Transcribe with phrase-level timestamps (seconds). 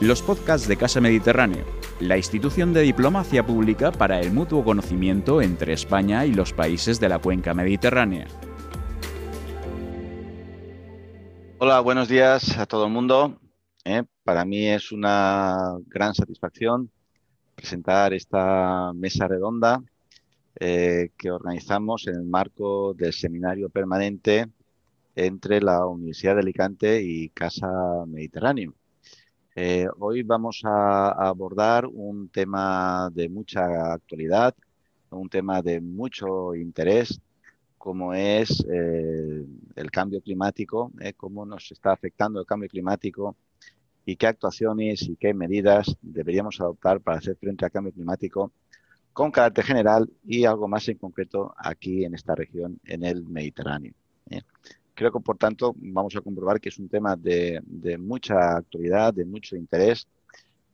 [0.00, 1.64] los podcasts de Casa Mediterráneo,
[1.98, 7.08] la institución de diplomacia pública para el mutuo conocimiento entre España y los países de
[7.08, 8.28] la cuenca mediterránea.
[11.58, 13.40] Hola, buenos días a todo el mundo.
[13.84, 14.04] ¿eh?
[14.22, 16.88] Para mí es una gran satisfacción
[17.56, 19.82] presentar esta mesa redonda
[20.60, 24.46] eh, que organizamos en el marco del seminario permanente
[25.16, 27.66] entre la Universidad de Alicante y Casa
[28.06, 28.74] Mediterráneo.
[29.60, 34.54] Eh, hoy vamos a, abordar un tema de mucha actualidad,
[35.10, 37.20] un tema de mucho interés,
[37.76, 39.44] como es eh,
[39.74, 43.34] el cambio climático, eh, cómo nos está afectando el cambio climático
[44.06, 48.52] y qué actuaciones y qué medidas deberíamos adoptar para hacer frente al cambio climático
[49.12, 53.92] con carácter general y algo más en concreto aquí en esta región, en el Mediterráneo.
[54.98, 57.62] Creo que, por tanto, vamos a comprobar que es un tema de,
[58.00, 60.08] mucha actualidad, de mucho interés,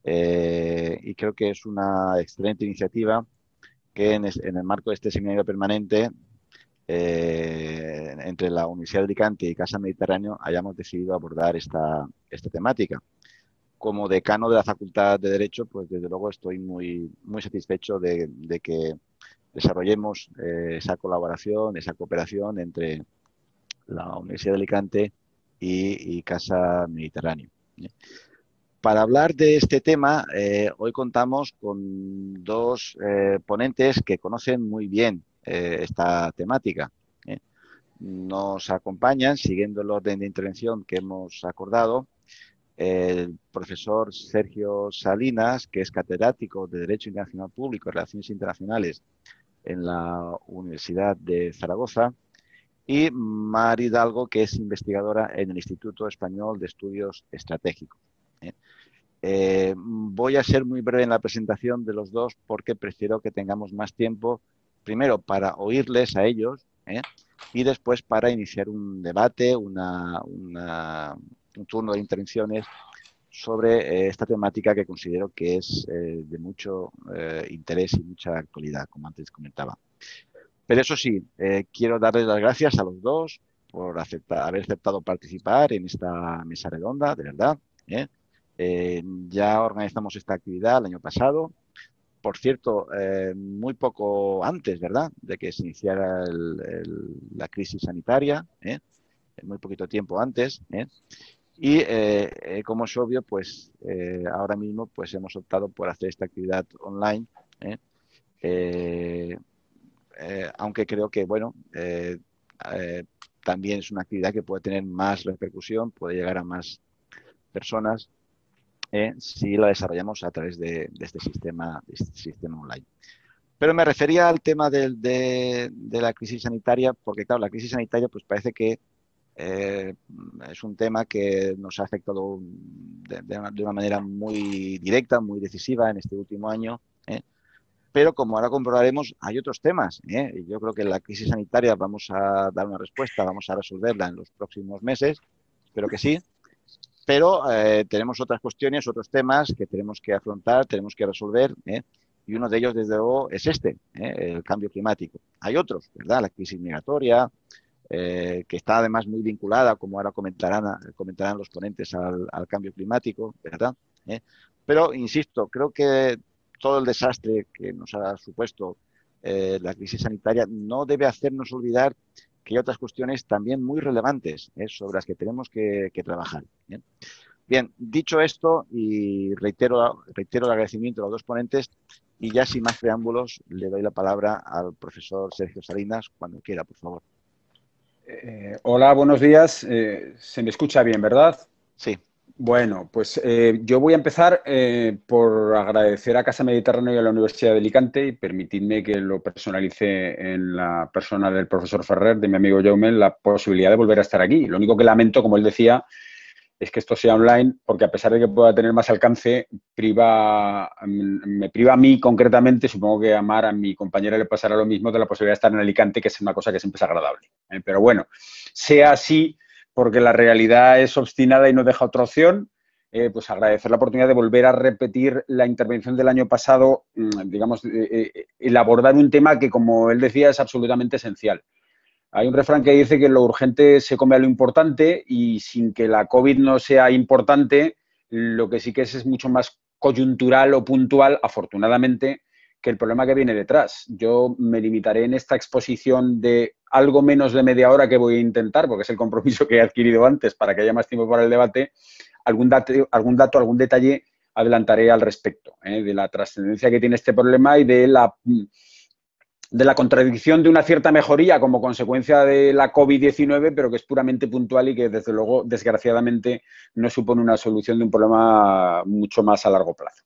[0.02, 3.26] eh, y creo que es una excelente iniciativa
[3.92, 6.10] que en, el marco de este seminario permanente
[6.88, 13.02] eh, entre la Universidad de Alicante y Casa Mediterráneo hayamos decidido abordar esta, esta temática.
[13.76, 18.30] Como decano de la Facultad de Derecho, pues desde luego estoy muy, muy satisfecho de,
[18.62, 18.94] que
[19.52, 23.04] desarrollemos eh, esa colaboración, esa cooperación entre,
[23.86, 25.12] la Universidad de Alicante
[25.60, 27.48] y, Casa Mediterráneo.
[28.80, 34.88] Para hablar de este tema, eh, hoy contamos con dos eh, ponentes que conocen muy
[34.88, 36.90] bien eh, esta temática.
[38.00, 42.06] Nos acompañan, siguiendo el orden de intervención que hemos acordado,
[42.76, 49.02] el profesor Sergio Salinas, que es catedrático de Derecho Internacional Público y Relaciones Internacionales
[49.64, 52.12] en la Universidad de Zaragoza,
[52.86, 58.00] y Mar Hidalgo, que es investigadora en el Instituto Español de Estudios Estratégicos.
[58.40, 58.52] ¿eh?
[59.22, 63.30] Eh, voy a ser muy breve en la presentación de los dos porque prefiero que
[63.30, 64.42] tengamos más tiempo,
[64.82, 67.00] primero para oírles a ellos ¿eh?
[67.54, 69.74] y después para iniciar un debate, un
[71.66, 72.66] turno de intervenciones
[73.30, 76.92] sobre esta temática que considero que es de mucho
[77.48, 79.76] interés y mucha actualidad, como antes comentaba.
[80.66, 85.72] Pero eso sí, eh, quiero darles las gracias a los dos por haber aceptado participar
[85.72, 87.58] en esta mesa redonda, de verdad.
[87.86, 88.06] ¿eh?
[88.56, 91.52] Eh, ya organizamos esta actividad el año pasado.
[92.22, 92.86] Por cierto,
[93.36, 96.24] muy poco antes, ¿verdad?, de que se iniciara
[97.36, 98.46] la crisis sanitaria,
[99.42, 100.62] muy poquito tiempo antes.
[101.58, 101.82] Y
[102.62, 103.70] como es obvio, pues
[104.32, 107.26] ahora mismo pues hemos optado por hacer esta actividad online.
[110.58, 112.18] Aunque creo que, bueno, eh,
[112.72, 113.04] eh,
[113.44, 116.80] también es una actividad que puede tener más repercusión, puede llegar a más
[117.52, 118.08] personas
[119.18, 122.86] si la desarrollamos a través de, este, sistema, este sistema online.
[123.58, 128.22] Pero me refería al tema de, la crisis sanitaria, porque claro, la crisis sanitaria pues
[128.24, 128.78] parece que
[129.34, 135.96] es un tema que nos ha afectado de, una, manera muy directa, muy decisiva en
[135.96, 136.80] este último año
[137.94, 140.00] pero como ahora comprobaremos, hay otros temas.
[140.08, 140.44] ¿eh?
[140.48, 144.16] Yo creo que la crisis sanitaria vamos a dar una respuesta, vamos a resolverla en
[144.16, 145.20] los próximos meses,
[145.64, 146.18] espero que sí.
[147.06, 151.82] Pero eh, tenemos otras cuestiones, otros temas que tenemos que afrontar, tenemos que resolver, ¿eh?
[152.26, 155.20] y uno de ellos, desde luego, es este, el cambio climático.
[155.38, 156.22] Hay otros, ¿verdad?
[156.22, 157.30] La crisis migratoria,
[157.88, 160.64] que está además muy vinculada, como ahora comentarán,
[161.38, 163.72] los ponentes, al cambio climático, ¿verdad?
[164.66, 166.18] Pero, insisto, creo que
[166.58, 168.76] todo el desastre que nos ha supuesto
[169.26, 171.96] eh, la crisis sanitaria no debe hacernos olvidar
[172.44, 176.44] que hay otras cuestiones también muy relevantes eh, sobre las que tenemos que, trabajar.
[177.46, 177.72] ¿bien?
[177.78, 181.70] dicho esto, y reitero, reitero el agradecimiento a los dos ponentes,
[182.20, 186.64] y ya sin más preámbulos, le doy la palabra al profesor Sergio Salinas, cuando quiera,
[186.64, 187.02] por favor.
[188.06, 189.66] Eh, hola, buenos días.
[190.18, 191.38] se me escucha bien, ¿verdad?
[191.76, 191.98] Sí.
[192.36, 197.02] Bueno, pues eh, yo voy a empezar eh, por agradecer a Casa Mediterráneo y a
[197.02, 202.16] la Universidad de Alicante y permitidme que lo personalice en la persona del profesor Ferrer,
[202.16, 204.46] de mi amigo Jaume, la posibilidad de volver a estar aquí.
[204.46, 205.84] Lo único que lamento, como él decía,
[206.58, 210.68] es que esto sea online, porque a pesar de que pueda tener más alcance, priva,
[210.86, 214.56] mm, me priva a mí concretamente, supongo que a Mar, a mi compañera, le pasará
[214.56, 216.78] lo mismo de la posibilidad de estar en Alicante, que es una cosa que siempre
[216.78, 217.28] es agradable.
[217.50, 217.60] ¿eh?
[217.64, 218.08] Pero bueno,
[218.52, 219.38] sea así
[219.74, 222.48] porque la realidad es obstinada y no deja otra opción,
[222.92, 227.28] eh, pues agradecer la oportunidad de volver a repetir la intervención del año pasado, mm,
[227.28, 231.42] digamos, eh, eh, el abordar un tema que, como él decía, es absolutamente esencial.
[232.12, 235.74] Hay un refrán que dice que lo urgente se come a lo importante y sin
[235.74, 237.76] que la COVID no sea importante,
[238.10, 242.22] lo que sí que es es mucho más coyuntural o puntual, afortunadamente,
[242.62, 243.84] que el problema que viene detrás.
[243.88, 248.20] Yo me limitaré en esta exposición de algo menos de media hora que voy a
[248.20, 251.22] intentar, porque es el compromiso que he adquirido antes para que haya más tiempo para
[251.22, 251.70] el debate,
[252.24, 254.02] algún dato, algún, dato, algún detalle
[254.34, 255.84] adelantaré al respecto, ¿eh?
[255.84, 258.12] de la trascendencia que tiene este problema y de la
[259.50, 263.84] de la contradicción de una cierta mejoría como consecuencia de la COVID-19, pero que es
[263.84, 266.42] puramente puntual y que, desde luego, desgraciadamente,
[266.74, 270.02] no supone una solución de un problema mucho más a largo plazo.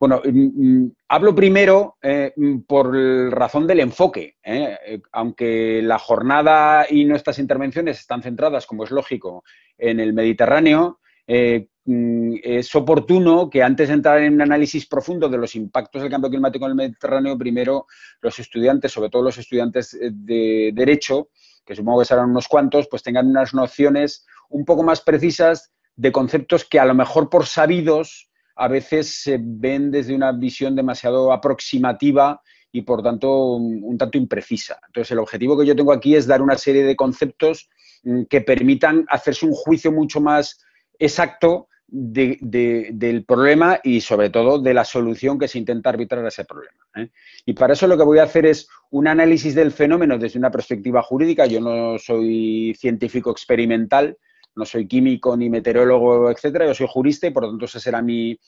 [0.00, 2.90] Bueno, mm, mm, hablo primero eh, mm, por
[3.30, 4.38] razón del enfoque.
[4.42, 4.78] ¿eh?
[4.86, 9.44] Eh, aunque la jornada y nuestras intervenciones están centradas, como es lógico,
[9.76, 15.54] en el Mediterráneo, es oportuno que antes de entrar en un análisis profundo de los
[15.54, 17.86] impactos del cambio climático en el Mediterráneo, primero
[18.20, 21.28] los estudiantes, sobre todo los estudiantes de Derecho,
[21.64, 26.10] que supongo que serán unos cuantos, pues tengan unas nociones un poco más precisas de
[26.10, 28.29] conceptos que a lo mejor por sabidos
[28.60, 34.78] a veces se ven desde una visión demasiado aproximativa y por tanto un, tanto imprecisa.
[34.86, 37.70] Entonces el objetivo que yo tengo aquí es dar una serie de conceptos
[38.02, 40.62] mm, que permitan hacerse un juicio mucho más
[40.98, 46.44] exacto del problema y sobre todo de la solución que se intenta arbitrar a ese
[46.44, 46.76] problema.
[46.96, 47.08] ¿eh?
[47.46, 50.50] Y para eso lo que voy a hacer es un análisis del fenómeno desde una
[50.50, 51.46] perspectiva jurídica.
[51.46, 54.18] Yo no soy científico experimental,
[54.60, 56.66] no soy químico ni meteorólogo, etcétera.
[56.66, 58.38] Yo soy jurista y por lo tanto esa será mi,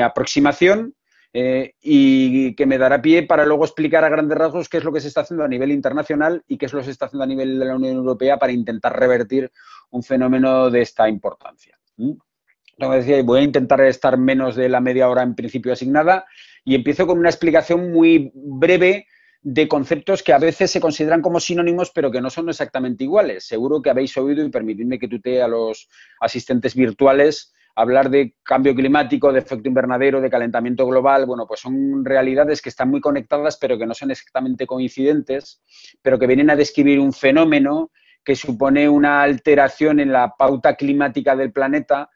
[0.00, 0.94] aproximación.
[1.38, 4.92] Eh, y que me dará pie para luego explicar a grandes rasgos qué es lo
[4.92, 7.24] que se está haciendo a nivel internacional y qué es lo que se está haciendo
[7.24, 9.50] a nivel de la Unión Europea para intentar revertir
[9.90, 11.78] un fenómeno de esta importancia.
[12.78, 16.24] Decía, voy a intentar estar menos de la media hora en principio asignada
[16.64, 19.06] y empiezo con una explicación muy breve
[19.48, 23.46] de conceptos que a veces se consideran como sinónimos, pero que no son exactamente iguales.
[23.46, 25.88] Seguro que habéis oído, y permitidme que tutee a los
[26.18, 31.26] asistentes virtuales, hablar de cambio climático, de efecto invernadero, de calentamiento global.
[31.26, 35.62] Bueno, pues son realidades que están muy conectadas, pero que no son exactamente coincidentes,
[36.02, 37.92] pero que vienen a describir un fenómeno
[38.24, 42.10] que supone una alteración en la pauta climática del planeta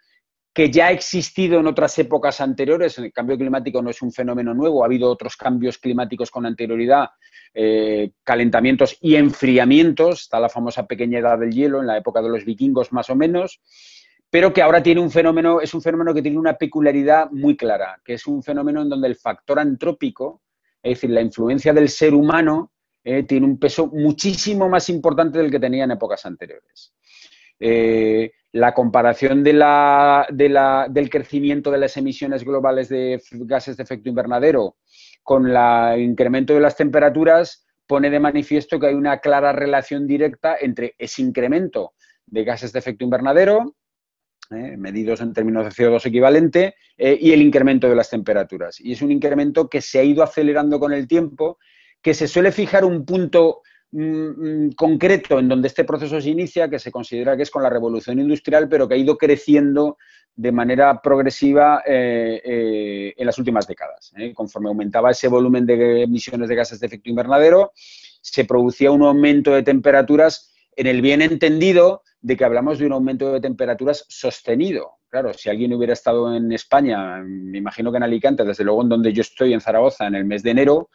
[0.52, 2.98] que ya ha existido en otras épocas anteriores.
[2.98, 7.10] El cambio climático no es un fenómeno nuevo, ha habido otros cambios climáticos con anterioridad,
[7.54, 10.22] eh, calentamientos y enfriamientos.
[10.22, 13.16] Está la famosa pequeña edad del hielo en la época de los vikingos más o
[13.16, 13.60] menos,
[14.28, 18.00] pero que ahora tiene un fenómeno, es un fenómeno que tiene una peculiaridad muy clara,
[18.04, 20.42] que es un fenómeno en donde el factor antrópico,
[20.82, 22.72] es decir, la influencia del ser humano,
[23.04, 26.92] eh, tiene un peso muchísimo más importante del que tenía en épocas anteriores.
[27.58, 29.60] Eh, la comparación del
[31.10, 34.76] crecimiento de las emisiones globales de gases de efecto invernadero
[35.22, 40.56] con el incremento de las temperaturas pone de manifiesto que hay una clara relación directa
[40.60, 41.92] entre ese incremento
[42.26, 43.74] de gases de efecto invernadero,
[44.50, 48.78] eh, medidos en términos de CO2 equivalente, y el incremento de las temperaturas.
[48.78, 51.58] Y es un incremento que se ha ido acelerando con el tiempo
[52.02, 53.62] que se suele fijar un punto
[53.92, 57.62] mm, mm, concreto en donde este proceso se inicia, que se considera que es con
[57.62, 59.96] la revolución industrial, pero que ha ido creciendo
[60.34, 64.12] de manera progresiva eh, eh, en las últimas décadas.
[64.16, 64.32] ¿eh?
[64.32, 69.52] Conforme aumentaba ese volumen de emisiones de gases de efecto invernadero, se producía un aumento
[69.52, 74.92] de temperaturas en el bien entendido de que hablamos de un aumento de temperaturas sostenido.
[75.08, 78.88] Claro, si alguien hubiera estado en España, me imagino que en Alicante, desde luego en
[78.88, 80.90] donde yo estoy, en Zaragoza, en el mes de enero,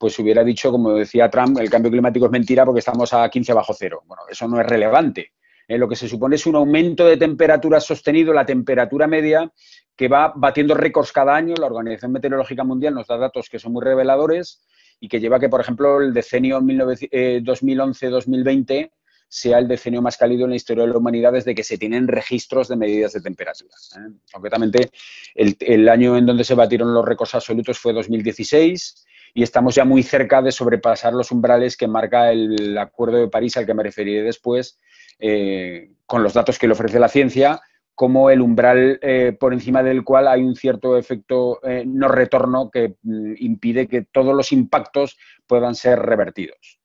[0.00, 3.52] pues hubiera dicho, como decía Trump, el cambio climático es mentira porque estamos a 15
[3.52, 4.02] bajo cero.
[4.06, 5.32] Bueno, eso no es relevante.
[5.68, 9.52] Eh, lo que se supone es un aumento de temperatura sostenido, la temperatura media,
[9.94, 11.54] que va batiendo récords cada año.
[11.54, 14.62] La Organización Meteorológica Mundial nos da datos que son muy reveladores
[15.00, 18.90] y que lleva que, por ejemplo, el decenio 2011-2020 eh,
[19.28, 22.08] sea el decenio más cálido en la historia de la humanidad desde que se tienen
[22.08, 23.74] registros de medidas de temperatura.
[23.98, 24.14] ¿eh?
[24.32, 24.90] Concretamente,
[25.34, 30.02] el, año en donde se batieron los récords absolutos fue 2016 y estamos ya muy
[30.02, 34.22] cerca de sobrepasar los umbrales que marca el Acuerdo de París al que me referiré
[34.22, 34.78] después,
[35.18, 37.60] eh, con los datos que le ofrece la ciencia,
[37.94, 42.70] como el umbral eh, por encima del cual hay un cierto efecto eh, no retorno
[42.70, 46.80] que mm, impide que todos los impactos puedan ser revertidos.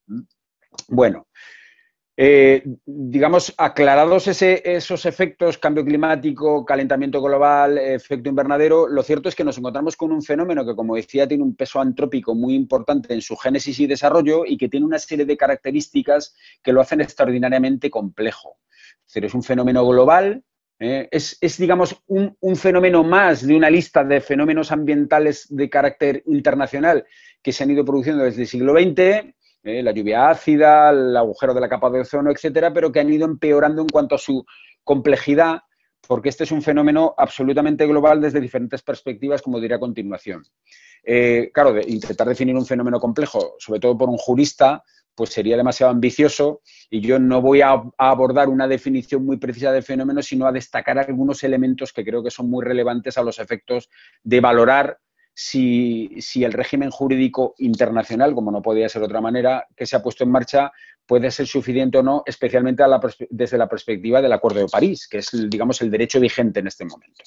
[0.88, 1.25] Bueno,
[2.18, 9.44] eh, digamos, aclarados esos efectos, cambio climático, calentamiento global, efecto invernadero, lo cierto es que
[9.44, 13.20] nos encontramos con un fenómeno que, como decía, tiene un peso antrópico muy importante en
[13.20, 17.90] su génesis y desarrollo y que tiene una serie de características que lo hacen extraordinariamente
[17.90, 18.56] complejo.
[19.00, 20.42] Es decir, es un fenómeno global,
[20.78, 27.06] eh, es, digamos, un, fenómeno más de una lista de fenómenos ambientales de carácter internacional
[27.42, 29.34] que se han ido produciendo desde el siglo XX
[29.66, 29.82] ¿eh?
[29.82, 33.26] la lluvia ácida, el agujero de la capa de ozono, etcétera, pero que han ido
[33.26, 34.44] empeorando en cuanto a su
[34.84, 35.60] complejidad
[36.06, 40.44] porque este es un fenómeno absolutamente global desde diferentes perspectivas, como diré a continuación.
[41.02, 44.82] Eh, claro, de intentar definir un fenómeno complejo, sobre todo por un jurista,
[45.14, 49.82] pues sería demasiado ambicioso y yo no voy a, abordar una definición muy precisa del
[49.82, 53.88] fenómeno, sino a destacar algunos elementos que creo que son muy relevantes a los efectos
[54.22, 54.98] de valorar
[55.38, 60.02] si, el régimen jurídico internacional, como no podía ser de otra manera, que se ha
[60.02, 60.72] puesto en marcha,
[61.04, 62.82] puede ser suficiente o no, especialmente
[63.28, 66.86] desde la perspectiva del Acuerdo de París, que es, digamos, el derecho vigente en este
[66.86, 67.22] momento.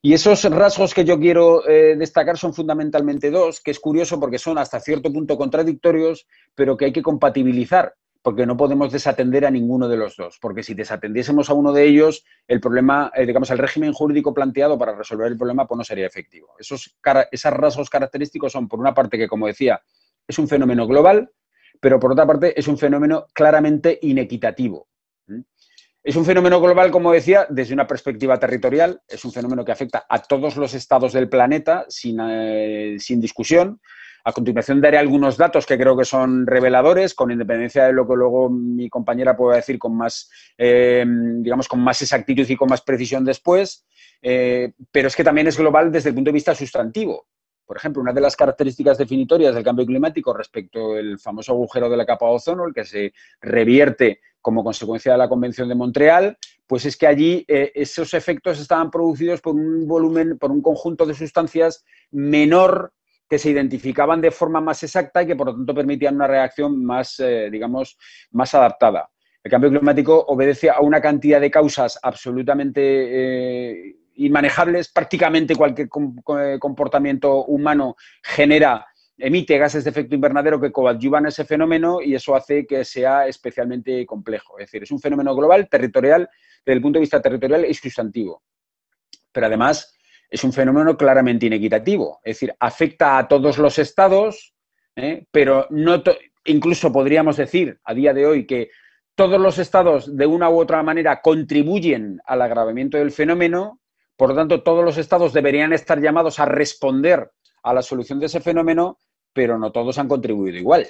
[0.00, 4.38] Y esos rasgos que yo quiero eh, destacar son fundamentalmente dos, que es curioso porque
[4.38, 9.50] son hasta cierto punto contradictorios, pero que hay que compatibilizar, porque no podemos desatender a
[9.50, 13.50] ninguno de los dos, porque si desatendiésemos a uno de ellos, el problema, eh, digamos,
[13.50, 16.54] el régimen jurídico planteado para resolver el problema pues no sería efectivo.
[16.58, 16.96] Esos,
[17.30, 19.82] esos rasgos característicos son, por una parte, que como decía,
[20.26, 21.30] es un fenómeno global,
[21.80, 24.88] pero por otra parte es un fenómeno claramente inequitativo.
[26.04, 29.00] Es un fenómeno global, como decía, desde una perspectiva territorial.
[29.06, 33.80] Es un fenómeno que afecta a todos los estados del planeta sin, eh, discusión.
[34.24, 38.14] A continuación daré algunos datos que creo que son reveladores, con independencia de lo que
[38.14, 42.82] luego mi compañera pueda decir con más, eh, digamos, con más exactitud y con más
[42.82, 43.84] precisión después.
[44.22, 47.26] Eh, pero es que también es global desde el punto de vista sustantivo.
[47.66, 51.96] Por ejemplo, una de las características definitorias del cambio climático respecto al famoso agujero de
[51.96, 56.36] la capa de ozono, el que se revierte como consecuencia de la Convención de Montreal,
[56.66, 61.06] pues es que allí eh, esos efectos estaban producidos por un volumen, por un conjunto
[61.06, 62.92] de sustancias menor
[63.32, 66.84] que se identificaban de forma más exacta y que por lo tanto permitían una reacción
[66.84, 67.96] más, eh, digamos,
[68.32, 69.08] más adaptada.
[69.42, 74.92] El cambio climático obedece a una cantidad de causas absolutamente eh, inmanejables.
[74.92, 78.86] Prácticamente cualquier comportamiento humano genera
[79.16, 84.04] emite gases de efecto invernadero que coadyuvan ese fenómeno y eso hace que sea especialmente
[84.04, 84.58] complejo.
[84.58, 86.28] Es decir, es un fenómeno global, territorial,
[86.66, 88.42] desde el punto de vista territorial y sustantivo.
[89.32, 89.98] Pero además
[90.32, 92.18] es un fenómeno claramente inequitativo.
[92.24, 94.54] Es decir, afecta a todos los estados,
[94.96, 95.26] ¿eh?
[95.30, 96.02] pero no
[96.46, 98.70] incluso podríamos decir a día de hoy que
[99.14, 103.78] todos los estados de una u otra manera contribuyen al agravamiento del fenómeno,
[104.16, 107.30] por lo tanto todos los estados deberían estar llamados a responder
[107.62, 108.98] a la solución de ese fenómeno,
[109.34, 110.88] pero no todos han contribuido igual.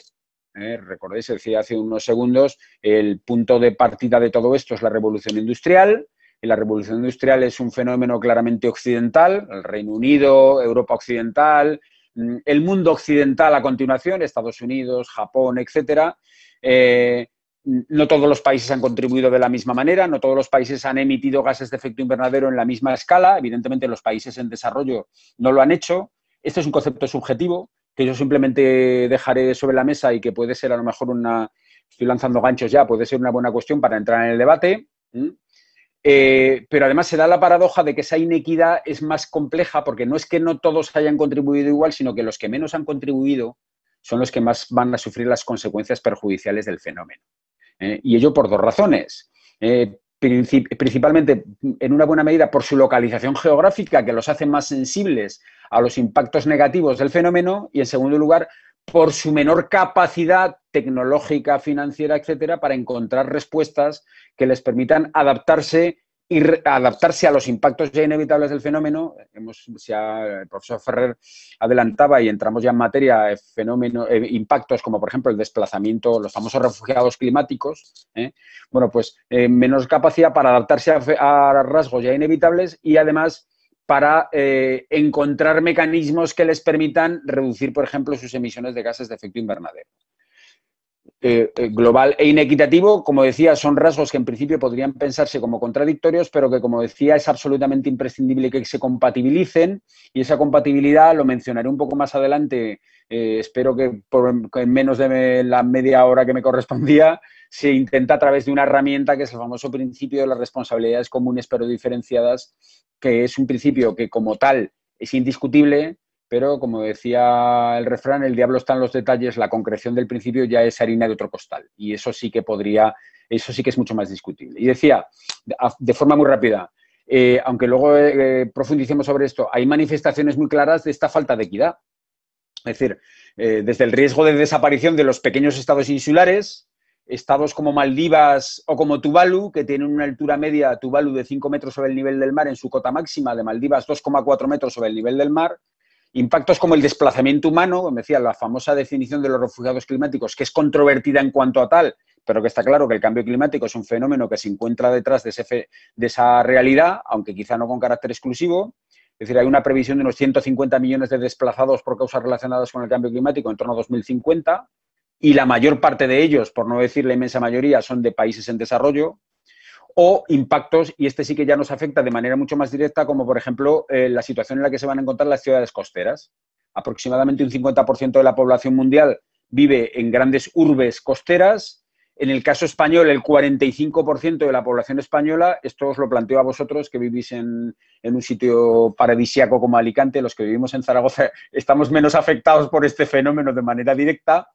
[0.55, 0.77] ¿eh?
[0.77, 5.37] Recordéis, decía hace unos segundos, el punto de partida de todo esto es la revolución
[5.37, 6.07] industrial.
[6.45, 11.81] Y la revolución industrial es un fenómeno claramente occidental, el Reino Unido, Europa occidental,
[12.17, 16.19] mm, el mundo occidental a continuación, Estados Unidos, Japón, etcétera.
[16.61, 17.29] Eh,
[17.65, 20.99] no todos los países han contribuido de la misma manera, no todos los países han
[20.99, 23.39] emitido gases de efecto invernadero en la misma escala.
[23.39, 25.07] Evidentemente, los países en desarrollo
[25.39, 26.11] no lo han hecho.
[26.43, 30.57] Este es un concepto subjetivo que yo simplemente dejaré sobre la mesa y que puede
[30.57, 31.49] ser a lo mejor una,
[31.89, 34.89] estoy lanzando ganchos ya, puede ser una buena cuestión para entrar en el debate.
[36.05, 40.05] Eh, pero además se da la paradoja de que esa inequidad es más compleja porque
[40.05, 43.57] no es que no todos hayan contribuido igual, sino que los que menos han contribuido
[44.01, 47.23] son los que más van a sufrir las consecuencias perjudiciales del fenómeno.
[47.83, 48.01] ¿eh?
[48.03, 49.31] y ello por dos razones.
[49.61, 51.45] Eh, principalmente,
[51.81, 55.99] en una buena medida, por su localización geográfica, que los hace más sensibles a los
[55.99, 58.49] impactos negativos del fenómeno y, en segundo lugar,
[58.85, 64.05] por su menor capacidad tecnológica, financiera, etcétera, para encontrar respuestas
[64.37, 69.17] que les permitan adaptarse y adaptarse a los impactos ya inevitables del fenómeno.
[69.35, 71.19] Hemos, el profesor Ferrer
[71.61, 76.19] adelantaba y entramos ya en materia, eh, fenómeno, eh, impactos como por ejemplo el desplazamiento,
[76.19, 78.09] los famosos refugiados climáticos.
[78.15, 78.33] ¿eh?
[78.71, 83.47] Bueno, pues menos capacidad para adaptarse a, rasgos ya inevitables y además
[83.87, 89.39] para encontrar mecanismos que les permitan reducir, por ejemplo, sus emisiones de gases de efecto
[89.39, 89.89] invernadero.
[91.25, 95.61] Eh, eh, global e inequitativo, como decía, son rasgos que en principio podrían pensarse como
[95.61, 101.25] contradictorios, pero que, como decía, es absolutamente imprescindible que se compatibilicen y esa compatibilidad lo
[101.25, 102.81] mencionaré un poco más adelante.
[103.09, 104.03] Eh, espero que
[104.55, 107.21] en menos de la media hora que me correspondía
[107.53, 111.11] se intenta a través de una herramienta que es el famoso principio de las responsabilidades
[111.11, 112.57] comunes pero diferenciadas,
[112.99, 118.35] que es un principio que como tal es indiscutible, pero como decía el refrán, el
[118.35, 121.69] diablo está en los detalles, la concreción del principio ya es harina de otro costal.
[121.77, 122.95] Y eso sí que podría,
[123.29, 124.59] eso sí que es mucho más discutible.
[124.59, 125.07] Y decía,
[125.79, 126.73] de forma muy rápida,
[127.07, 131.45] eh, aunque luego eh, profundicemos sobre esto, hay manifestaciones muy claras de esta falta de
[131.45, 131.77] equidad.
[132.65, 132.99] Es decir,
[133.37, 136.71] eh, desde el riesgo de desaparición de los pequeños estados insulares,
[137.13, 141.75] estados como Maldivas o como Tuvalu, que tienen una altura media, Tuvalu de 5 metros
[141.75, 144.95] sobre el nivel del mar en su cota máxima, de Maldivas 2,4 metros sobre el
[144.95, 145.59] nivel del mar,
[146.15, 150.43] Impactos como el desplazamiento humano, como decía, la famosa definición de los refugiados climáticos, que
[150.43, 153.75] es controvertida en cuanto a tal, pero que está claro que el cambio climático es
[153.75, 158.11] un fenómeno que se encuentra detrás de, de esa realidad, aunque quizá no con carácter
[158.11, 158.75] exclusivo.
[159.19, 162.83] Es decir, hay una previsión de unos 150 millones de desplazados por causas relacionadas con
[162.83, 164.69] el cambio climático en torno a 2050
[165.23, 168.49] y la mayor parte de ellos, por no decir la inmensa mayoría, son de países
[168.49, 169.21] en desarrollo
[169.95, 173.25] o impactos, y este sí que ya nos afecta de manera mucho más directa, como
[173.25, 176.33] por ejemplo eh, la situación en la que se van a encontrar las ciudades costeras.
[176.75, 181.85] Aproximadamente un 50% de la población mundial vive en grandes urbes costeras.
[182.17, 186.43] En el caso español, el 45% de la población española, esto os lo planteo a
[186.43, 191.93] vosotros que vivís en, un sitio paradisiaco como Alicante, los que vivimos en Zaragoza estamos
[191.93, 194.49] menos afectados por este fenómeno de manera directa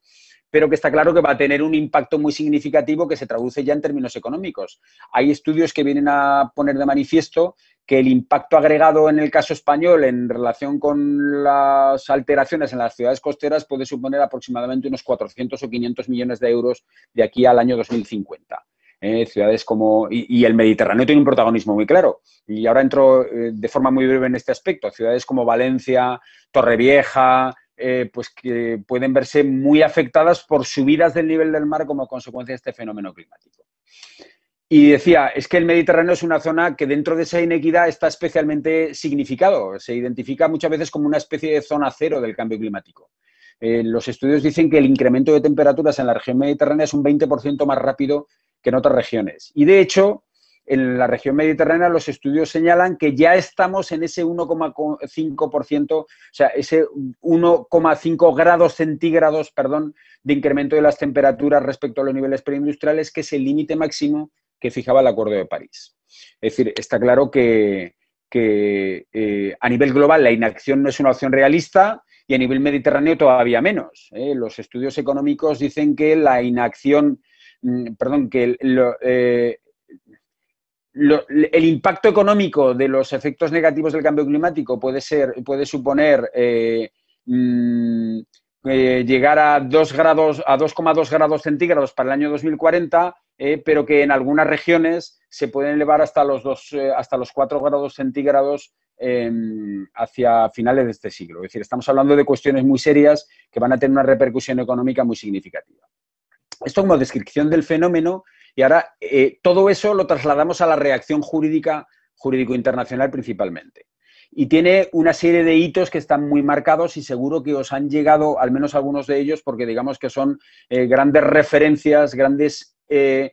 [0.50, 3.64] pero que está claro que va a tener un impacto muy significativo que se traduce
[3.64, 4.80] ya en términos económicos.
[5.12, 9.54] Hay estudios que vienen a poner de manifiesto que el impacto agregado en el caso
[9.54, 15.62] español en relación con las alteraciones en las ciudades costeras puede suponer aproximadamente unos 400
[15.62, 18.62] o 500 millones de euros de aquí al año 2050.
[19.00, 20.08] Eh, ciudades como.
[20.10, 22.20] Y, el Mediterráneo tiene un protagonismo muy claro.
[22.46, 24.90] Y ahora entro eh, de forma muy breve en este aspecto.
[24.90, 31.52] Ciudades como Valencia, Torrevieja, eh, pues que pueden verse muy afectadas por subidas del nivel
[31.52, 33.64] del mar como consecuencia de este fenómeno climático.
[34.70, 38.06] Y decía, es que el Mediterráneo es una zona que dentro de esa inequidad está
[38.06, 39.78] especialmente significado.
[39.78, 43.10] Se identifica muchas veces como una especie de zona cero del cambio climático.
[43.60, 47.02] Eh, los estudios dicen que el incremento de temperaturas en la región mediterránea es un
[47.02, 48.28] 20% más rápido
[48.62, 49.52] que en otras regiones.
[49.54, 50.24] Y de hecho,
[50.68, 56.48] en la región mediterránea los estudios señalan que ya estamos en ese 1,5%, o sea,
[56.48, 63.10] ese 1,5 grados centígrados, perdón, de incremento de las temperaturas respecto a los niveles preindustriales,
[63.10, 65.96] que es el límite máximo que fijaba el Acuerdo de París.
[66.40, 67.94] Es decir, está claro que,
[68.30, 73.16] eh, a nivel global la inacción no es una opción realista y a nivel mediterráneo
[73.16, 74.08] todavía menos.
[74.12, 74.34] ¿eh?
[74.34, 77.22] Los estudios económicos dicen que la inacción,
[77.62, 78.56] mm, perdón, que
[79.00, 79.58] eh,
[80.98, 86.90] el impacto económico de los efectos negativos del cambio climático puede ser, puede suponer eh,
[87.26, 88.18] mm,
[88.64, 93.86] eh, llegar a 2 grados, a 2,2 grados centígrados para el año 2040, eh, pero
[93.86, 98.74] que en algunas regiones se pueden elevar hasta los dos, hasta los 4 grados centígrados
[98.96, 101.40] em, hacia finales de este siglo.
[101.40, 105.04] Es decir, estamos hablando de cuestiones muy serias que van a tener una repercusión económica
[105.04, 105.86] muy significativa.
[106.64, 108.24] Esto como descripción del fenómeno
[108.58, 113.86] y ahora eh, todo eso lo trasladamos a la reacción jurídica, jurídico internacional principalmente.
[114.32, 117.88] Y tiene una serie de hitos que están muy marcados y seguro que os han
[117.88, 123.32] llegado al menos algunos de ellos porque digamos que son eh, grandes referencias, grandes, eh,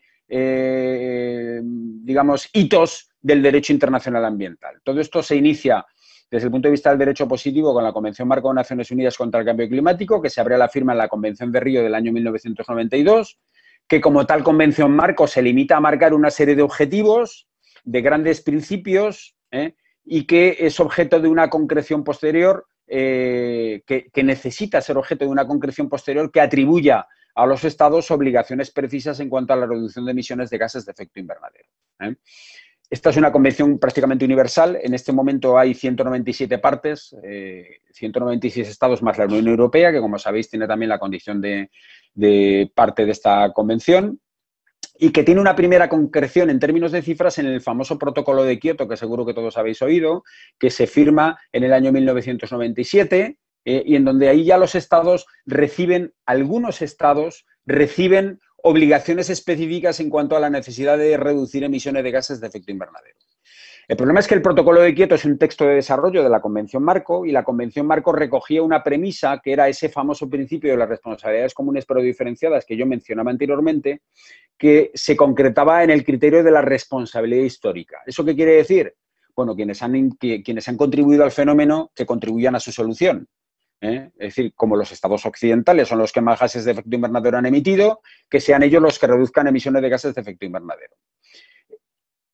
[1.63, 4.75] digamos, hitos del derecho internacional ambiental.
[4.83, 5.83] Todo esto se inicia
[6.29, 9.17] desde el punto de vista del derecho positivo con la Convención Marco de Naciones Unidas
[9.17, 11.95] contra el Cambio Climático, que se abre la firma en la Convención de Río del
[11.95, 13.39] año 1992
[13.87, 17.47] que como tal convención marco se limita a marcar una serie de objetivos,
[17.83, 19.75] de grandes principios, ¿eh?
[20.03, 25.47] y que es objeto de una concreción posterior, eh, que, necesita ser objeto de una
[25.47, 30.11] concreción posterior que atribuya a los estados obligaciones precisas en cuanto a la reducción de
[30.11, 31.65] emisiones de gases de efecto invernadero.
[31.99, 32.15] ¿eh?
[32.95, 34.79] Esta es una convención prácticamente universal.
[34.81, 37.13] En este momento hay 197 partes,
[37.91, 41.71] 196 estados más la Unión Europea, que como sabéis tiene también la condición de,
[42.13, 44.21] de parte de esta convención
[44.97, 48.59] y que tiene una primera concreción en términos de cifras en el famoso protocolo de
[48.59, 50.23] Kioto, que seguro que todos habéis oído,
[50.57, 55.25] que se firma en el año 1997 eh, y en donde ahí ya los estados
[55.45, 62.09] reciben, algunos estados reciben obligaciones específicas en cuanto a la necesidad de reducir emisiones de
[62.09, 63.15] gases de efecto invernadero.
[63.87, 66.41] El problema es que el protocolo de Kioto es un texto de desarrollo de la
[66.41, 70.77] Convención Marco y la Convención Marco recogía una premisa que era ese famoso principio de
[70.77, 74.01] las responsabilidades comunes pero diferenciadas que yo mencionaba anteriormente,
[74.57, 77.99] que se concretaba en el criterio de la responsabilidad histórica.
[78.03, 78.95] ¿Eso qué quiere decir?
[79.35, 83.27] Bueno, quienes han, quienes han contribuido al fenómeno, que contribuyan a su solución.
[83.81, 84.11] ¿Eh?
[84.17, 87.45] Es decir, como los estados occidentales son los que más gases de efecto invernadero han
[87.45, 90.95] emitido, que sean ellos los que reduzcan emisiones de gases de efecto invernadero.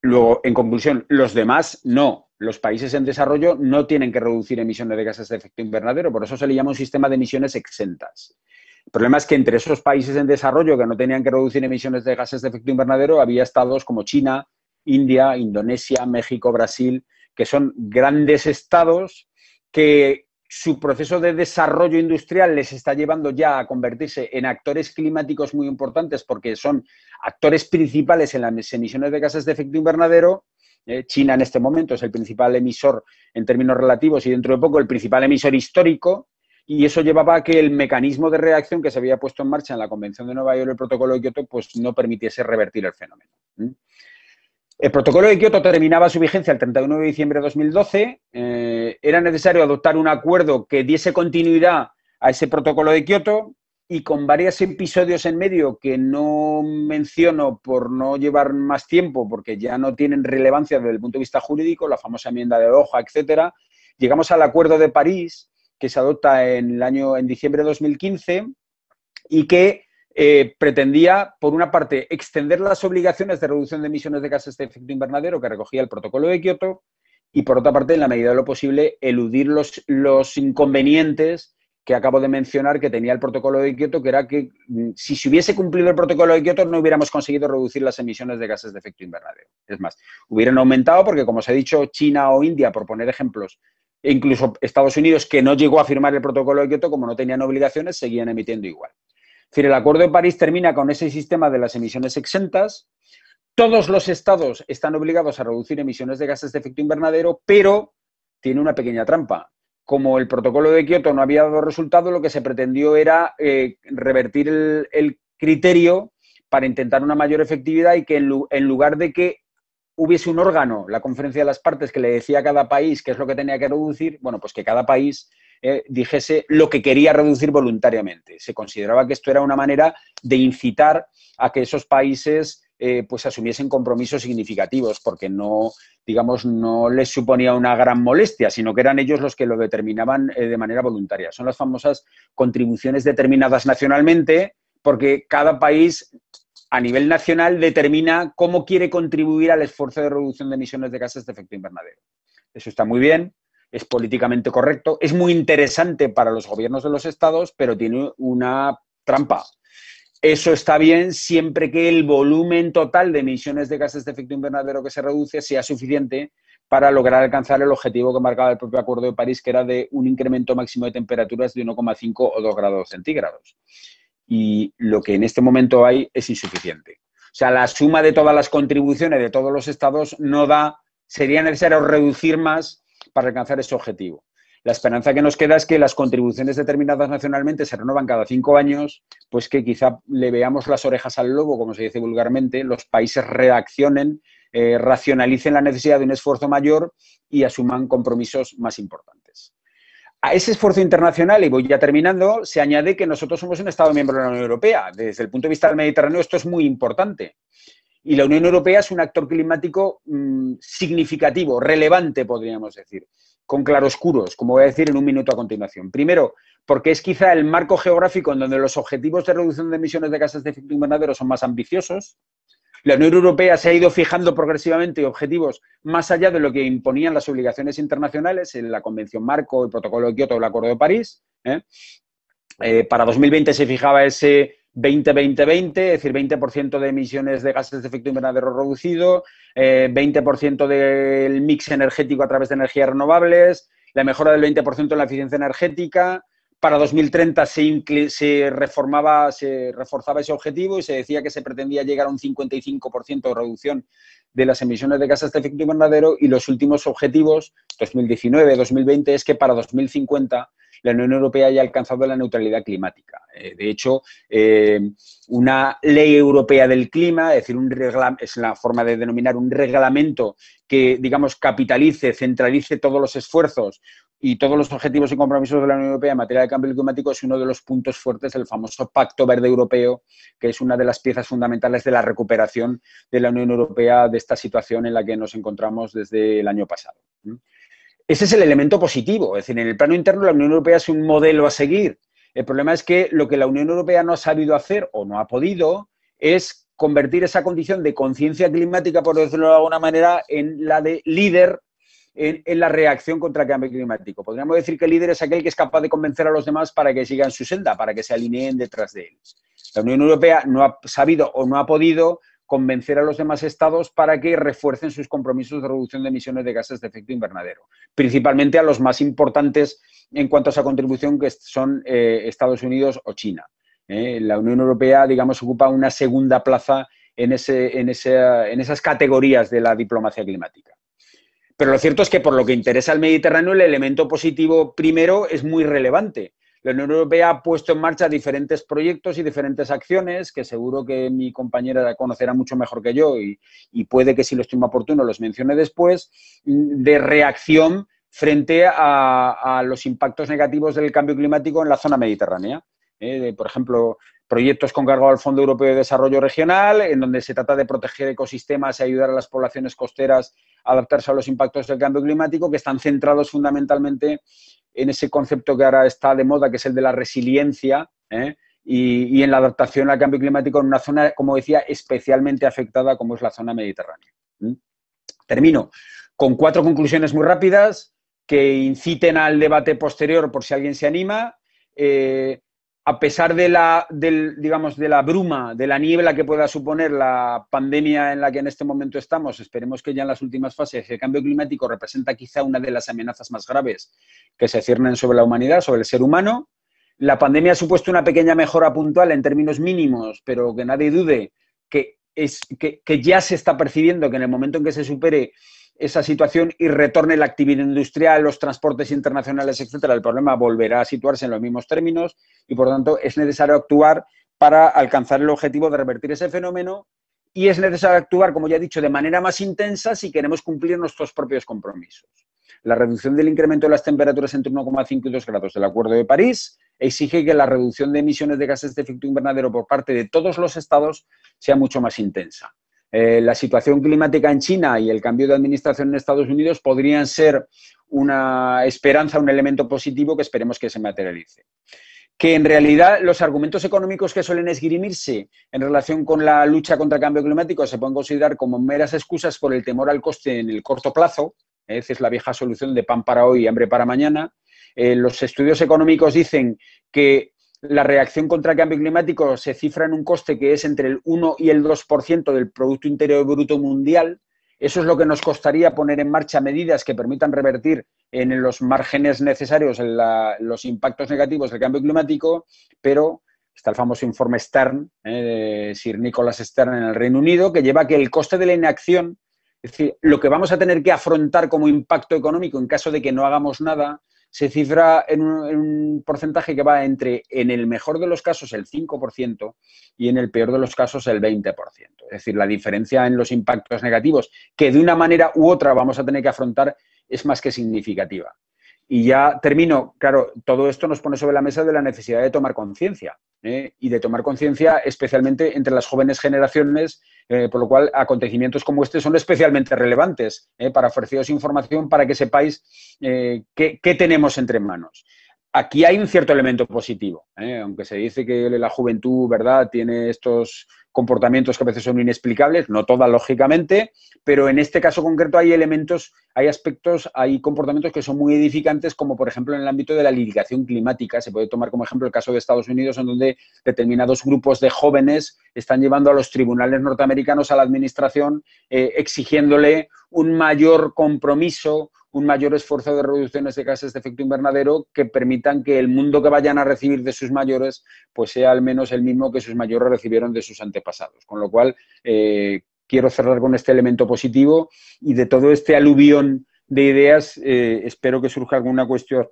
[0.04, 2.30] Luego, en conclusión, los demás no.
[2.40, 6.24] Los países en desarrollo no tienen que reducir emisiones de gases de efecto invernadero, por
[6.24, 8.36] eso se le llama un sistema de emisiones exentas.
[8.84, 12.04] El problema es que entre esos países en desarrollo que no tenían que reducir emisiones
[12.04, 14.48] de gases de efecto invernadero había estados como China,
[14.86, 19.30] India, Indonesia, México, Brasil, que son grandes estados
[19.72, 25.54] que su proceso de desarrollo industrial les está llevando ya a convertirse en actores climáticos
[25.54, 26.86] muy importantes porque son
[27.22, 30.44] actores principales en las emisiones de gases de efecto invernadero.
[30.86, 34.60] Eh, China en este momento es el principal emisor en términos relativos y dentro de
[34.60, 36.28] poco el principal emisor histórico.
[36.66, 39.74] y eso llevaba a que el mecanismo de reacción que se había puesto en marcha
[39.74, 42.94] en la Convención de Nueva York, el protocolo de Kioto, pues no permitiese revertir el
[42.94, 43.32] fenómeno.
[44.82, 48.22] El protocolo de Kioto terminaba su vigencia el 31 de diciembre de 2012.
[48.34, 51.90] Eh, era necesario adoptar un acuerdo que diese continuidad
[52.20, 53.54] a ese protocolo de Kioto
[53.88, 59.56] y con varios episodios en medio que no menciono por no llevar más tiempo, porque
[59.56, 63.02] ya no tienen relevancia desde el punto de vista jurídico, la famosa enmienda de hoja,
[63.02, 63.54] etcétera,
[64.00, 68.48] llegamos al Acuerdo de París, que se adopta en el año en diciembre de 2015
[69.30, 69.84] y que
[70.14, 74.66] eh, pretendía, por una parte, extender las obligaciones de reducción de emisiones de gases de
[74.66, 76.84] efecto invernadero que recogía el protocolo de Kioto
[77.32, 81.96] y, por otra parte, en la medida de lo posible, eludir los, los inconvenientes que
[81.96, 85.30] acabo de mencionar que tenía el protocolo de Kioto, que era que mm, si se
[85.30, 88.80] hubiese cumplido el protocolo de Kioto no hubiéramos conseguido reducir las emisiones de gases de
[88.80, 89.48] efecto invernadero.
[89.66, 89.98] Es más,
[90.28, 93.60] hubieran aumentado porque, como os he dicho, China o India, por poner ejemplos,
[94.04, 97.16] e incluso Estados Unidos, que no llegó a firmar el protocolo de Kioto, como no
[97.16, 98.92] tenían obligaciones, seguían emitiendo igual.
[99.52, 102.90] Decir, el Acuerdo de París termina con ese sistema de las emisiones exentas.
[103.54, 107.94] Todos los estados están obligados a reducir emisiones de gases de efecto invernadero, pero
[108.40, 109.52] tiene una pequeña trampa
[109.92, 113.78] como el protocolo de Kioto no había dado resultado, lo que se pretendió era eh,
[113.84, 116.14] revertir el, criterio
[116.48, 119.40] para intentar una mayor efectividad y que en, lugar de que
[119.96, 123.12] hubiese un órgano, la conferencia de las partes, que le decía a cada país qué
[123.12, 125.32] es lo que tenía que reducir, bueno, pues que cada país
[125.62, 128.38] eh, dijese lo que quería reducir voluntariamente.
[128.40, 131.06] Se consideraba que esto era una manera de incitar
[131.38, 135.72] a que esos países eh, pues asumiesen compromisos significativos, porque no,
[136.04, 140.32] digamos, no les suponía una gran molestia, sino que eran ellos los que lo determinaban
[140.36, 141.32] eh, de manera voluntaria.
[141.32, 146.10] Son las famosas contribuciones determinadas nacionalmente, porque cada país
[146.72, 151.24] a nivel nacional determina cómo quiere contribuir al esfuerzo de reducción de emisiones de gases
[151.24, 152.02] de efecto invernadero.
[152.52, 153.32] Eso está muy bien,
[153.72, 158.78] es políticamente correcto, es muy interesante para los gobiernos de los estados, pero tiene una
[159.04, 159.46] trampa.
[160.22, 164.84] Eso está bien siempre que el volumen total de emisiones de gases de efecto invernadero
[164.84, 166.32] que se reduce sea suficiente
[166.68, 169.90] para lograr alcanzar el objetivo que marcaba el propio Acuerdo de París, que era de
[169.92, 173.58] un incremento máximo de temperaturas de 1,5 o 2 grados centígrados.
[174.28, 177.00] Y lo que en este momento hay es insuficiente.
[177.26, 181.42] O sea, la suma de todas las contribuciones de todos los estados no da, sería
[181.42, 184.24] necesario reducir más para alcanzar ese objetivo.
[184.64, 188.58] La esperanza que nos queda es que las contribuciones determinadas nacionalmente se renovan cada cinco
[188.58, 192.86] años, pues que quizá le veamos las orejas al lobo, como se dice vulgarmente, los
[192.86, 194.22] países reaccionen,
[194.54, 196.94] eh, racionalicen la necesidad de un esfuerzo mayor
[197.28, 199.56] y asuman compromisos más importantes.
[200.22, 203.92] A ese esfuerzo internacional, y voy ya terminando, se añade que nosotros somos un Estado
[203.92, 204.92] miembro de la Unión Europea.
[204.96, 207.38] Desde el punto de vista del Mediterráneo esto es muy importante.
[208.04, 213.08] Y la Unión Europea es un actor climático mm, significativo, relevante, podríamos decir
[213.52, 215.92] con claroscuros, como voy a decir en un minuto a continuación.
[215.92, 216.36] Primero,
[216.66, 220.20] porque es quizá el marco geográfico en donde los objetivos de reducción de emisiones de
[220.20, 222.16] gases de efecto invernadero son más ambiciosos.
[222.84, 227.14] La Unión Europea se ha ido fijando progresivamente objetivos más allá de lo que imponían
[227.14, 230.78] las obligaciones internacionales en la Convención Marco, el Protocolo de Kioto o el Acuerdo de
[230.78, 231.22] París.
[231.44, 231.62] ¿eh?
[232.62, 237.88] Eh, para 2020 se fijaba ese 20-20-20, es decir, 20% de emisiones de gases de
[237.88, 239.24] efecto invernadero reducido,
[239.56, 244.98] 20% eh, del mix energético a través de energías renovables, la mejora del 20% en
[244.98, 246.26] la eficiencia energética.
[246.60, 251.84] Para 2030 se, se, reformaba, se reforzaba ese objetivo y se decía que se pretendía
[251.84, 253.86] llegar a un 55% de reducción
[254.34, 259.36] de las emisiones de gases de efecto invernadero y los últimos objetivos, 2019-2020, es que
[259.36, 260.50] para 2050
[260.84, 263.22] la Unión Europea haya alcanzado la neutralidad climática.
[263.34, 264.80] Eh, de hecho, eh,
[265.30, 267.72] una ley europea del clima, es decir, un
[268.20, 270.36] es la forma de denominar un reglamento
[270.68, 273.82] que, digamos, capitalice, centralice todos los esfuerzos
[274.24, 277.12] y todos los objetivos y compromisos de la Unión Europea en materia de cambio climático
[277.12, 280.04] es uno de los puntos fuertes del famoso Pacto Verde Europeo,
[280.40, 284.18] que es una de las piezas fundamentales de la recuperación de la Unión Europea de
[284.18, 287.00] esta situación en la que nos encontramos desde el año pasado.
[288.12, 289.38] Ese es el elemento positivo.
[289.38, 291.98] Es decir, en el plano interno la Unión Europea es un modelo a seguir.
[292.34, 295.18] El problema es que lo que la Unión Europea no ha sabido hacer o no
[295.18, 295.88] ha podido
[296.20, 301.02] es convertir esa condición de conciencia climática, por decirlo de alguna manera, en la de
[301.06, 301.62] líder
[302.14, 304.26] en, la reacción contra el cambio climático.
[304.26, 306.74] Podríamos decir que el líder es aquel que es capaz de convencer a los demás
[306.74, 309.18] para que sigan su senda, para que se alineen detrás de él.
[309.74, 312.20] La Unión Europea no ha sabido o no ha podido
[312.52, 316.52] convencer a los demás estados para que refuercen sus compromisos de reducción de emisiones de
[316.52, 317.62] gases de efecto invernadero,
[317.96, 323.00] principalmente a los más importantes en cuanto a esa contribución, que son eh, Estados Unidos
[323.06, 323.46] o China.
[323.88, 329.50] Eh, la Unión Europea, digamos, ocupa una segunda plaza en, ese, en, en esas categorías
[329.50, 330.74] de la diplomacia climática.
[331.56, 335.26] Pero lo cierto es que por lo que interesa al Mediterráneo, el elemento positivo primero
[335.30, 336.34] es muy relevante.
[336.64, 341.10] La Unión Europea ha puesto en marcha diferentes proyectos y diferentes acciones que seguro que
[341.10, 343.40] mi compañera conocerá mucho mejor que yo y,
[343.86, 346.12] puede que si lo estimo oportuno los mencione después,
[346.44, 352.64] de reacción frente a, los impactos negativos del cambio climático en la zona mediterránea.
[353.00, 353.34] ¿eh?
[353.36, 353.98] por ejemplo,
[354.28, 358.10] proyectos con cargo al Fondo Europeo de Desarrollo Regional, en donde se trata de proteger
[358.10, 362.52] ecosistemas y ayudar a las poblaciones costeras a adaptarse a los impactos del cambio climático,
[362.52, 364.22] que están centrados fundamentalmente
[364.74, 368.36] en ese concepto que ahora está de moda, que es el de la resiliencia, ¿eh?
[368.64, 373.16] y, en la adaptación al cambio climático en una zona, como decía, especialmente afectada como
[373.16, 374.10] es la zona mediterránea.
[375.28, 375.72] Termino
[376.16, 377.96] con cuatro conclusiones muy rápidas
[378.28, 381.36] que inciten al debate posterior por si alguien se anima.
[381.76, 382.42] Eh,
[382.84, 387.46] a pesar de la, digamos, de la bruma, de la niebla que pueda suponer la
[387.50, 390.90] pandemia en la que en este momento estamos, esperemos que ya en las últimas fases
[390.90, 393.92] el cambio climático representa quizá una de las amenazas más graves
[394.36, 396.50] que se ciernen sobre la humanidad, sobre el ser humano.
[396.98, 401.34] La pandemia ha supuesto una pequeña mejora puntual en términos mínimos, pero que nadie dude
[401.70, 405.34] que, es, que ya se está percibiendo que en el momento en que se supere
[405.82, 410.86] esa situación y retorne la actividad industrial, los transportes internacionales, etcétera, el problema volverá a
[410.86, 412.16] situarse en los mismos términos
[412.48, 414.06] y, por tanto, es necesario actuar
[414.38, 416.88] para alcanzar el objetivo de revertir ese fenómeno
[417.34, 420.78] y es necesario actuar, como ya he dicho, de manera más intensa si queremos cumplir
[420.78, 422.10] nuestros propios compromisos.
[422.62, 426.06] La reducción del incremento de las temperaturas entre 1,5 y 2 grados del Acuerdo de
[426.06, 430.08] París exige que la reducción de emisiones de gases de efecto invernadero por parte de
[430.08, 431.08] todos los estados
[431.40, 432.54] sea mucho más intensa.
[432.92, 437.08] Eh, la situación climática en China y el cambio de administración en Estados Unidos podrían
[437.08, 437.48] ser
[437.88, 441.46] una esperanza, un elemento positivo que esperemos que se materialice.
[442.18, 446.98] Que en realidad los argumentos económicos que suelen esgrimirse en relación con la lucha contra
[446.98, 450.50] el cambio climático se pueden considerar como meras excusas por el temor al coste en
[450.50, 451.36] el corto plazo,
[451.68, 454.34] esa es la vieja solución de pan para hoy y hambre para mañana.
[454.76, 456.58] Eh, los estudios económicos dicen
[456.92, 460.88] que la reacción contra el cambio climático se cifra en un coste que es entre
[460.88, 464.20] el 1 y el 2% del Producto Interior Bruto Mundial.
[464.60, 468.62] Eso es lo que nos costaría poner en marcha medidas que permitan revertir en los
[468.62, 469.80] márgenes necesarios
[470.40, 472.46] los impactos negativos del cambio climático,
[472.80, 473.24] pero
[473.56, 477.64] está el famoso informe Stern, eh, de Sir Nicholas Stern en el Reino Unido, que
[477.64, 479.18] lleva a que el coste de la inacción,
[479.62, 483.02] es decir, lo que vamos a tener que afrontar como impacto económico en caso de
[483.02, 488.00] que no hagamos nada, se cifra en un, porcentaje que va entre, en el mejor
[488.00, 489.56] de los casos, el 5%
[489.98, 491.54] y en el peor de los casos, el 20%.
[492.06, 496.00] Es decir, la diferencia en los impactos negativos que de una manera u otra vamos
[496.00, 496.76] a tener que afrontar
[497.08, 498.34] es más que significativa.
[498.94, 502.30] Y ya termino, claro, todo esto nos pone sobre la mesa de la necesidad de
[502.30, 503.72] tomar conciencia ¿eh?
[503.80, 508.84] y de tomar conciencia especialmente entre las jóvenes generaciones, eh, por lo cual acontecimientos como
[508.84, 510.72] este son especialmente relevantes ¿eh?
[510.72, 513.46] para ofreceros información para que sepáis qué,
[513.82, 515.06] qué tenemos entre manos
[515.54, 520.68] aquí hay un cierto elemento positivo, aunque se dice que la juventud, ¿verdad?, tiene estos
[520.92, 523.92] comportamientos que a veces son inexplicables, no todas lógicamente,
[524.24, 528.94] pero en este caso concreto hay elementos, hay aspectos, hay comportamientos que son muy edificantes,
[528.94, 531.22] como por ejemplo en el ámbito de la litigación climática.
[531.22, 534.70] Se puede tomar como ejemplo el caso de Estados Unidos, en donde determinados grupos de
[534.70, 541.92] jóvenes están llevando a los tribunales norteamericanos a la administración eh, exigiéndole un mayor compromiso,
[542.12, 546.22] un mayor esfuerzo de reducciones de gases de efecto invernadero que permitan que el mundo
[546.22, 549.56] que vayan a recibir de sus mayores pues sea al menos el mismo que sus
[549.56, 551.26] mayores recibieron de sus antepasados.
[551.26, 554.70] Con lo cual, eh, quiero cerrar con este elemento positivo
[555.00, 559.30] y de todo este aluvión de ideas eh, espero que surja alguna cuestión,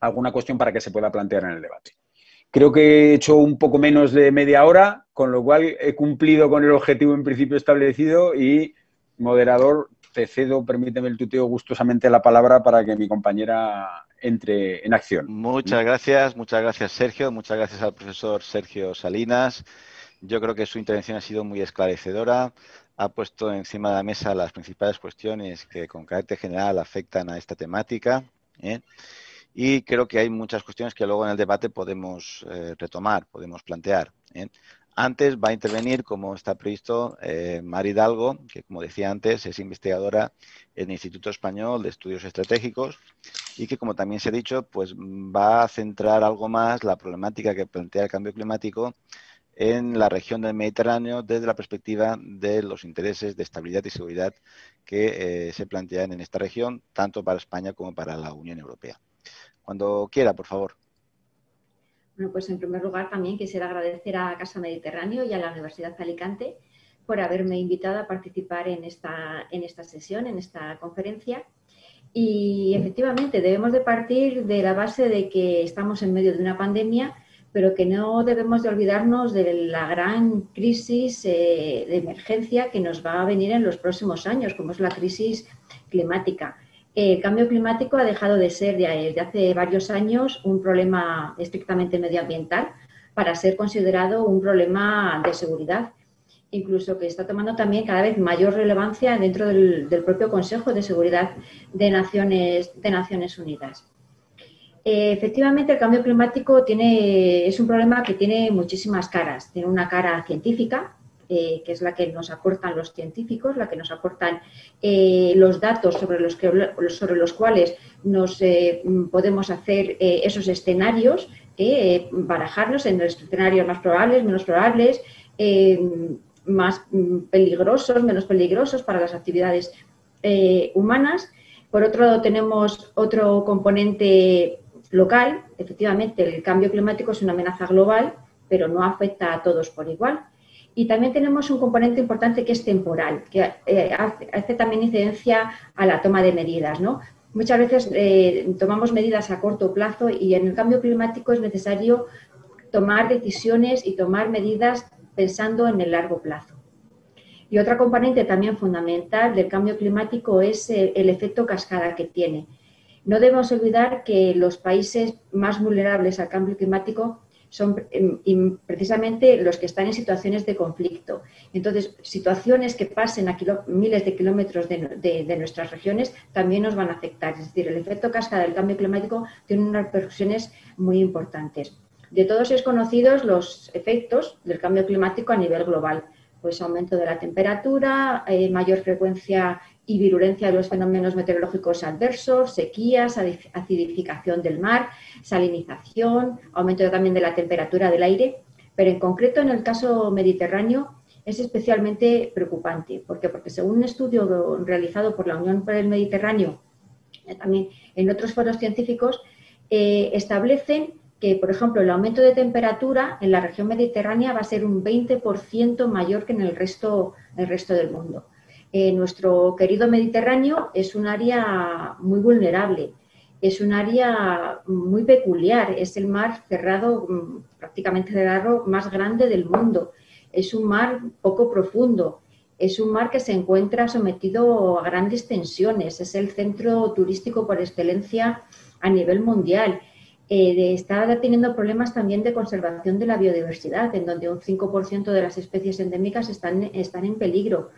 [0.00, 1.92] alguna cuestión para que se pueda plantear en el debate.
[2.52, 6.48] Creo que he hecho un poco menos de media hora, con lo cual he cumplido
[6.48, 8.74] con el objetivo en principio establecido y,
[9.18, 14.94] moderador, te cedo, permíteme el tuteo gustosamente la palabra para que mi compañera entre en
[14.94, 15.26] acción.
[15.28, 19.64] Muchas gracias, muchas gracias Sergio, muchas gracias al profesor Sergio Salinas.
[20.20, 22.52] Yo creo que su intervención ha sido muy esclarecedora,
[22.96, 27.38] ha puesto encima de la mesa las principales cuestiones que con carácter general afectan a
[27.38, 28.22] esta temática.
[28.60, 28.80] ¿eh?
[29.54, 33.62] Y creo que hay muchas cuestiones que luego en el debate podemos eh, retomar, podemos
[33.62, 34.12] plantear.
[34.34, 34.48] ¿eh?
[35.02, 39.58] Antes va a intervenir, como está previsto, eh, Mari Hidalgo, que como decía antes es
[39.58, 40.34] investigadora
[40.74, 42.98] en el Instituto Español de Estudios Estratégicos
[43.56, 47.54] y que, como también se ha dicho, pues va a centrar algo más la problemática
[47.54, 48.94] que plantea el cambio climático
[49.54, 54.34] en la región del Mediterráneo desde la perspectiva de los intereses de estabilidad y seguridad
[54.84, 59.00] que eh, se plantean en esta región, tanto para España como para la Unión Europea.
[59.62, 60.76] Cuando quiera, por favor.
[62.20, 65.96] Bueno, pues en primer lugar también quisiera agradecer a Casa Mediterráneo y a la Universidad
[65.96, 66.58] de Alicante
[67.06, 71.44] por haberme invitado a participar en esta, en esta sesión, en esta conferencia.
[72.12, 76.58] Y efectivamente debemos de partir de la base de que estamos en medio de una
[76.58, 77.14] pandemia,
[77.52, 83.02] pero que no debemos de olvidarnos de la gran crisis eh, de emergencia que nos
[83.02, 85.48] va a venir en los próximos años, como es la crisis
[85.88, 86.58] climática.
[86.94, 92.72] El cambio climático ha dejado de ser desde hace varios años un problema estrictamente medioambiental
[93.14, 95.92] para ser considerado un problema de seguridad
[96.50, 101.30] incluso que está tomando también cada vez mayor relevancia dentro del, propio Consejo de Seguridad
[101.72, 103.86] de Naciones, de Naciones Unidas.
[104.84, 109.52] Eh, efectivamente, el cambio climático tiene, es un problema que tiene muchísimas caras.
[109.52, 110.96] Tiene una cara científica,
[111.30, 114.42] eh, que es la que nos aportan los científicos, la que nos aportan
[114.82, 116.50] eh, los datos sobre los, que,
[116.88, 118.42] sobre los cuales nos
[119.10, 121.28] podemos hacer esos escenarios,
[122.10, 125.00] barajarlos en los escenarios más probables, menos probables,
[126.44, 129.72] más mm, peligrosos, menos peligrosos para las actividades
[130.22, 131.30] eh, humanas.
[131.70, 135.44] Por otro lado, tenemos otro componente local.
[135.58, 138.14] Efectivamente, el cambio climático es una amenaza global,
[138.48, 140.24] pero no afecta a todos por igual.
[140.80, 143.94] Y también tenemos un componente importante que es temporal, que eh,
[144.32, 146.80] hace, también incidencia a la toma de medidas.
[147.34, 152.06] Muchas veces eh, tomamos medidas a corto plazo y en el cambio climático es necesario
[152.72, 156.54] tomar decisiones y tomar medidas pensando en el largo plazo.
[157.50, 162.46] Y otra componente también fundamental del cambio climático es eh, el, efecto cascada que tiene.
[163.04, 169.58] No debemos olvidar que los países más vulnerables al cambio climático son em, precisamente los
[169.58, 171.22] que están en situaciones de conflicto.
[171.52, 173.36] Entonces, situaciones que pasen a
[173.66, 177.34] miles de kilómetros de, nuestras regiones también nos van a afectar.
[177.34, 181.76] Es decir, el efecto cascada del cambio climático tiene unas repercusiones muy importantes.
[182.10, 186.04] De todos es conocidos los efectos del cambio climático a nivel global,
[186.40, 192.54] pues aumento de la temperatura, eh, mayor frecuencia y virulencia de los fenómenos meteorológicos adversos,
[192.54, 193.18] sequías,
[193.52, 194.90] acidificación del mar,
[195.22, 198.42] salinización, aumento también de la temperatura del aire,
[198.76, 203.02] pero en concreto en el caso mediterráneo es especialmente preocupante.
[203.06, 203.28] ¿Por qué?
[203.28, 206.60] Porque según un estudio realizado por la Unión por el Mediterráneo,
[207.38, 209.20] también en otros foros científicos,
[209.70, 214.44] eh, establecen que, por ejemplo, el aumento de temperatura en la región mediterránea va a
[214.44, 218.24] ser un 20% mayor que en el resto, el resto del mundo.
[218.72, 222.92] Eh, nuestro querido Mediterráneo es un área muy vulnerable,
[223.40, 229.44] es un área muy peculiar, es el mar cerrado, mm, prácticamente cerrado, más grande del
[229.46, 229.92] mundo,
[230.32, 232.20] es un mar poco profundo,
[232.58, 237.60] es un mar que se encuentra sometido a grandes tensiones, es el centro turístico por
[237.60, 238.44] excelencia
[238.80, 239.80] a nivel mundial
[240.32, 245.22] eh, está teniendo problemas también de conservación de la biodiversidad, en donde un 5% de
[245.22, 247.70] las especies endémicas están, están en peligro.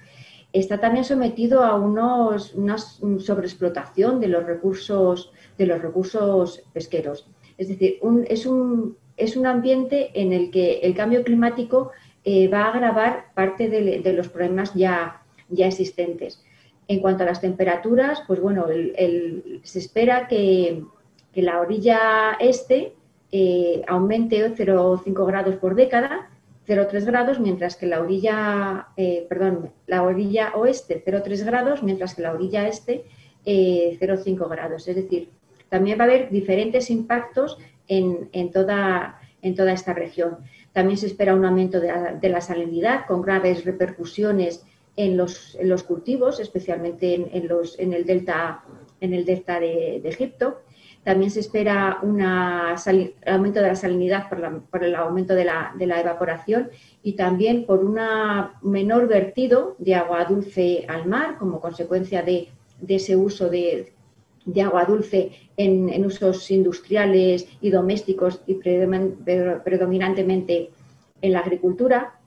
[0.52, 7.26] Está también sometido a una sobreexplotación de los recursos, de los recursos pesqueros.
[7.56, 11.90] Es decir, es, un, es un ambiente en el que el cambio climático
[12.24, 16.42] eh, va a agravar parte de, los problemas ya, ya existentes.
[16.86, 18.66] En cuanto a las temperaturas, pues bueno,
[19.62, 20.84] se espera que,
[21.32, 22.94] que la orilla este
[23.30, 26.28] eh, aumente 0,5 grados por década,
[26.66, 32.22] 0,3 grados, mientras que la orilla, eh, perdón, la orilla oeste 0,3 grados, mientras que
[32.22, 33.04] la orilla este
[33.44, 34.86] 0,5 eh, grados.
[34.86, 35.30] Es decir,
[35.68, 40.38] también va a haber diferentes impactos en, toda, en toda esta región.
[40.72, 44.64] También se espera un aumento de la, salinidad con graves repercusiones
[44.96, 48.62] en los, en los cultivos, especialmente en, los, en el delta,
[49.00, 50.60] en el delta de Egipto.
[51.04, 54.28] También se espera un aumento de la salinidad
[54.70, 56.70] por, el aumento de la, evaporación
[57.02, 57.98] y también por un
[58.62, 62.50] menor vertido de agua dulce al mar como consecuencia de,
[62.86, 63.92] ese uso de,
[64.64, 70.70] agua dulce en, usos industriales y domésticos y predominantemente
[71.20, 72.20] en la agricultura.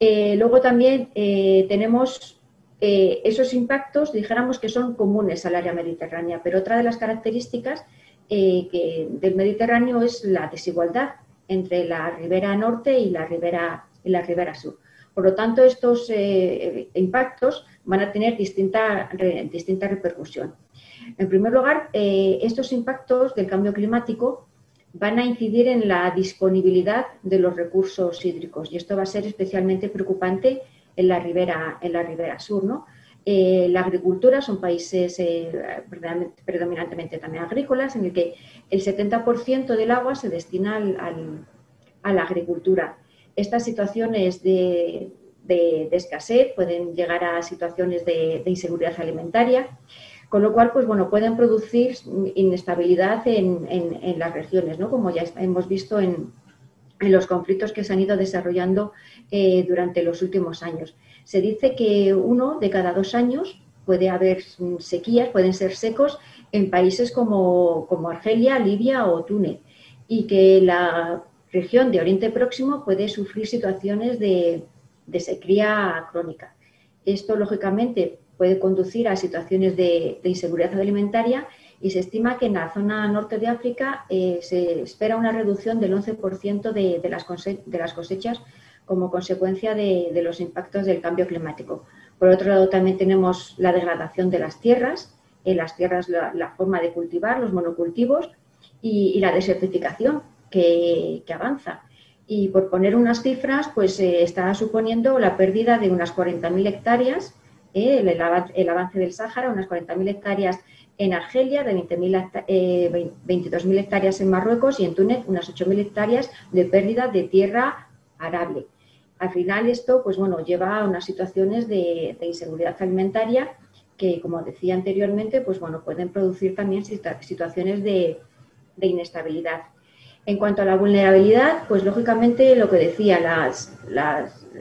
[0.00, 2.42] Eh, luego también eh, tenemos
[2.84, 7.84] eh, esos impactos, dijéramos que son comunes al área mediterránea, pero otra de las características
[8.28, 11.14] eh, del Mediterráneo es la desigualdad
[11.48, 14.78] entre la ribera norte y la ribera, y la ribera sur.
[15.14, 19.10] Por lo tanto, estos eh, impactos van a tener distinta,
[19.50, 20.54] distinta repercusión.
[21.18, 24.46] En primer lugar, eh, estos impactos del cambio climático
[24.94, 29.26] van a incidir en la disponibilidad de los recursos hídricos y esto va a ser
[29.26, 30.62] especialmente preocupante
[30.96, 32.86] en la ribera, en la ribera sur, ¿no?
[33.24, 35.84] Eh, la agricultura son países eh,
[36.44, 38.34] predominantemente también agrícolas, en el que
[38.68, 40.76] el 70% del agua se destina
[42.02, 42.98] a la agricultura.
[43.36, 45.12] Estas situaciones de,
[45.92, 49.78] escasez pueden llegar a situaciones de, inseguridad alimentaria.
[50.28, 51.94] con lo cual, pues bueno, pueden producir
[52.34, 54.90] inestabilidad en, las regiones, ¿no?
[54.90, 56.32] Como ya hemos visto en,
[57.00, 58.92] los conflictos que se han ido desarrollando
[59.30, 60.94] eh, durante los últimos años.
[61.24, 64.42] Se dice que uno de cada dos años puede haber
[64.78, 66.18] sequías, pueden ser secos
[66.52, 69.58] en países como, Argelia, Libia o Túnez,
[70.08, 74.64] y que la región de Oriente Próximo puede sufrir situaciones de,
[75.06, 76.54] de sequía crónica.
[77.04, 81.46] Esto, lógicamente, puede conducir a situaciones de, inseguridad alimentaria
[81.80, 85.78] y se estima que en la zona norte de África eh, se espera una reducción
[85.78, 87.00] del 11% de,
[87.78, 88.40] las cosechas
[88.92, 91.86] como consecuencia de, los impactos del cambio climático.
[92.18, 95.16] Por otro lado, también tenemos la degradación de las tierras,
[95.46, 98.30] en las tierras la, forma de cultivar, los monocultivos
[98.82, 100.20] y, la desertificación
[100.50, 101.84] que, avanza.
[102.26, 107.34] Y por poner unas cifras, pues se está suponiendo la pérdida de unas 40.000 hectáreas
[107.72, 110.60] el, el, avance del Sáhara, unas 40.000 hectáreas
[110.98, 116.66] en Argelia, de 22.000 eh, hectáreas en Marruecos y en Túnez unas 8.000 hectáreas de
[116.66, 117.88] pérdida de tierra
[118.18, 118.66] arable.
[119.22, 123.52] Al final esto, pues bueno, lleva a unas situaciones de, inseguridad alimentaria
[123.96, 128.18] que, como decía anteriormente, pues bueno, pueden producir también situaciones de
[128.80, 129.62] inestabilidad.
[130.26, 133.76] En cuanto a la vulnerabilidad, pues lógicamente lo que decía, las,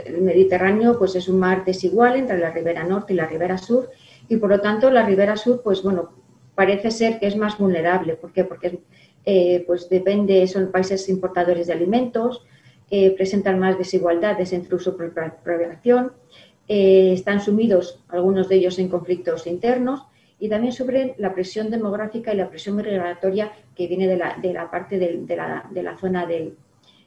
[0.05, 3.89] el Mediterráneo pues es un mar desigual entre la ribera norte y la ribera sur
[4.27, 6.13] y por lo tanto la ribera sur pues bueno,
[6.55, 8.15] parece ser que es más vulnerable.
[8.15, 8.43] ¿Por qué?
[8.43, 8.79] Porque
[9.25, 12.43] eh, pues depende, son países importadores de alimentos,
[12.93, 15.09] eh, presentan más desigualdades entre uso y
[15.43, 16.11] propagación,
[16.67, 20.03] eh, están sumidos algunos de ellos en conflictos internos
[20.39, 24.51] y también sobre la presión demográfica y la presión migratoria que viene de la, de
[24.51, 26.57] la parte de, la, de, la, zona del,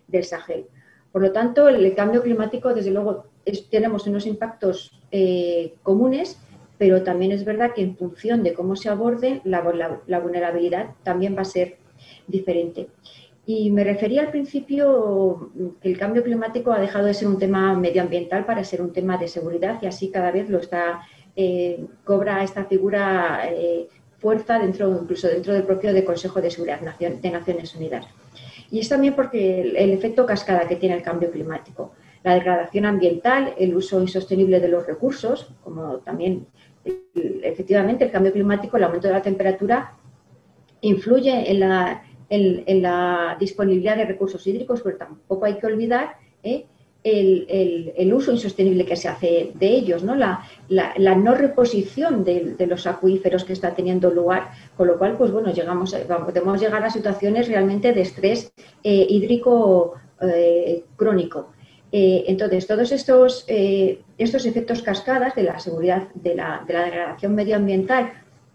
[0.09, 0.65] del, Sahel.
[1.13, 3.27] Por lo tanto, el, cambio climático, desde luego,
[3.71, 6.41] tenemos unos impactos eh, comunes,
[6.79, 11.43] pero también es verdad que en función de cómo se aborde, la vulnerabilidad también va
[11.43, 11.77] a ser
[12.27, 12.89] diferente.
[13.47, 17.75] Y me refería al principio que el cambio climático ha dejado de ser un tema
[17.75, 21.03] medioambiental para ser un tema de seguridad y así cada vez lo está
[21.37, 23.89] eh, cobra esta figura eh,
[24.19, 28.07] fuerza dentro, incluso dentro del propio Consejo de Seguridad de Naciones Unidas.
[28.71, 31.93] Y es también porque el, efecto cascada que tiene el cambio climático,
[32.23, 36.47] la degradación ambiental, el uso insostenible de los recursos, como también
[37.43, 39.93] efectivamente el cambio climático, el aumento de la temperatura,
[40.81, 42.03] influye en la,
[42.35, 46.67] en la disponibilidad de recursos hídricos, pero tampoco hay que olvidar ¿eh?
[47.05, 50.15] el, uso insostenible que se hace de ellos, ¿no?
[50.15, 50.45] la,
[51.17, 55.95] no reposición de, los acuíferos que está teniendo lugar, con lo cual, pues bueno, llegamos,
[56.25, 61.51] podemos llegar a situaciones realmente de estrés eh, hídrico eh, crónico.
[61.97, 68.11] Entonces, todos estos, estos efectos cascadas de la seguridad, de la degradación medioambiental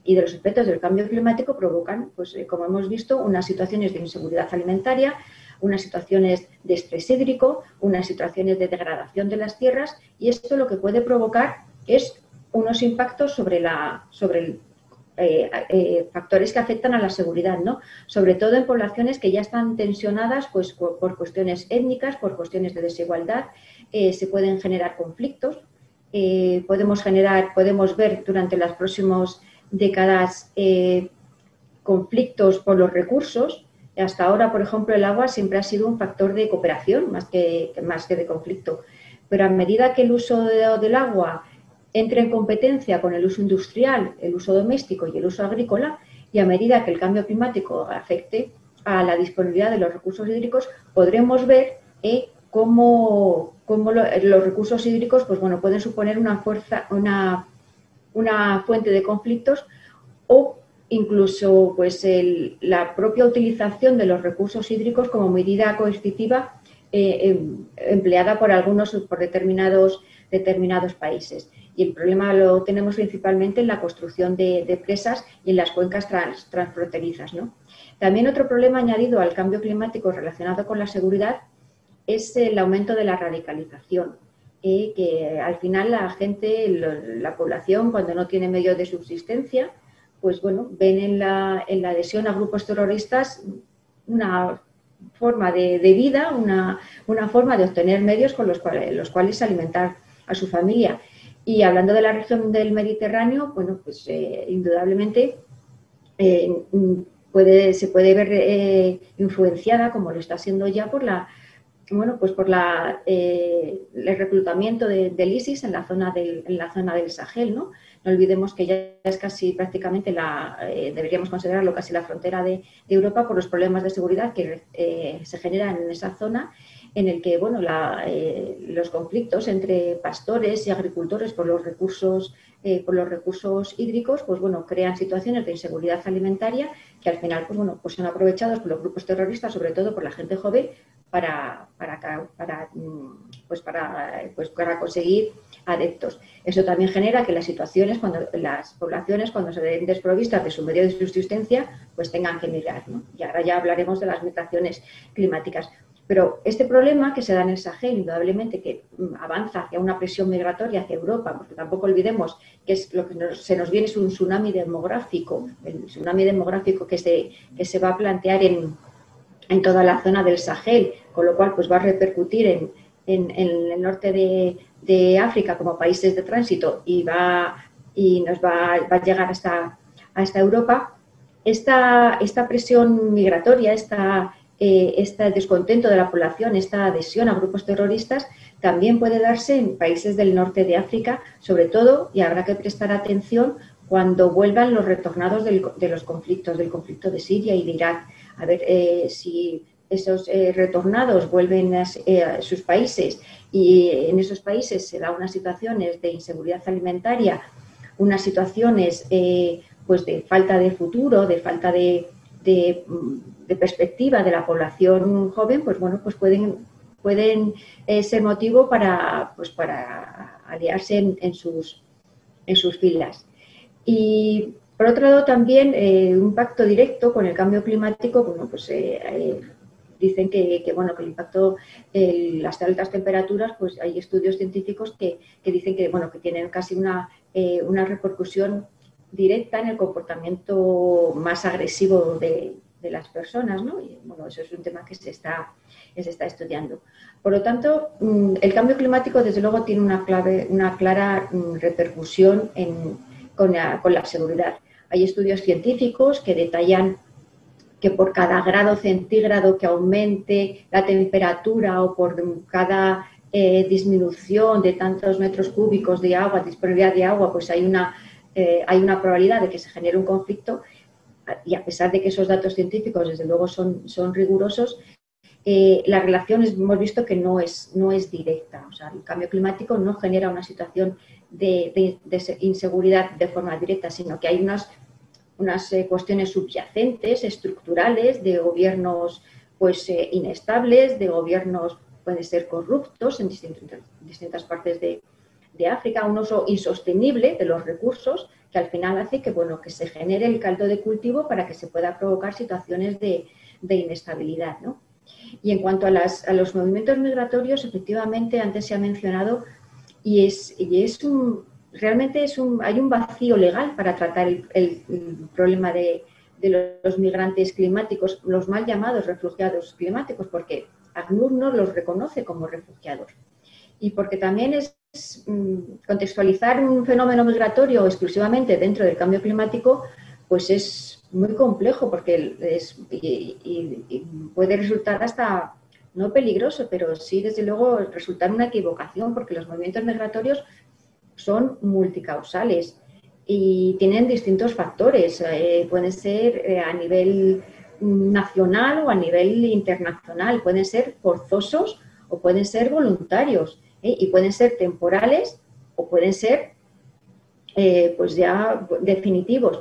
[0.10, 4.00] y de los efectos del cambio climático provocan, pues, como hemos visto, unas situaciones de
[4.00, 5.14] inseguridad alimentaria,
[5.62, 10.66] unas situaciones de estrés hídrico, unas situaciones de degradación de las tierras y esto lo
[10.66, 14.58] que puede provocar es unos impactos sobre, la, sobre
[15.16, 17.80] eh, eh, factores que afectan a la seguridad, ¿no?
[18.08, 22.82] Sobre todo en poblaciones que ya están tensionadas pues, por, cuestiones étnicas, por cuestiones de
[22.82, 23.46] desigualdad,
[23.92, 25.60] eh, se pueden generar conflictos,
[26.66, 29.42] podemos generar, podemos ver durante las próximas
[29.72, 30.52] décadas
[31.84, 33.66] conflictos por los recursos,
[33.98, 37.74] hasta ahora, por ejemplo, el agua siempre ha sido un factor de cooperación más que,
[37.84, 38.82] más que de conflicto.
[39.28, 41.44] Pero a medida que el uso del agua
[41.94, 46.00] entre en competencia con el uso industrial, el uso doméstico y el uso agrícola,
[46.32, 48.52] y a medida que el cambio climático afecte
[48.86, 55.40] a la disponibilidad de los recursos hídricos, podremos ver eh, cómo, los recursos hídricos pues,
[55.40, 57.48] bueno, pueden suponer una, fuerza, una,
[58.14, 59.66] una fuente de conflictos
[60.28, 60.58] o
[60.90, 62.06] incluso pues
[62.62, 68.92] la propia utilización de los recursos hídricos como medida coercitiva eh, em, empleada por algunos
[69.08, 70.02] por determinados
[70.32, 71.50] determinados países.
[71.76, 76.08] Y el problema lo tenemos principalmente en la construcción de, presas y en las cuencas
[76.50, 77.32] transfronterizas
[78.00, 81.42] también otro problema añadido al cambio climático relacionado con la seguridad
[82.08, 84.18] es el aumento de la radicalización
[84.62, 89.72] que al final la gente la población cuando no tiene medios de subsistencia
[90.22, 93.44] pues bueno, ven en la, en la adhesión a grupos terroristas
[94.08, 94.62] una
[95.14, 96.80] forma de, vida, una,
[97.30, 99.96] forma de obtener medios con los cuales, los cuales alimentar
[100.28, 101.00] a su familia.
[101.46, 105.38] Y hablando de la región del Mediterráneo, bueno, pues eh, indudablemente
[106.18, 106.52] eh,
[107.32, 111.30] puede, se puede ver eh, influenciada, como lo está siendo ya, por la
[111.98, 113.88] bueno, pues por la, el
[114.18, 117.72] reclutamiento del ISIS en la zona del, en la zona del Sahel, ¿no?
[118.04, 122.64] No olvidemos que ya es casi prácticamente la, eh, deberíamos considerarlo casi la frontera de,
[122.88, 126.52] Europa por los problemas de seguridad que eh, se generan en esa zona
[126.96, 127.60] en el que bueno,
[128.06, 134.22] eh, los conflictos entre pastores y agricultores por los recursos eh, por los recursos hídricos,
[134.24, 136.70] pues bueno, crean situaciones de inseguridad alimentaria
[137.00, 140.04] que al final, pues bueno, pues son aprovechados por los grupos terroristas, sobre todo por
[140.04, 140.72] la gente joven,
[141.10, 145.32] para, para, para, mm, pues para, pues para conseguir
[145.66, 146.20] adeptos.
[146.44, 150.64] Eso también genera que las situaciones, cuando las poblaciones, cuando se ven desprovistas de su
[150.64, 152.84] medio de subsistencia, pues tengan que migrar.
[152.90, 153.04] ¿no?
[153.18, 154.84] Y ahora ya hablaremos de las migraciones
[155.14, 155.70] climáticas.
[156.10, 160.00] Pero este problema que se da en el Sahel, indudablemente que mm, avanza hacia una
[160.00, 162.36] presión migratoria hacia Europa, porque tampoco olvidemos
[162.66, 166.98] que es lo que se nos viene es un tsunami demográfico, el tsunami demográfico que
[166.98, 168.76] se, va a plantear en,
[169.50, 172.72] en toda la zona del Sahel, con lo cual pues va a repercutir en,
[173.06, 177.56] en, el norte de, de, África como países de tránsito y va
[177.94, 179.78] y nos va, va a llegar hasta,
[180.16, 180.96] hasta Europa.
[181.46, 187.66] Esta, esta presión migratoria, esta eh, este descontento de la población, esta adhesión a grupos
[187.66, 188.28] terroristas,
[188.60, 192.92] también puede darse en países del norte de África, sobre todo, y habrá que prestar
[192.92, 193.56] atención
[193.88, 198.08] cuando vuelvan los retornados de los conflictos, del conflicto de Siria y de Irak.
[198.36, 201.86] A ver eh, si esos eh, retornados vuelven a,
[202.42, 203.22] sus países
[203.54, 207.42] y en esos países se da unas situaciones de inseguridad alimentaria,
[207.98, 209.06] unas situaciones
[209.88, 212.08] pues de falta de futuro, de falta de,
[212.44, 212.84] de,
[213.60, 216.66] perspectiva de la población joven, pues bueno, pues pueden,
[217.02, 217.54] pueden
[217.88, 221.82] eh, ser motivo para, pues para aliarse en, sus,
[222.46, 223.26] en sus filas.
[223.86, 228.70] Y por otro lado, también eh, un pacto directo con el cambio climático, bueno, pues
[228.70, 229.42] eh,
[230.00, 231.58] dicen que, bueno, que el impacto,
[231.94, 236.76] las altas temperaturas, pues hay estudios científicos que, que, dicen que, bueno, que tienen casi
[236.76, 237.10] una,
[237.64, 238.66] una repercusión
[239.12, 243.82] directa en el comportamiento más agresivo de, las personas, ¿no?
[244.06, 245.52] Bueno, eso es un tema que se está,
[245.94, 246.80] se está estudiando.
[247.22, 251.56] Por lo tanto, mm, el cambio climático, desde luego, tiene una, clave, una clara mm,
[251.56, 252.52] repercusión
[253.36, 254.60] con, la, con la seguridad.
[254.90, 256.98] Hay estudios científicos que detallan
[257.80, 262.16] que por cada grado centígrado que aumente la temperatura o por
[262.48, 267.96] cada eh, disminución de tantos metros cúbicos de agua, disponibilidad de agua, pues hay una
[268.36, 270.62] eh, hay una probabilidad de que se genere un conflicto
[271.46, 274.80] y a pesar de que esos datos científicos desde luego son, son rigurosos,
[275.46, 278.66] eh, la relación hemos visto que no es, no es directa.
[278.68, 280.98] O sea, el cambio climático no genera una situación
[281.30, 282.00] de,
[282.40, 284.70] inseguridad de forma directa, sino que hay unas,
[285.38, 289.24] unas eh, cuestiones subyacentes, estructurales, de gobiernos
[289.60, 295.02] pues, inestables, de gobiernos pueden ser corruptos en distintas partes de,
[295.60, 299.70] de África, un uso insostenible de los recursos que al final hace que, bueno, que
[299.70, 303.28] se genere el caldo de cultivo para que se pueda provocar situaciones de,
[303.70, 304.58] inestabilidad.
[305.44, 309.44] Y en cuanto a, los movimientos migratorios, efectivamente, antes se ha mencionado,
[310.02, 311.44] y es, y es un,
[311.74, 314.84] realmente es un, hay un vacío legal para tratar el,
[315.36, 316.06] problema de,
[316.40, 322.48] de, los migrantes climáticos, los mal llamados refugiados climáticos, porque ACNUR no los reconoce como
[322.48, 323.12] refugiados.
[323.82, 324.79] Y porque también es
[325.86, 329.84] contextualizar un fenómeno migratorio exclusivamente dentro del cambio climático,
[330.28, 332.36] pues es muy complejo porque
[332.90, 335.54] y, puede resultar hasta
[335.94, 340.44] no peligroso, pero sí desde luego resultar una equivocación porque los movimientos migratorios
[341.16, 342.80] son multicausales
[343.26, 345.22] y tienen distintos factores.
[345.22, 347.44] Eh, pueden ser eh, a nivel
[347.82, 353.60] nacional o a nivel internacional, pueden ser forzosos o pueden ser voluntarios.
[353.84, 353.96] ¿Eh?
[354.00, 355.40] y pueden ser temporales
[355.76, 356.52] o pueden ser
[357.56, 359.60] eh, pues ya definitivos.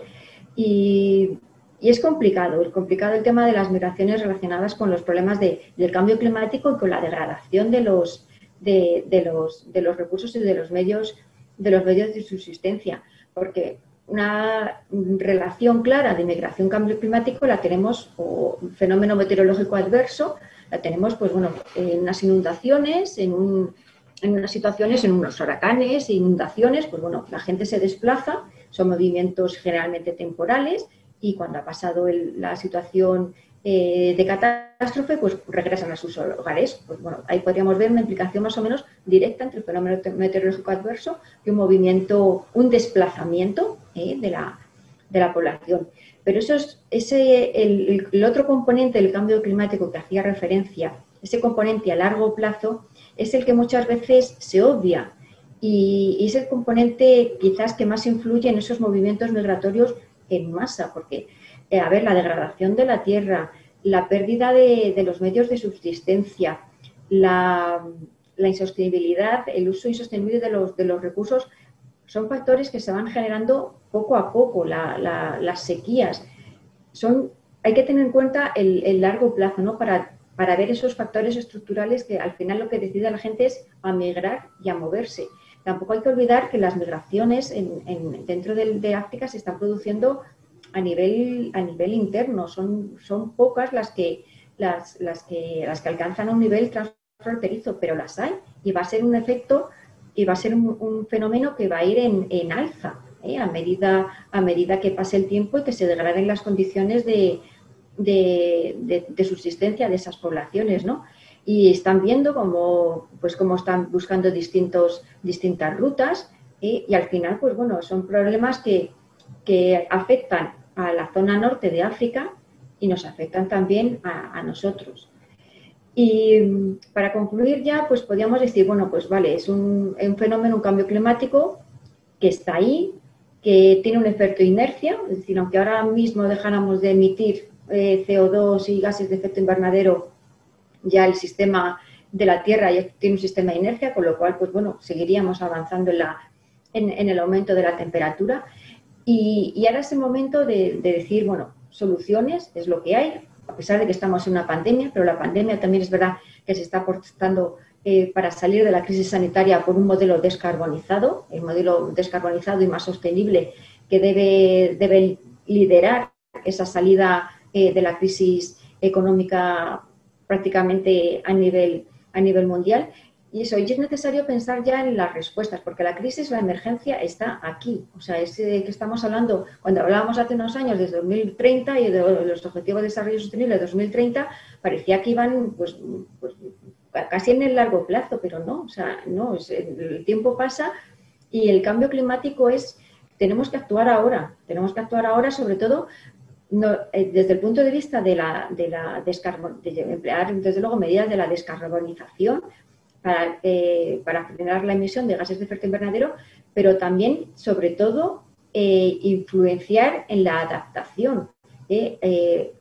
[0.56, 1.38] Y,
[1.80, 6.18] es complicado, es complicado el tema de las migraciones relacionadas con los problemas del cambio
[6.18, 8.26] climático y con la degradación de los,
[8.58, 11.16] de, los, de los recursos y de los medios
[11.58, 13.02] de los medios de subsistencia,
[13.34, 20.36] porque una relación clara de migración-cambio climático la tenemos, o fenómeno meteorológico adverso,
[20.70, 23.74] la tenemos pues bueno, en unas inundaciones, en un,
[24.22, 29.56] en unas situaciones, en unos huracanes, inundaciones, pues bueno, la gente se desplaza, son movimientos
[29.56, 30.86] generalmente temporales
[31.20, 36.80] y cuando ha pasado la situación eh, de catástrofe, pues regresan a sus hogares.
[36.86, 40.70] Pues bueno, ahí podríamos ver una implicación más o menos directa entre el fenómeno meteorológico
[40.70, 44.58] adverso y un movimiento, un desplazamiento eh, de, la,
[45.10, 45.88] de la población.
[46.22, 50.92] Pero eso es ese, el, el otro componente del cambio climático que hacía referencia,
[51.22, 52.86] ese componente a largo plazo,
[53.18, 55.12] es el que muchas veces se obvia
[55.60, 59.94] y, es el componente quizás que más influye en esos movimientos migratorios
[60.30, 61.26] en masa, porque,
[61.70, 63.52] eh, a ver, la degradación de la tierra,
[63.82, 66.60] la pérdida de, los medios de subsistencia,
[67.08, 67.84] la,
[68.38, 71.48] insostenibilidad, el uso insostenible de los, de los recursos,
[72.06, 76.24] son factores que se van generando poco a poco, las sequías.
[76.92, 79.76] Son, hay que tener en cuenta el, largo plazo, ¿no?
[79.78, 83.66] Para, para ver esos factores estructurales que al final lo que decide la gente es
[83.82, 85.26] a migrar y a moverse.
[85.64, 90.20] Tampoco hay que olvidar que las migraciones en, dentro de, África se están produciendo
[90.72, 92.46] a nivel, a nivel interno.
[92.46, 94.26] Son, son pocas las que,
[94.58, 94.96] las,
[95.28, 98.30] que, las que alcanzan un nivel transfronterizo, pero las hay.
[98.62, 99.70] Y va a ser un efecto
[100.14, 103.38] y va a ser un, fenómeno que va a ir en, alza ¿eh?
[103.38, 107.40] a, medida, a medida que pase el tiempo y que se degraden las condiciones de,
[107.98, 110.84] de, subsistencia de esas poblaciones.
[110.84, 111.04] ¿no?
[111.48, 116.30] y están viendo cómo, pues cómo están buscando distintos, distintas rutas
[116.60, 118.90] y, al final, pues bueno, son problemas que,
[119.46, 122.34] que, afectan a la zona norte de África
[122.80, 125.08] y nos afectan también a, nosotros.
[125.94, 130.62] Y para concluir ya, pues podríamos decir, bueno, pues vale, es un, un, fenómeno, un
[130.62, 131.60] cambio climático
[132.20, 132.92] que está ahí,
[133.42, 138.68] que tiene un efecto inercia, es decir, aunque ahora mismo dejáramos de emitir eh, CO2
[138.68, 140.10] y gases de efecto invernadero,
[140.82, 141.80] ya el sistema
[142.12, 145.42] de la Tierra ya tiene un sistema de inercia, con lo cual, pues bueno, seguiríamos
[145.42, 146.18] avanzando en, la,
[146.72, 148.46] en, el aumento de la temperatura.
[149.04, 153.78] Y, ahora es el momento de, decir, bueno, soluciones es lo que hay, a pesar
[153.78, 156.16] de que estamos en una pandemia, pero la pandemia también es verdad
[156.46, 161.26] que se está aportando eh, para salir de la crisis sanitaria por un modelo descarbonizado,
[161.30, 163.54] el modelo descarbonizado y más sostenible
[163.88, 166.12] que debe, debe liderar
[166.44, 169.82] esa salida eh, de la crisis económica
[170.26, 172.90] prácticamente a nivel, a nivel mundial.
[173.30, 176.96] Y eso, y es necesario pensar ya en las respuestas, porque la crisis, la emergencia
[177.02, 177.84] está aquí.
[177.96, 182.24] O sea, es que estamos hablando, cuando hablábamos hace unos años de 2030 y de
[182.24, 184.28] los Objetivos de Desarrollo Sostenible de 2030,
[184.62, 185.76] parecía que iban pues,
[186.20, 186.34] pues,
[187.10, 190.72] casi en el largo plazo, pero no, o sea, no, el tiempo pasa
[191.30, 192.78] y el cambio climático es,
[193.18, 195.88] tenemos que actuar ahora, tenemos que actuar ahora sobre todo
[196.50, 201.08] eh, desde el punto de vista de, la, de, la de emplear, desde luego, medidas
[201.08, 202.42] de la descarbonización
[203.02, 206.14] para, eh, para frenar la emisión de gases de efecto invernadero,
[206.54, 208.22] pero también, sobre todo,
[208.54, 211.30] eh, influenciar en la adaptación.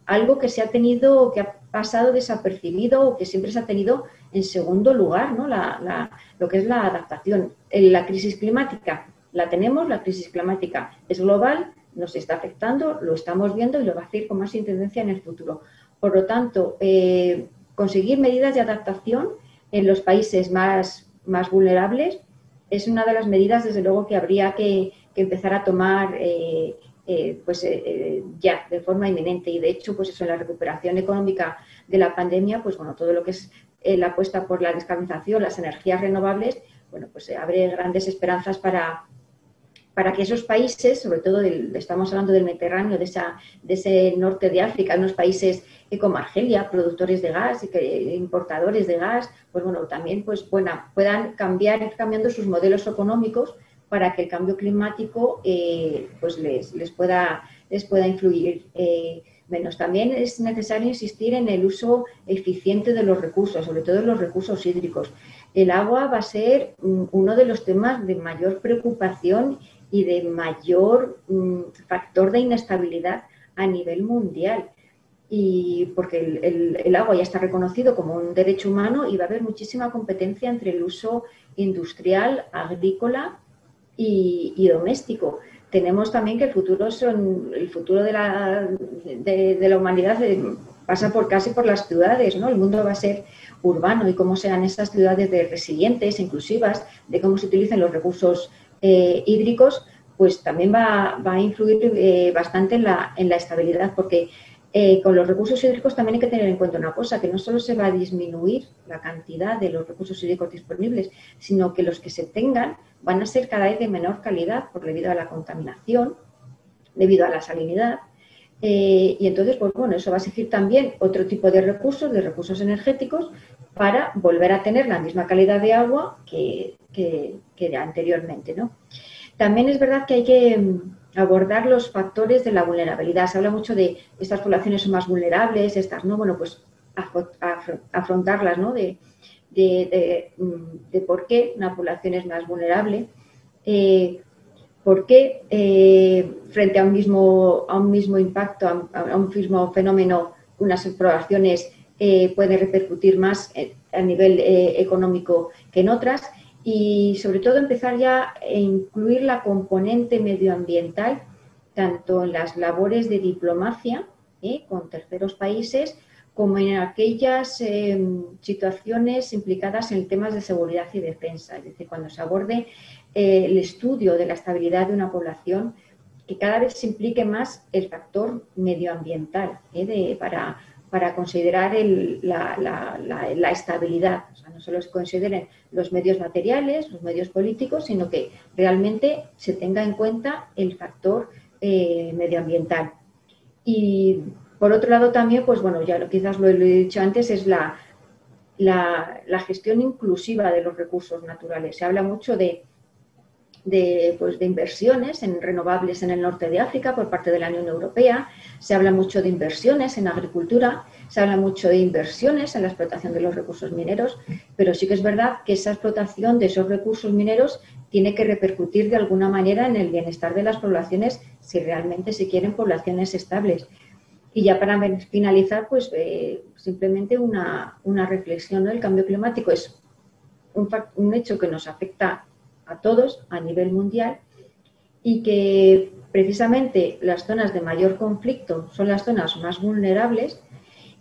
[0.05, 4.03] algo que se ha tenido, que ha pasado desapercibido o que siempre se ha tenido
[4.33, 5.47] en segundo lugar, ¿no?
[5.47, 6.09] La,
[6.39, 7.53] lo que es la adaptación.
[7.71, 13.55] La crisis climática la tenemos, la crisis climática es global, nos está afectando, lo estamos
[13.55, 15.61] viendo y lo va a hacer con más intendencia en el futuro.
[15.99, 19.29] Por lo tanto, eh, conseguir medidas de adaptación
[19.71, 22.19] en los países más, más vulnerables
[22.69, 26.75] es una de las medidas, desde luego, que habría que, empezar a tomar eh,
[27.07, 27.65] eh, pues,
[28.39, 29.49] ya, de forma inminente.
[29.49, 33.13] Y, de hecho, pues eso, en la recuperación económica de la pandemia, pues bueno, todo
[33.13, 33.51] lo que es
[33.83, 39.07] la apuesta por la descarbonización, las energías renovables, bueno, pues abre grandes esperanzas para,
[39.97, 44.51] para que esos países, sobre todo estamos hablando del Mediterráneo, de, esa, de ese norte
[44.51, 45.63] de África, unos países
[45.99, 47.67] como Argelia, productores de gas,
[48.13, 53.55] importadores de gas, pues bueno, también pues bueno, puedan cambiar, ir cambiando sus modelos económicos
[53.89, 57.41] para que el cambio climático eh, pues les, les, pueda,
[57.71, 59.79] les pueda influir eh, menos.
[59.79, 64.63] También es necesario insistir en el uso eficiente de los recursos, sobre todo los recursos
[64.63, 65.11] hídricos.
[65.53, 69.57] El agua va a ser mm, uno de los temas de mayor preocupación
[69.91, 73.23] y de mayor mm, factor de inestabilidad
[73.55, 74.69] a nivel mundial.
[75.29, 76.39] Y porque
[76.85, 80.49] el, agua ya está reconocido como un derecho humano y va a haber muchísima competencia
[80.49, 81.23] entre el uso
[81.57, 83.39] industrial, agrícola
[83.97, 85.39] y, doméstico.
[85.69, 88.69] Tenemos también que el futuro son el futuro de la,
[89.03, 90.41] de, la humanidad eh,
[90.85, 92.47] pasa por casi por las ciudades, ¿no?
[92.47, 93.25] El mundo va a ser
[93.61, 98.49] urbano y cómo sean esas ciudades de resilientes, inclusivas, de cómo se utilicen los recursos
[98.81, 99.85] eh, hídricos,
[100.17, 104.29] pues también va, a influir eh, bastante en la, en la, estabilidad, porque
[104.73, 107.37] eh, con los recursos hídricos también hay que tener en cuenta una cosa, que no
[107.37, 111.99] solo se va a disminuir la cantidad de los recursos hídricos disponibles, sino que los
[111.99, 115.29] que se tengan van a ser cada vez de menor calidad por debido a la
[115.29, 116.15] contaminación,
[116.95, 117.99] debido a la salinidad.
[118.59, 122.59] y entonces, pues bueno, eso va a exigir también otro tipo de recursos, de recursos
[122.59, 123.31] energéticos,
[123.77, 128.55] para volver a tener la misma calidad de agua que, que, anteriormente.
[128.55, 128.71] ¿no?
[129.37, 133.27] También es verdad que hay que mm, abordar los factores de la vulnerabilidad.
[133.27, 136.63] Se habla mucho de estas poblaciones son más vulnerables, estas no, bueno, pues
[137.91, 138.73] afrontarlas, ¿no?
[138.73, 138.97] De,
[139.51, 143.07] de, mm, por qué una población es más vulnerable,
[143.65, 144.21] eh,
[144.83, 150.33] por qué eh, frente a un mismo, a un mismo impacto, a, un mismo fenómeno,
[150.59, 151.71] unas poblaciones
[152.35, 153.51] pueden repercutir más
[153.91, 156.29] a nivel económico que en otras
[156.63, 161.23] y sobre todo empezar ya a incluir la componente medioambiental
[161.73, 164.05] tanto en las labores de diplomacia
[164.41, 164.65] ¿eh?
[164.67, 165.97] con terceros países
[166.33, 167.63] como en aquellas
[168.41, 172.67] situaciones implicadas en temas de seguridad y defensa, es decir, cuando se aborde
[173.15, 175.73] eh, el estudio de la estabilidad de una población,
[176.27, 180.15] que cada vez se implique más el factor medioambiental ¿eh?
[180.19, 180.59] para,
[180.89, 181.75] para considerar
[182.21, 184.25] la, estabilidad.
[184.31, 189.23] O sea, no solo se consideren los medios materiales, los medios políticos, sino que realmente
[189.35, 191.29] se tenga en cuenta el factor
[191.59, 192.93] eh, medioambiental.
[193.65, 194.21] Y
[194.59, 197.75] por otro lado también, pues bueno, ya quizás lo he dicho antes, es la,
[198.57, 201.75] la gestión inclusiva de los recursos naturales.
[201.75, 202.63] Se habla mucho de
[203.67, 207.49] de, pues, de inversiones en renovables en el norte de África por parte de la
[207.49, 212.61] Unión Europea, se habla mucho de inversiones en agricultura, se habla mucho de inversiones en
[212.61, 214.19] la explotación de los recursos mineros,
[214.55, 217.59] pero sí que es verdad que esa explotación de esos recursos mineros
[217.89, 222.29] tiene que repercutir de alguna manera en el bienestar de las poblaciones si realmente se
[222.29, 223.67] quieren poblaciones estables.
[224.33, 227.75] Y ya para finalizar, pues eh, simplemente una,
[228.09, 228.65] reflexión.
[228.69, 229.81] El cambio climático es
[230.53, 232.26] un hecho que nos afecta
[232.67, 234.19] a todos a nivel mundial
[235.03, 240.41] y que precisamente las zonas de mayor conflicto son las zonas más vulnerables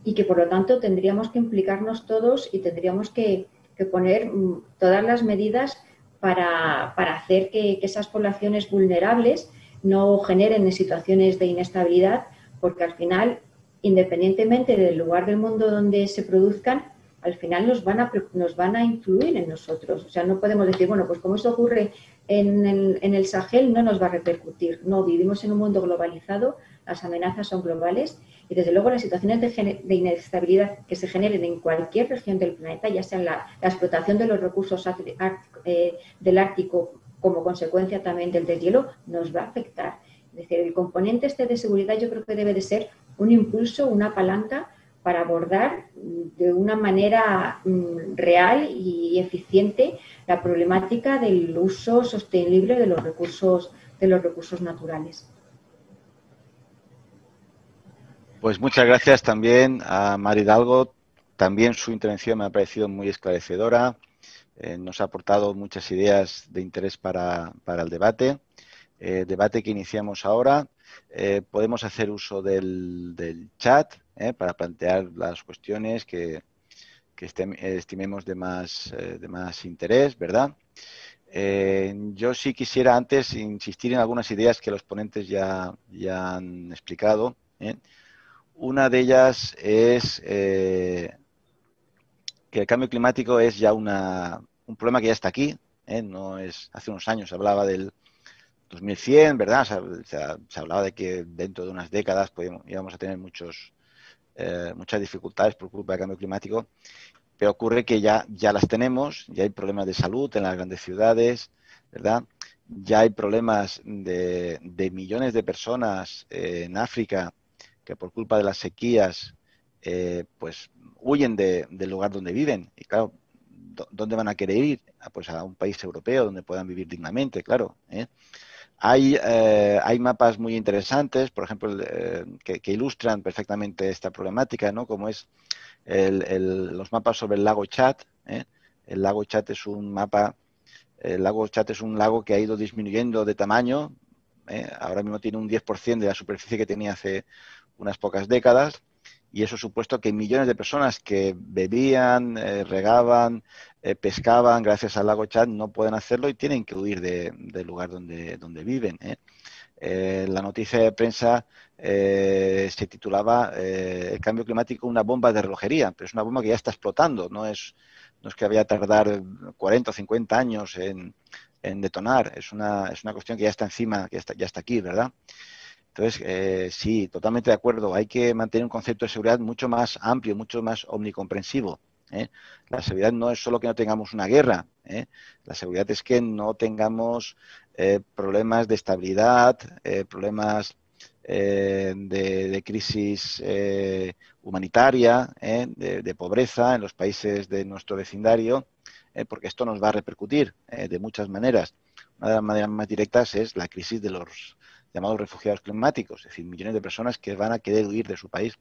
[0.05, 3.47] y que por lo tanto tendríamos que implicarnos todos y tendríamos que,
[3.91, 5.83] poner mm, todas las medidas
[6.21, 9.51] para, hacer que, que, esas poblaciones vulnerables
[9.83, 12.27] no generen situaciones de inestabilidad,
[12.61, 13.41] porque al final,
[13.83, 16.85] independientemente del lugar del mundo donde se produzcan,
[17.27, 20.05] al final nos van, a, nos van a influir en nosotros.
[20.05, 21.93] O sea, no podemos decir, bueno, pues como eso ocurre
[22.29, 24.81] en el, en el Sahel, no nos va a repercutir.
[24.85, 26.57] No, vivimos en un mundo globalizado,
[26.87, 31.45] las amenazas son globales y desde luego las situaciones de, de inestabilidad que se generen
[31.45, 34.89] en cualquier región del planeta, ya sea la, la explotación de los recursos
[35.65, 39.99] eh, del Ártico como consecuencia también del deshielo, nos va a afectar.
[40.31, 43.89] Es decir, el componente este de seguridad yo creo que debe de ser un impulso,
[43.89, 44.71] una palanca
[45.07, 52.89] para abordar de una manera mm, real y eficiente la problemática del uso sostenible de
[52.89, 55.31] los recursos, de los recursos naturales.
[58.41, 60.93] Pues muchas gracias también a Mari Hidalgo.
[61.37, 63.97] También su intervención me ha parecido muy esclarecedora.
[64.57, 68.41] Eh, nos ha aportado muchas ideas de interés para, el debate.
[68.99, 70.67] Eh, debate que iniciamos ahora.
[71.11, 74.33] Eh, podemos hacer uso del, del chat ¿eh?
[74.33, 76.43] para plantear las cuestiones que,
[77.17, 80.55] estimemos de más, eh, de más interés, ¿verdad?
[81.29, 85.75] Eh, yo sí quisiera antes insistir en algunas ideas que los ponentes ya,
[86.11, 87.37] han explicado.
[88.55, 91.11] Una de ellas es que
[92.53, 95.57] el cambio climático es ya una, un problema que ya está aquí.
[95.87, 97.93] No es hace unos años se hablaba del
[98.71, 99.65] 2100, ¿verdad?
[100.05, 103.73] Se, hablaba de que dentro de unas décadas podíamos, íbamos a tener muchos
[104.37, 106.67] eh, muchas dificultades por culpa del cambio climático,
[107.39, 110.81] pero ocurre que ya, ya las tenemos, ya hay problemas de salud en las grandes
[110.81, 111.51] ciudades,
[111.93, 112.25] ¿verdad?
[112.69, 114.59] Ya hay problemas de,
[114.93, 117.33] millones de personas eh, en África
[117.85, 119.35] que por culpa de las sequías
[119.83, 120.71] eh, pues
[121.01, 122.73] huyen del lugar donde viven.
[122.77, 123.13] Y claro,
[123.91, 124.81] ¿dónde van a querer ir?
[125.01, 127.77] Ah, pues a un país europeo donde puedan vivir dignamente, claro.
[128.79, 134.87] Hay, eh, hay mapas muy interesantes, por ejemplo, eh, que, ilustran perfectamente esta problemática, ¿no?
[134.87, 135.29] Como es
[135.87, 137.97] los mapas sobre el lago Chad.
[138.27, 138.45] ¿eh?
[138.87, 140.35] El lago Chad es un mapa,
[140.99, 143.93] el lago Chad es un lago que ha ido disminuyendo de tamaño.
[144.79, 147.25] Ahora mismo tiene un 10% de la superficie que tenía hace
[147.79, 148.83] unas pocas décadas
[149.37, 153.45] y eso supuesto que millones de personas que bebían, regaban,
[153.83, 157.91] eh, pescaban gracias al lago Chad no pueden hacerlo y tienen que huir del lugar
[157.91, 158.97] donde, donde viven.
[158.99, 159.17] ¿eh?
[159.77, 161.45] Eh, la noticia de prensa
[161.77, 166.55] se titulaba El cambio climático, una bomba de relojería, pero es una bomba que ya
[166.55, 167.75] está explotando, no es,
[168.23, 169.23] no es que vaya a tardar
[169.59, 171.15] 40 o 50 años en,
[171.63, 174.81] detonar, es una, es una cuestión que ya está encima, que está, ya está aquí,
[174.81, 175.13] ¿verdad?
[175.97, 177.95] Entonces, sí, totalmente de acuerdo.
[177.95, 181.81] Hay que mantener un concepto de seguridad mucho más amplio, mucho más omnicomprensivo.
[182.11, 182.29] ¿eh?
[182.69, 185.07] La seguridad no es solo que no tengamos una guerra, ¿eh?
[185.45, 187.37] la seguridad es que no tengamos
[187.75, 189.59] eh, problemas de estabilidad,
[190.09, 190.77] problemas
[191.25, 198.67] eh, de, crisis eh, humanitaria, de, pobreza en los países de nuestro vecindario,
[199.29, 201.75] porque esto nos va a repercutir de muchas maneras.
[202.19, 204.56] Una de las maneras más directas es la crisis de los
[204.97, 208.31] llamados refugiados climáticos, es decir, millones de personas que van a querer huir de su
[208.31, 208.59] país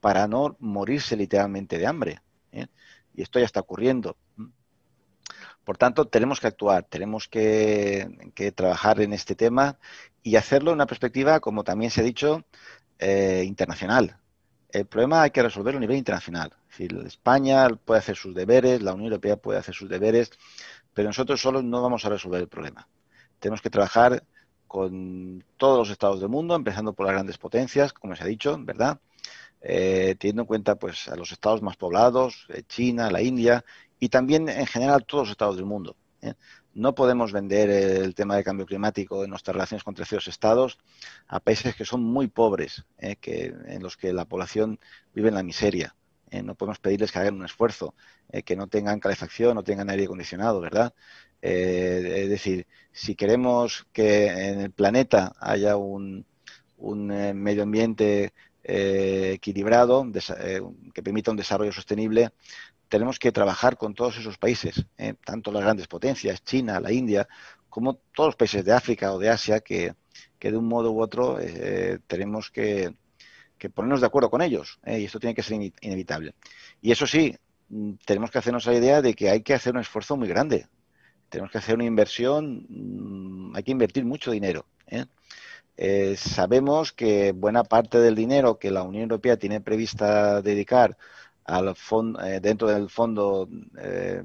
[0.00, 2.22] para no morirse literalmente de hambre.
[3.14, 4.16] Y esto ya está ocurriendo.
[5.64, 8.08] Por tanto, tenemos que actuar, tenemos que,
[8.54, 9.78] trabajar en este tema
[10.22, 12.44] y hacerlo en una perspectiva, como también se ha dicho,
[12.98, 14.16] eh, internacional.
[14.70, 16.52] El problema hay que resolverlo a nivel internacional.
[16.70, 20.30] Es decir, España puede hacer sus deberes, la Unión Europea puede hacer sus deberes,
[20.94, 22.88] pero nosotros solos no vamos a resolver el problema.
[23.38, 24.22] Tenemos que trabajar
[24.72, 28.56] con todos los estados del mundo, empezando por las grandes potencias, como se ha dicho,
[28.58, 28.98] ¿verdad?
[29.60, 33.66] Eh, teniendo en cuenta pues a los estados más poblados, eh, China, la India,
[34.00, 35.94] y también en general todos los estados del mundo.
[36.22, 36.32] ¿eh?
[36.72, 40.78] No podemos vender el tema de cambio climático en nuestras relaciones con terceros estados
[41.28, 42.82] a países que son muy pobres,
[43.20, 44.80] que, en los que la población
[45.12, 45.94] vive en la miseria.
[46.44, 47.94] No podemos pedirles que hagan un esfuerzo,
[48.46, 50.94] que no tengan calefacción, no tengan aire acondicionado, ¿verdad?
[51.42, 56.24] Es decir, si queremos que en el planeta haya un,
[56.78, 58.32] un medio ambiente
[58.62, 60.06] equilibrado,
[60.94, 62.30] que permita un desarrollo sostenible,
[62.92, 65.14] tenemos que trabajar con todos esos países, ¿eh?
[65.24, 67.26] tanto las grandes potencias, China, la India,
[67.70, 69.94] como todos los países de África o de Asia, que,
[70.38, 72.94] de un modo u otro eh, tenemos que,
[73.72, 75.00] ponernos de acuerdo con ellos, ¿eh?
[75.00, 76.34] y esto tiene que ser inevitable.
[76.82, 77.34] Y eso sí,
[77.70, 80.66] mm, tenemos que hacernos la idea de que hay que hacer un esfuerzo muy grande.
[81.32, 84.66] Tenemos que hacer una inversión, mm, hay que invertir mucho dinero.
[86.16, 90.96] sabemos que buena parte del dinero que la Unión Europea tiene prevista dedicar
[91.48, 94.22] eh, dentro del fondo eh,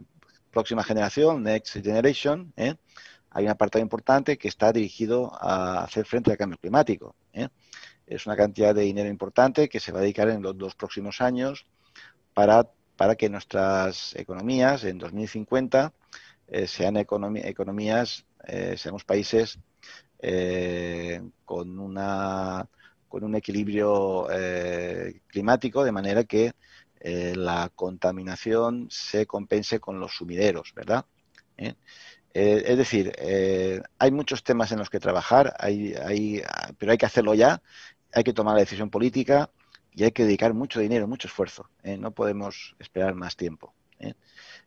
[0.52, 2.76] Próxima Generación, Next Generation, ¿eh?
[3.32, 7.16] hay un apartado importante que está dirigido a hacer frente al cambio climático.
[8.06, 11.22] Es una cantidad de dinero importante que se va a dedicar en los dos próximos
[11.22, 11.66] años
[12.34, 15.94] para, para que nuestras economías en 2050
[16.66, 18.26] sean economías,
[18.76, 19.60] seamos países
[21.46, 22.68] con, una,
[23.08, 24.28] con un equilibrio
[25.28, 26.54] climático, de manera que
[27.00, 31.06] eh, la contaminación se compense con los sumideros, ¿verdad?
[31.58, 31.76] ¿Eh?
[32.34, 33.14] Eh, es decir,
[33.98, 36.42] hay muchos temas en los que trabajar, hay, hay,
[36.78, 37.62] pero hay que hacerlo ya,
[38.14, 39.50] hay que tomar la decisión política
[39.92, 41.70] y hay que dedicar mucho dinero, mucho esfuerzo.
[41.84, 43.74] No podemos esperar más tiempo.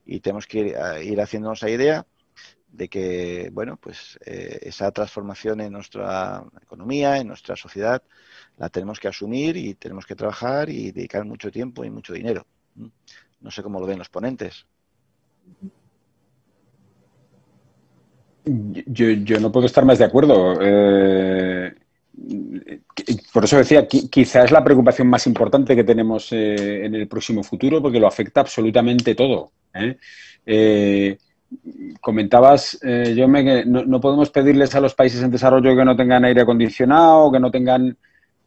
[0.07, 2.07] Y tenemos que ir, ir haciéndonos la idea
[2.69, 8.03] de que, bueno, pues esa transformación en nuestra economía, en nuestra sociedad,
[8.59, 12.47] la tenemos que asumir y tenemos que trabajar y dedicar mucho tiempo y mucho dinero.
[13.41, 14.67] No sé cómo lo ven los ponentes.
[18.45, 20.59] Yo, no puedo estar más de acuerdo.
[20.61, 21.50] Eh,
[23.33, 27.43] por eso decía, quizás es la preocupación más importante que tenemos eh, en el próximo
[27.43, 29.53] futuro, porque lo afecta absolutamente todo.
[29.75, 31.17] ¿eh?
[32.01, 35.97] comentabas, yo me, que no, no, podemos pedirles a los países en desarrollo que no
[35.97, 37.97] tengan aire acondicionado, que no tengan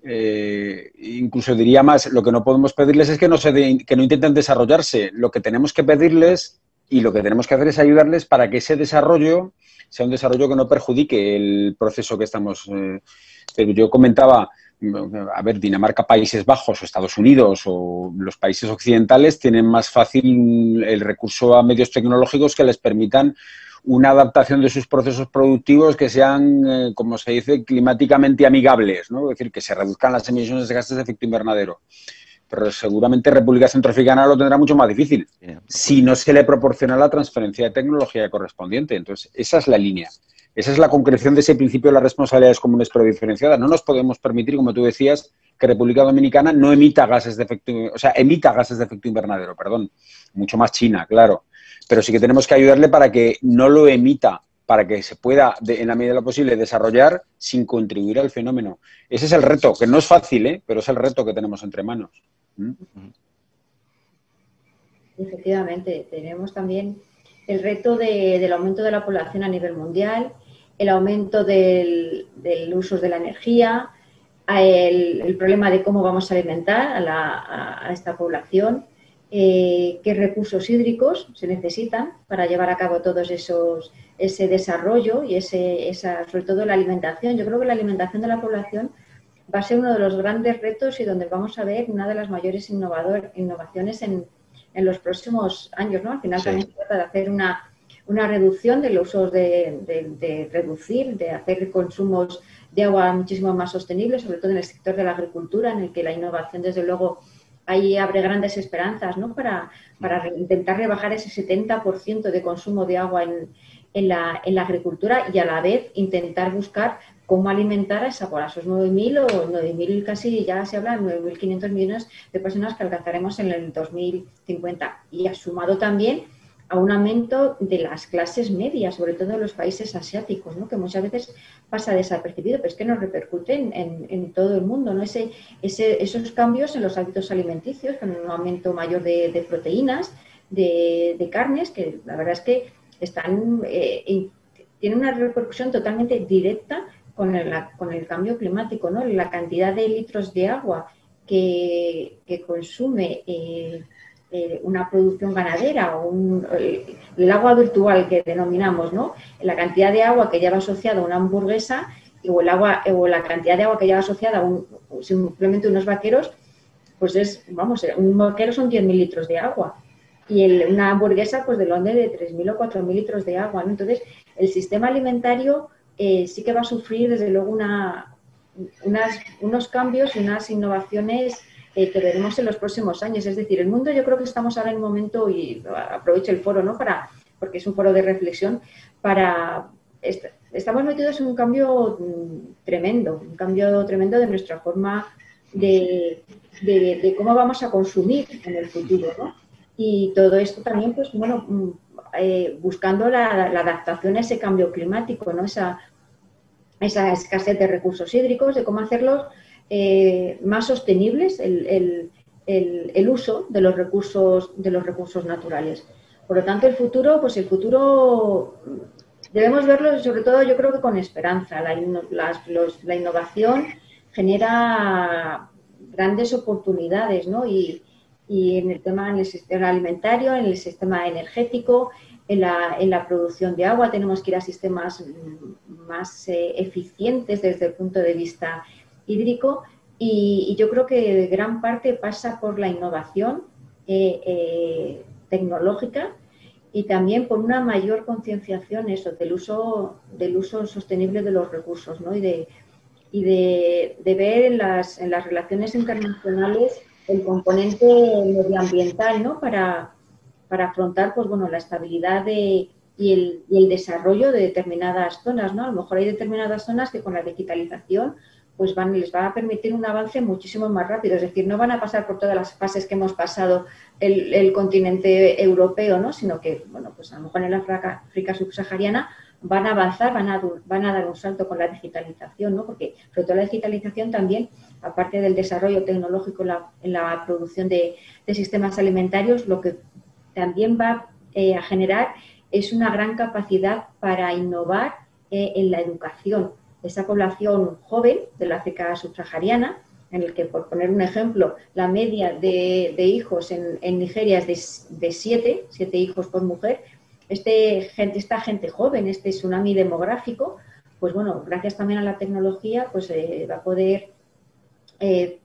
[0.05, 3.53] eh, incluso diría más, lo que no podemos pedirles es que no, se
[3.85, 5.11] que no intenten desarrollarse.
[5.13, 6.59] Lo que tenemos que pedirles
[6.89, 9.53] y lo que tenemos que hacer es ayudarles para que ese desarrollo
[9.93, 12.67] sea un desarrollo que no perjudique el proceso que estamos.
[12.67, 14.49] Eh, yo comentaba,
[15.35, 20.83] a ver, Dinamarca, Países Bajos o Estados Unidos o los países occidentales tienen más fácil
[20.83, 23.35] el recurso a medios tecnológicos que les permitan
[23.83, 29.29] una adaptación de sus procesos productivos que sean, eh, como se dice, climáticamente amigables, ¿no?
[29.29, 31.81] es decir, que se reduzcan las emisiones de gases de efecto invernadero.
[32.53, 35.27] Pero seguramente República Centroafricana lo tendrá mucho más difícil
[35.67, 38.95] si no se le proporciona la transferencia de tecnología correspondiente.
[38.95, 40.09] Entonces, esa es la línea.
[40.53, 43.57] Esa es la concreción de ese principio de las responsabilidades comunes pero diferenciadas.
[43.59, 47.71] No nos podemos permitir, como tú decías, que República Dominicana no emita gases de efecto,
[47.93, 49.89] o sea, emita gases de efecto invernadero, perdón.
[50.33, 51.45] Mucho más China, claro
[51.87, 55.55] pero sí que tenemos que ayudarle para que no lo emita, para que se pueda,
[55.67, 58.79] en la medida de lo posible, desarrollar sin contribuir al fenómeno.
[59.09, 60.61] Ese es el reto, que no es fácil, ¿eh?
[60.65, 62.11] pero es el reto que tenemos entre manos.
[62.57, 62.71] ¿Mm?
[65.17, 67.01] Efectivamente, tenemos también
[67.47, 70.33] el reto del aumento de la población a nivel mundial,
[70.77, 72.27] el aumento del,
[72.73, 73.89] uso de la energía,
[74.47, 78.85] el, problema de cómo vamos a alimentar a esta población
[79.35, 85.33] eh, qué recursos hídricos se necesitan para llevar a cabo todos esos ese desarrollo y
[85.33, 87.35] ese, esa, sobre todo la alimentación.
[87.35, 88.91] Yo creo que la alimentación de la población
[89.53, 92.15] va a ser uno de los grandes retos y donde vamos a ver una de
[92.15, 94.25] las mayores innovador, innovaciones en,
[94.73, 96.03] en, los próximos años.
[96.03, 96.11] ¿no?
[96.11, 97.69] Al final también se trata de hacer una,
[98.07, 99.79] una reducción de los usos de,
[100.19, 102.41] de, reducir, de hacer consumos
[102.71, 105.93] de agua muchísimo más sostenible, sobre todo en el sector de la agricultura, en el
[105.93, 107.19] que la innovación, desde luego,
[107.65, 109.33] ahí abre grandes esperanzas ¿no?
[109.33, 113.49] para, para intentar rebajar ese 70% de consumo de agua en,
[113.93, 116.99] en, la, en, la, agricultura y a la vez intentar buscar
[117.33, 122.07] cómo alimentar a, esa, a esos 9.000 o 9.000 casi, ya se habla, 9.500 millones
[122.31, 125.03] de personas que alcanzaremos en el 2050.
[125.09, 126.25] Y ha sumado también
[126.69, 130.67] a un aumento de las clases medias, sobre todo en los países asiáticos, ¿no?
[130.67, 131.33] que muchas veces
[131.71, 134.93] pasa desapercibido, pero es que nos repercuten en, todo el mundo.
[134.93, 135.01] ¿no?
[135.01, 135.31] Ese,
[135.63, 140.13] ese, esos cambios en los hábitos alimenticios, con un aumento mayor de, de proteínas,
[140.51, 142.67] de, de, carnes, que la verdad es que
[142.99, 144.27] están, eh,
[144.79, 146.85] tienen una repercusión totalmente directa
[147.15, 148.89] con el, con el cambio climático.
[148.89, 149.03] ¿no?
[149.05, 150.87] La cantidad de litros de agua
[151.27, 153.83] que, consume eh,
[154.31, 156.47] eh, una producción ganadera o un,
[157.17, 159.13] el, agua virtual que denominamos, ¿no?
[159.41, 161.89] La cantidad de agua que lleva asociada a una hamburguesa
[162.27, 164.67] o el agua o la cantidad de agua que lleva asociada a un,
[165.01, 166.31] simplemente unos vaqueros,
[166.99, 169.75] pues es, vamos, un vaquero son 10.000 litros de agua
[170.27, 173.71] y el, una hamburguesa pues del orden de 3.000 o 4.000 litros de agua, ¿no?
[173.71, 174.01] Entonces,
[174.35, 177.57] el sistema alimentario eh, sí que va a sufrir desde luego
[179.41, 181.41] unos cambios y unas innovaciones
[181.75, 183.25] eh, que veremos en los próximos años.
[183.25, 186.39] Es decir, el mundo yo creo que estamos ahora en un momento, y aprovecho el
[186.39, 186.77] foro, ¿no?
[186.77, 188.61] Para, porque es un foro de reflexión,
[189.01, 189.69] para...
[190.51, 195.07] estamos metidos en un cambio mm, tremendo, un cambio tremendo de nuestra forma
[195.53, 196.23] de,
[196.61, 199.35] de, cómo vamos a consumir en el futuro, ¿no?
[199.75, 201.69] Y todo esto también, pues, bueno, mm,
[202.17, 205.45] eh, buscando la, la, adaptación a ese cambio climático, ¿no?
[205.45, 205.79] Esa,
[206.79, 209.25] esa escasez de recursos hídricos, de cómo hacerlos
[209.69, 211.65] eh, más sostenibles el,
[212.45, 215.85] el, el, uso de los recursos de los recursos naturales.
[216.27, 218.55] Por lo tanto, el futuro, pues el futuro
[219.31, 221.61] debemos verlo sobre todo, yo creo que con esperanza.
[221.61, 222.41] La,
[222.83, 223.67] la innovación
[224.11, 225.49] genera
[225.91, 227.45] grandes oportunidades, ¿no?
[227.45, 227.81] Y,
[228.27, 231.91] y, en el tema en el sistema alimentario, en el sistema energético,
[232.27, 235.03] en la, en la producción de agua, tenemos que ir a sistemas
[235.67, 238.63] más eh, eficientes desde el punto de vista
[239.07, 239.63] hídrico
[239.99, 243.43] y, y, yo creo que gran parte pasa por la innovación
[243.87, 246.15] eh, eh, tecnológica
[246.71, 251.99] y también por una mayor concienciación eso del uso del uso sostenible de los recursos
[251.99, 252.15] ¿no?
[252.15, 252.47] y de
[253.11, 259.39] y de, de ver las, en las relaciones internacionales el componente medioambiental ¿no?
[259.39, 259.91] para,
[260.47, 265.53] para afrontar pues bueno la estabilidad de, y, el, y el desarrollo de determinadas zonas
[265.53, 265.63] ¿no?
[265.63, 268.15] a lo mejor hay determinadas zonas que con la digitalización
[268.57, 271.15] pues van, les va a permitir un avance muchísimo más rápido.
[271.15, 273.65] Es decir, no van a pasar por todas las fases que hemos pasado
[273.99, 276.13] el, el continente europeo, ¿no?
[276.13, 279.09] sino que, bueno, pues a lo mejor en la África, África subsahariana
[279.41, 282.65] van a avanzar, van a, van a dar un salto con la digitalización, ¿no?
[282.65, 284.49] porque sobre todo la digitalización también,
[284.83, 287.95] aparte del desarrollo tecnológico en la, producción de,
[288.27, 289.77] sistemas alimentarios, lo que
[290.33, 292.13] también va eh, a generar
[292.51, 294.95] es una gran capacidad para innovar
[295.31, 296.51] eh, en la educación.
[296.83, 299.79] Esa población joven de la África subsahariana,
[300.11, 305.07] en el que, por poner un ejemplo, la media de, hijos en, Nigeria es de,
[305.07, 306.81] de siete, siete hijos por mujer,
[307.29, 310.57] este, gente, esta gente joven, este tsunami demográfico,
[310.99, 314.12] pues bueno, gracias también a la tecnología, pues eh, va a poder
[314.99, 315.39] eh,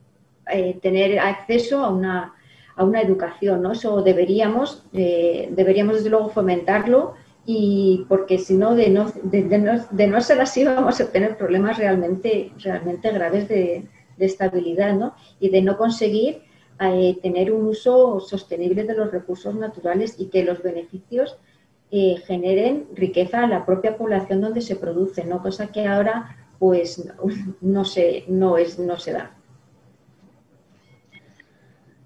[0.51, 2.33] eh, tener acceso a una,
[2.75, 3.71] a una educación, ¿no?
[3.73, 7.13] Eso deberíamos, eh, deberíamos desde luego fomentarlo
[7.45, 11.37] y porque si no de, no, de, no, de no ser así vamos a tener
[11.37, 13.85] problemas realmente, realmente graves de,
[14.19, 15.15] de estabilidad ¿no?
[15.39, 16.43] y de no conseguir
[16.79, 21.37] eh, tener un uso sostenible de los recursos naturales y que los beneficios
[21.91, 25.41] eh, generen riqueza a la propia población donde se produce, ¿no?
[25.41, 27.03] cosa que ahora pues
[27.61, 29.35] no se, no es, no se da.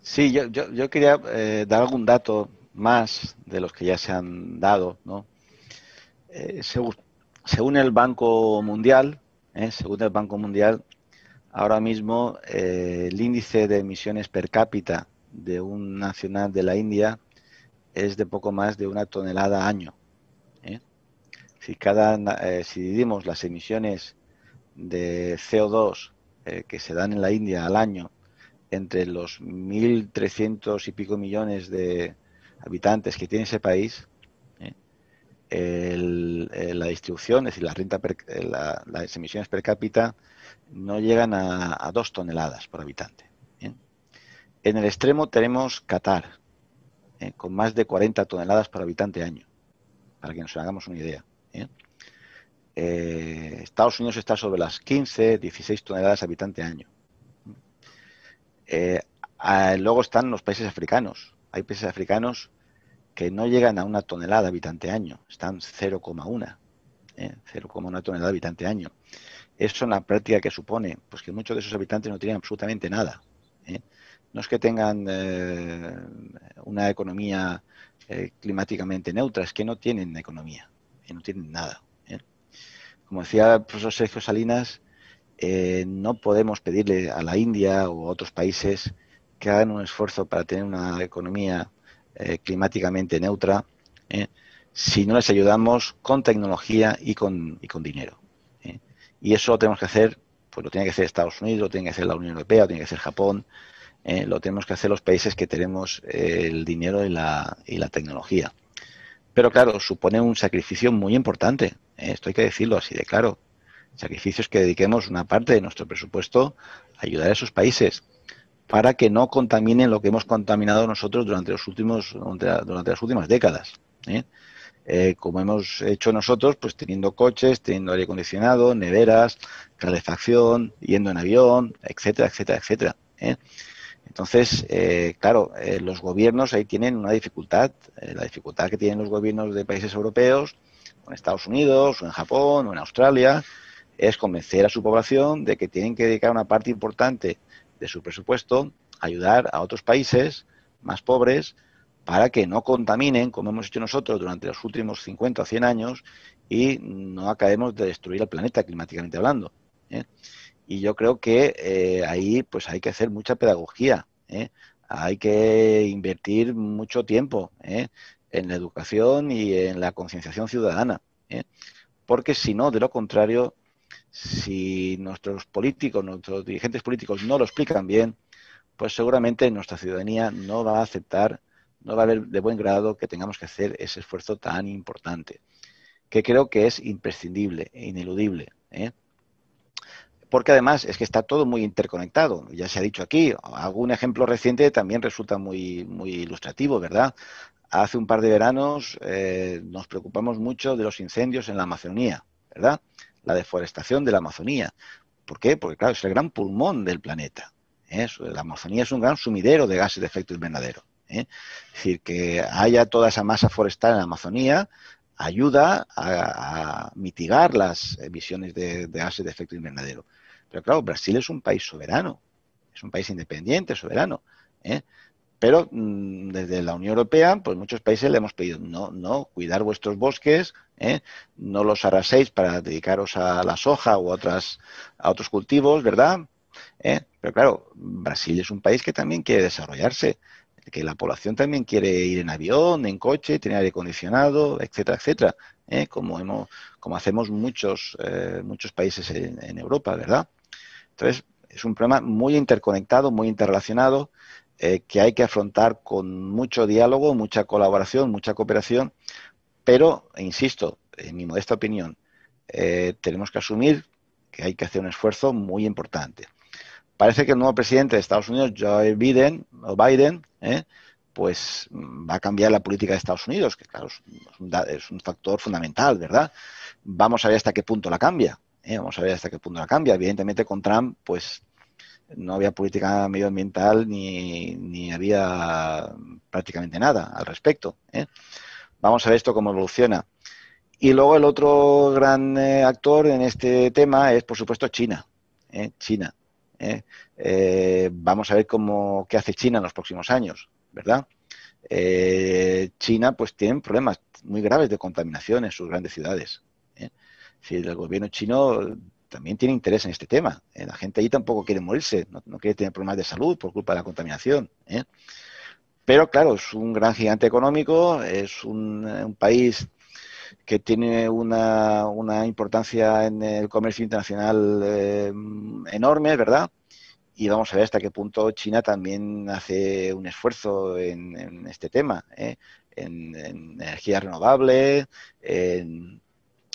[0.04, 4.12] Sí, yo, yo, yo quería eh, dar algún dato más de los que ya se
[4.12, 5.26] han dado, ¿no?
[6.28, 9.22] Eh, según, el Banco Mundial,
[9.54, 10.84] eh, según el Banco Mundial,
[11.52, 17.18] ahora mismo eh, el índice de emisiones per cápita de un nacional de la India
[17.94, 19.94] es de poco más de una tonelada año.
[20.64, 20.82] ¿eh?
[21.62, 22.18] Si, cada,
[22.66, 24.18] si dividimos las emisiones
[24.76, 26.12] de CO2
[26.46, 28.12] eh, que se dan en la India al año
[28.74, 32.16] entre los 1.300 y pico millones de
[32.60, 34.08] habitantes que tiene ese país,
[35.50, 36.50] el,
[36.80, 40.16] la distribución, es decir, la renta per, la, las emisiones per cápita
[40.72, 43.30] no llegan a, a dos toneladas por habitante.
[44.66, 46.40] En el extremo tenemos Qatar,
[47.20, 47.34] ¿eh?
[47.36, 49.46] con más de 40 toneladas por habitante año,
[50.22, 51.26] para que nos hagamos una idea.
[51.52, 51.68] ¿eh?
[53.62, 56.88] Estados Unidos está sobre las 15, 16 toneladas habitante año.
[59.78, 61.36] Luego están los países africanos.
[61.52, 62.52] Hay países africanos
[63.14, 66.58] que no llegan a una tonelada habitante año, están 0,1,
[67.16, 67.36] ¿eh?
[67.54, 68.92] 0,1 tonelada habitante año.
[69.58, 72.90] Eso en la práctica que supone, pues que muchos de esos habitantes no tienen absolutamente
[72.90, 73.22] nada.
[73.66, 73.80] ¿eh?
[74.34, 75.96] No es que tengan eh,
[76.64, 77.64] una economía
[78.08, 80.70] eh, climáticamente neutra, es que no tienen economía,
[81.14, 81.82] no tienen nada.
[83.06, 84.82] Como decía el profesor Sergio Salinas,
[85.86, 88.94] no podemos pedirle a la India o a otros países
[89.40, 91.70] que hagan un esfuerzo para tener una economía
[92.16, 93.66] eh, climáticamente neutra
[94.08, 94.28] ¿eh?
[94.72, 98.20] si no les ayudamos con tecnología y con, y con dinero.
[98.64, 98.80] ¿eh?
[99.22, 100.18] Y eso lo tenemos que hacer,
[100.50, 102.68] pues lo tiene que hacer Estados Unidos, lo tiene que hacer la Unión Europea, lo
[102.68, 103.46] tiene que hacer Japón,
[104.06, 108.54] lo tenemos que hacer los países que tenemos el dinero y la, y la tecnología.
[109.34, 113.38] Pero claro, supone un sacrificio muy importante, esto hay que decirlo así de claro.
[113.96, 116.56] Sacrificios que dediquemos una parte de nuestro presupuesto
[116.98, 118.04] a ayudar a esos países
[118.68, 123.28] para que no contaminen lo que hemos contaminado nosotros durante los últimos durante, las últimas
[123.28, 123.74] décadas.
[124.08, 124.24] ¿eh?
[124.86, 129.38] Eh, como hemos hecho nosotros, pues teniendo coches, teniendo aire acondicionado, neveras,
[129.78, 132.96] calefacción, yendo en avión, etcétera, etcétera, etcétera.
[133.20, 133.36] ¿eh?
[134.06, 134.68] Entonces,
[135.20, 137.72] claro, los gobiernos ahí tienen una dificultad,
[138.02, 140.56] la dificultad que tienen los gobiernos de países europeos,
[141.08, 143.44] en Estados Unidos, o en Japón, o en Australia,
[143.98, 147.38] es convencer a su población de que tienen que dedicar una parte importante
[147.80, 148.72] de su presupuesto
[149.04, 150.46] ayudar a otros países
[150.82, 151.56] más pobres
[152.06, 156.04] para que no contaminen, como hemos hecho nosotros durante los últimos 50 o 100 años,
[156.50, 159.52] y no acabemos de destruir el planeta climáticamente hablando.
[159.90, 160.04] ¿eh?
[160.68, 164.50] Y yo creo que eh, ahí pues hay que hacer mucha pedagogía, ¿eh?
[164.90, 171.02] hay que invertir mucho tiempo en la educación y en la concienciación ciudadana,
[172.06, 173.56] porque si no, de lo contrario,
[174.14, 178.16] si nuestros políticos, nuestros dirigentes políticos no lo explican bien,
[178.78, 181.42] pues seguramente nuestra ciudadanía no va a aceptar,
[181.82, 185.42] no va a ver de buen grado que tengamos que hacer ese esfuerzo tan importante,
[186.10, 188.50] que creo que es imprescindible e ineludible.
[188.70, 188.92] ¿eh?
[190.30, 192.48] Porque además es que está todo muy interconectado.
[192.52, 197.16] Ya se ha dicho aquí, algún ejemplo reciente también resulta muy, muy ilustrativo, ¿verdad?
[197.72, 202.24] Hace un par de veranos eh, nos preocupamos mucho de los incendios en la Amazonía,
[202.54, 202.80] ¿verdad?
[203.24, 204.74] La deforestación de la Amazonía.
[205.26, 205.58] ¿Por qué?
[205.58, 207.54] Porque, claro, es el gran pulmón del planeta.
[207.90, 208.08] ¿eh?
[208.20, 210.84] La Amazonía es un gran sumidero de gases de efecto invernadero.
[211.08, 211.26] ¿eh?
[211.68, 214.70] Es decir, que haya toda esa masa forestal en la Amazonía
[215.16, 220.06] ayuda a, mitigar las emisiones de, gases de efecto invernadero.
[220.50, 222.20] Pero claro, Brasil es un país soberano,
[222.74, 224.22] es un país independiente, soberano.
[224.64, 224.82] ¿eh?
[225.44, 229.62] Pero mm, desde la Unión Europea, pues muchos países le hemos pedido, no, no, cuidar
[229.62, 231.02] vuestros bosques, ¿eh?
[231.36, 234.60] no los arraséis para dedicaros a la soja u otras,
[234.98, 236.22] a otros cultivos, ¿verdad?
[236.80, 237.02] ¿Eh?
[237.20, 240.18] Pero claro, Brasil es un país que también quiere desarrollarse,
[240.72, 245.36] que la población también quiere ir en avión, en coche, tener aire acondicionado, etcétera, etcétera,
[245.68, 245.88] ¿eh?
[245.88, 246.48] como, hemos,
[246.80, 247.98] como hacemos muchos,
[248.46, 250.30] muchos países en Europa, ¿verdad?
[250.92, 254.10] Entonces, es un problema muy interconectado, muy interrelacionado,
[254.66, 258.94] eh, que hay que afrontar con mucho diálogo, mucha colaboración, mucha cooperación,
[259.66, 261.98] pero, insisto, en mi modesta opinión,
[262.48, 263.86] eh, tenemos que asumir
[264.32, 266.30] que hay que hacer un esfuerzo muy importante.
[266.96, 270.64] Parece que el nuevo presidente de Estados Unidos, Joe Biden, o Biden, eh,
[271.12, 275.98] pues va a cambiar la política de Estados Unidos, que claro, es un, factor fundamental,
[275.98, 276.32] ¿verdad?
[276.86, 278.40] Vamos a ver hasta qué punto la cambia.
[278.66, 279.96] Vamos a ver hasta qué punto la cambia.
[279.96, 281.44] Evidentemente con Trump, pues
[282.16, 285.94] no había política medioambiental ni, ni había
[286.30, 287.78] prácticamente nada al respecto.
[287.92, 288.06] ¿eh?
[288.80, 290.06] Vamos a ver esto cómo evoluciona.
[290.80, 295.06] Y luego el otro gran eh, actor en este tema es, por supuesto, China.
[295.52, 295.72] ¿eh?
[295.80, 296.14] China.
[297.92, 301.08] vamos a ver cómo qué hace China en los próximos años, ¿verdad?
[302.80, 306.42] China, pues, tiene problemas muy graves de contaminación en sus grandes ciudades.
[306.76, 306.92] Es
[307.42, 308.78] decir, el gobierno chino
[309.14, 310.42] también tiene interés en este tema.
[310.56, 310.66] ¿eh?
[310.66, 313.80] La gente ahí tampoco quiere morirse, no, quiere tener problemas de salud por culpa de
[313.80, 314.50] la contaminación.
[314.66, 314.84] ¿eh?
[315.86, 319.68] Pero claro, es un gran gigante económico, es un, eh, país
[320.46, 321.86] que tiene una,
[322.26, 324.64] importancia en el comercio internacional
[325.72, 326.50] enorme, ¿verdad?
[327.16, 332.04] Y vamos a ver hasta qué punto China también hace un esfuerzo en, este tema,
[332.18, 332.36] en,
[332.76, 334.88] en, energía renovable,
[335.22, 336.02] en,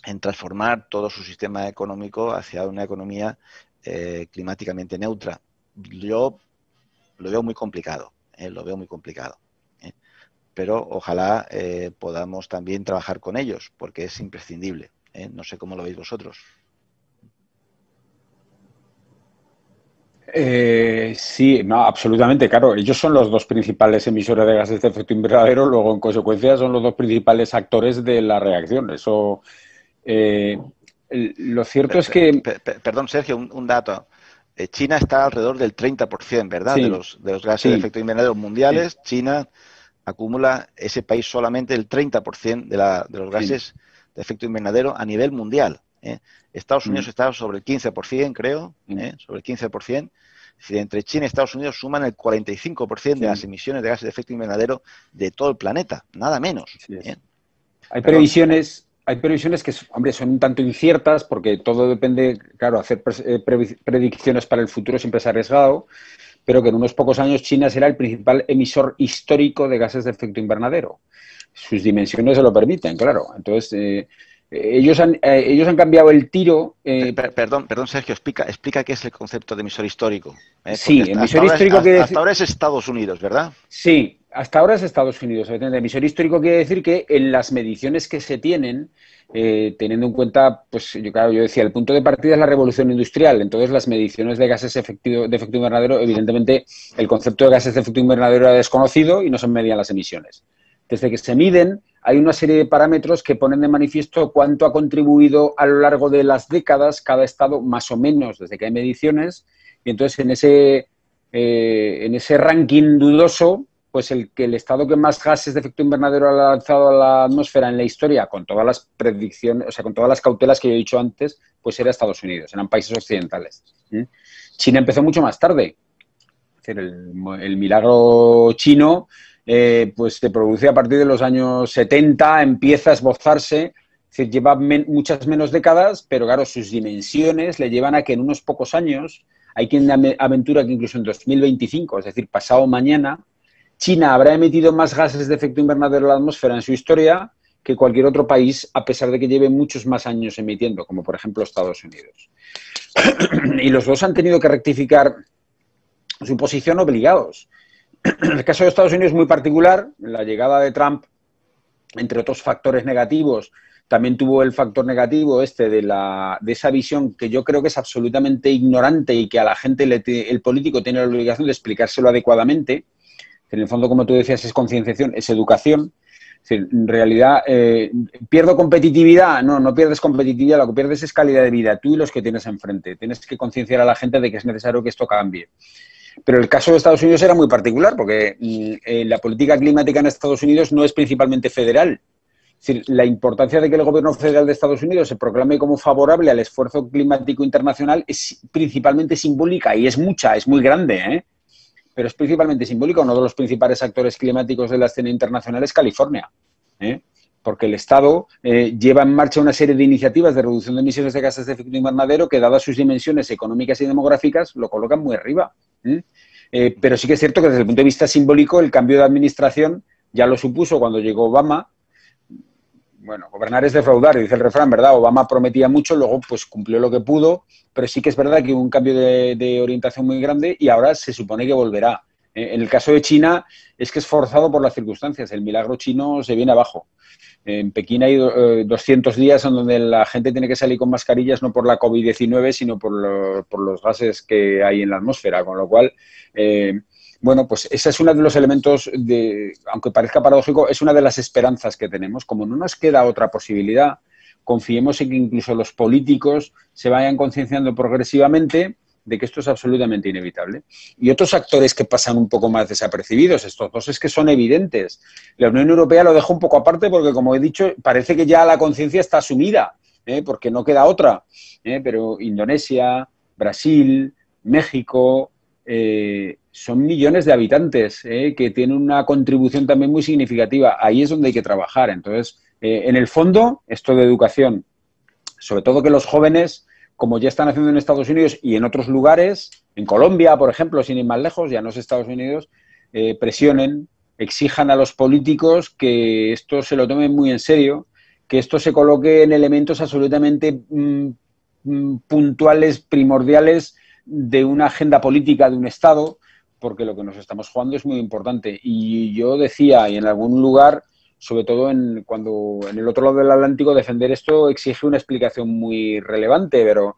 [0.07, 3.39] en transformar todo su sistema económico hacia una economía
[3.85, 5.41] eh, climáticamente neutra.
[5.75, 6.39] Yo
[7.19, 9.39] lo veo muy complicado, eh, lo veo muy complicado.
[9.81, 9.93] Eh.
[10.55, 11.47] Pero ojalá
[11.99, 14.91] podamos también trabajar con ellos, porque es imprescindible.
[15.33, 16.39] No sé cómo lo veis vosotros.
[21.15, 22.75] Sí, no, absolutamente, claro.
[22.75, 26.73] Ellos son los dos principales emisores de gases de efecto invernadero, luego en consecuencia son
[26.73, 28.91] los dos principales actores de la reacción.
[28.91, 29.43] Eso,
[30.09, 30.59] eh,
[31.11, 32.43] lo cierto es que...
[32.83, 34.07] Perdón, Sergio, un, dato.
[34.57, 36.77] Eh, China está alrededor del 30%, ¿verdad?
[36.77, 38.99] de, los, de los gases de efecto invernadero mundiales.
[39.03, 39.49] China
[40.05, 43.75] acumula ese país solamente el 30% de, la, de los gases
[44.15, 45.81] de efecto invernadero a nivel mundial.
[46.03, 46.19] ¿eh?
[46.53, 47.11] Estados Unidos mm.
[47.11, 48.99] está sobre el 15%, creo, mm.
[48.99, 49.15] ¿eh?
[49.19, 50.11] sobre el 15%.
[50.61, 54.09] Si entre China y Estados Unidos suman el 45% de las emisiones de gases de
[54.09, 54.83] efecto invernadero
[55.13, 56.77] de todo el planeta, nada menos.
[56.89, 57.17] ¿eh?
[57.91, 63.03] Hay previsiones, hay previsiones que, hombre, son un tanto inciertas porque todo depende, claro, hacer
[63.03, 65.87] predicciones para el futuro siempre es arriesgado,
[66.45, 70.11] pero que en unos pocos años China será el principal emisor histórico de gases de
[70.11, 71.01] efecto invernadero.
[71.55, 73.29] Sus dimensiones se lo permiten, claro.
[73.35, 74.07] Entonces,
[74.51, 76.77] ellos han, eh, ellos han cambiado el tiro.
[76.83, 80.35] Eh, perdón, perdón, Sergio, explica, explica qué es el concepto de emisor histórico.
[80.65, 83.53] Eh, sí, emisor histórico que hasta, ahora es Estados Unidos, ¿verdad?
[83.69, 85.51] Sí, hasta ahora es Estados Unidos.
[85.51, 88.89] Emisor histórico quiere decir que en las mediciones que se tienen,
[89.31, 92.91] teniendo en cuenta, pues yo, claro, yo decía, el punto de partida es la revolución
[92.91, 93.43] industrial.
[93.43, 96.65] Entonces, las mediciones de gases de efecto invernadero, evidentemente,
[96.97, 100.43] el concepto de gases de efecto invernadero era desconocido y no se medían las emisiones.
[100.89, 104.73] Desde que se miden, hay una serie de parámetros que ponen de manifiesto cuánto ha
[104.73, 108.71] contribuido a lo largo de las décadas cada estado, más o menos, desde que hay
[108.71, 109.45] mediciones.
[109.85, 110.89] Y entonces, en ese,
[111.31, 115.83] eh, en ese ranking dudoso, pues el que el estado que más gases de efecto
[115.83, 119.83] invernadero ha lanzado a la atmósfera en la historia, con todas las predicciones, o sea,
[119.83, 122.97] con todas las cautelas que yo he dicho antes, pues era Estados Unidos, eran países
[122.97, 123.63] occidentales.
[124.57, 125.77] China empezó mucho más tarde.
[126.65, 129.09] el milagro chino
[129.51, 133.73] eh, pues se produce a partir de los años 70, empieza a esbozarse,
[134.15, 138.43] es lleva muchas menos décadas, pero claro, sus dimensiones le llevan a que en unos
[138.43, 143.25] pocos años, hay quien aventura que incluso en 2025, es decir, pasado mañana,
[143.79, 147.75] China habrá emitido más gases de efecto invernadero a la atmósfera en su historia que
[147.75, 151.43] cualquier otro país, a pesar de que lleve muchos más años emitiendo, como por ejemplo
[151.43, 152.29] Estados Unidos.
[153.63, 155.17] y los dos han tenido que rectificar
[156.23, 157.49] su posición obligados.
[158.23, 159.89] El caso de Estados Unidos es muy particular.
[159.99, 161.05] La llegada de Trump,
[161.97, 163.53] entre otros factores negativos,
[163.89, 167.69] también tuvo el factor negativo este de, la, de esa visión que yo creo que
[167.69, 172.11] es absolutamente ignorante y que a la gente, el político tiene la obligación de explicárselo
[172.11, 172.85] adecuadamente.
[173.51, 175.93] En el fondo, como tú decías, es concienciación, es educación.
[176.51, 177.91] en realidad, eh,
[178.29, 179.43] ¿pierdo competitividad?
[179.43, 182.21] No, no pierdes competitividad, lo que pierdes es calidad de vida, tú y los que
[182.21, 182.97] tienes enfrente.
[182.97, 185.49] Tienes que concienciar a la gente de que es necesario que esto cambie.
[186.25, 190.07] Pero el caso de Estados Unidos era muy particular porque eh, la política climática en
[190.07, 192.01] Estados Unidos no es principalmente federal.
[192.61, 195.77] Es decir, la importancia de que el gobierno federal de Estados Unidos se proclame como
[195.77, 201.25] favorable al esfuerzo climático internacional es principalmente simbólica y es mucha, es muy grande, ¿eh?
[201.95, 203.01] pero es principalmente simbólica.
[203.01, 206.29] Uno de los principales actores climáticos de la escena internacional es California.
[206.81, 207.01] ¿eh?
[207.43, 211.21] porque el Estado lleva en marcha una serie de iniciativas de reducción de emisiones de
[211.23, 215.55] gases de efecto invernadero que, dadas sus dimensiones económicas y demográficas, lo colocan muy arriba.
[216.51, 218.99] Eh, pero sí que es cierto que desde el punto de vista simbólico el cambio
[218.99, 221.69] de administración ya lo supuso cuando llegó Obama.
[223.01, 224.97] Bueno, gobernar es defraudar, dice el refrán, ¿verdad?
[224.97, 228.53] Obama prometía mucho, luego pues cumplió lo que pudo, pero sí que es verdad que
[228.53, 232.03] hubo un cambio de, orientación muy grande y ahora se supone que volverá.
[232.35, 233.47] Eh, en el caso de China
[233.77, 236.87] es que es forzado por las circunstancias, el milagro chino se viene abajo.
[237.45, 241.43] En Pekín hay 200 eh, días en donde la gente tiene que salir con mascarillas
[241.43, 245.67] no por la COVID-19, sino por, los gases que hay en la atmósfera, con lo
[245.67, 245.93] cual,
[246.35, 246.81] eh,
[247.21, 251.01] bueno, pues ese es uno de los elementos, de, aunque parezca paradójico, es una de
[251.01, 252.25] las esperanzas que tenemos.
[252.25, 253.99] Como no nos queda otra posibilidad,
[254.45, 258.77] confiemos en que incluso los políticos se vayan concienciando progresivamente
[259.09, 260.63] de que esto es absolutamente inevitable.
[260.99, 265.01] Y otros actores que pasan un poco más desapercibidos, estos dos es que son evidentes.
[265.39, 268.45] La Unión Europea lo deja un poco aparte porque, como he dicho, parece que ya
[268.45, 270.23] la conciencia está asumida, ¿eh?
[270.23, 271.25] porque no queda otra.
[271.65, 271.81] ¿eh?
[271.83, 274.13] Pero Indonesia, Brasil,
[274.43, 275.31] México,
[275.65, 280.77] eh, son millones de habitantes que tienen una contribución también muy significativa.
[280.79, 281.89] Ahí es donde hay que trabajar.
[281.89, 284.65] Entonces, en el fondo, esto de educación,
[285.39, 286.68] sobre todo que los jóvenes
[286.99, 290.83] como ya están haciendo en Estados Unidos y en otros lugares, en Colombia, por ejemplo,
[290.83, 292.49] sin ir más lejos, ya no es Estados Unidos,
[292.93, 293.87] eh, presionen,
[294.19, 297.87] exijan a los políticos que esto se lo tomen muy en serio,
[298.27, 301.09] que esto se coloque en elementos absolutamente mm,
[301.63, 306.19] mm, puntuales, primordiales de una agenda política de un Estado,
[306.59, 308.59] porque lo que nos estamos jugando es muy importante.
[308.61, 310.83] Y yo decía, y en algún lugar
[311.19, 315.49] sobre todo en, cuando en el otro lado del Atlántico defender esto exige una explicación
[315.49, 316.97] muy relevante, pero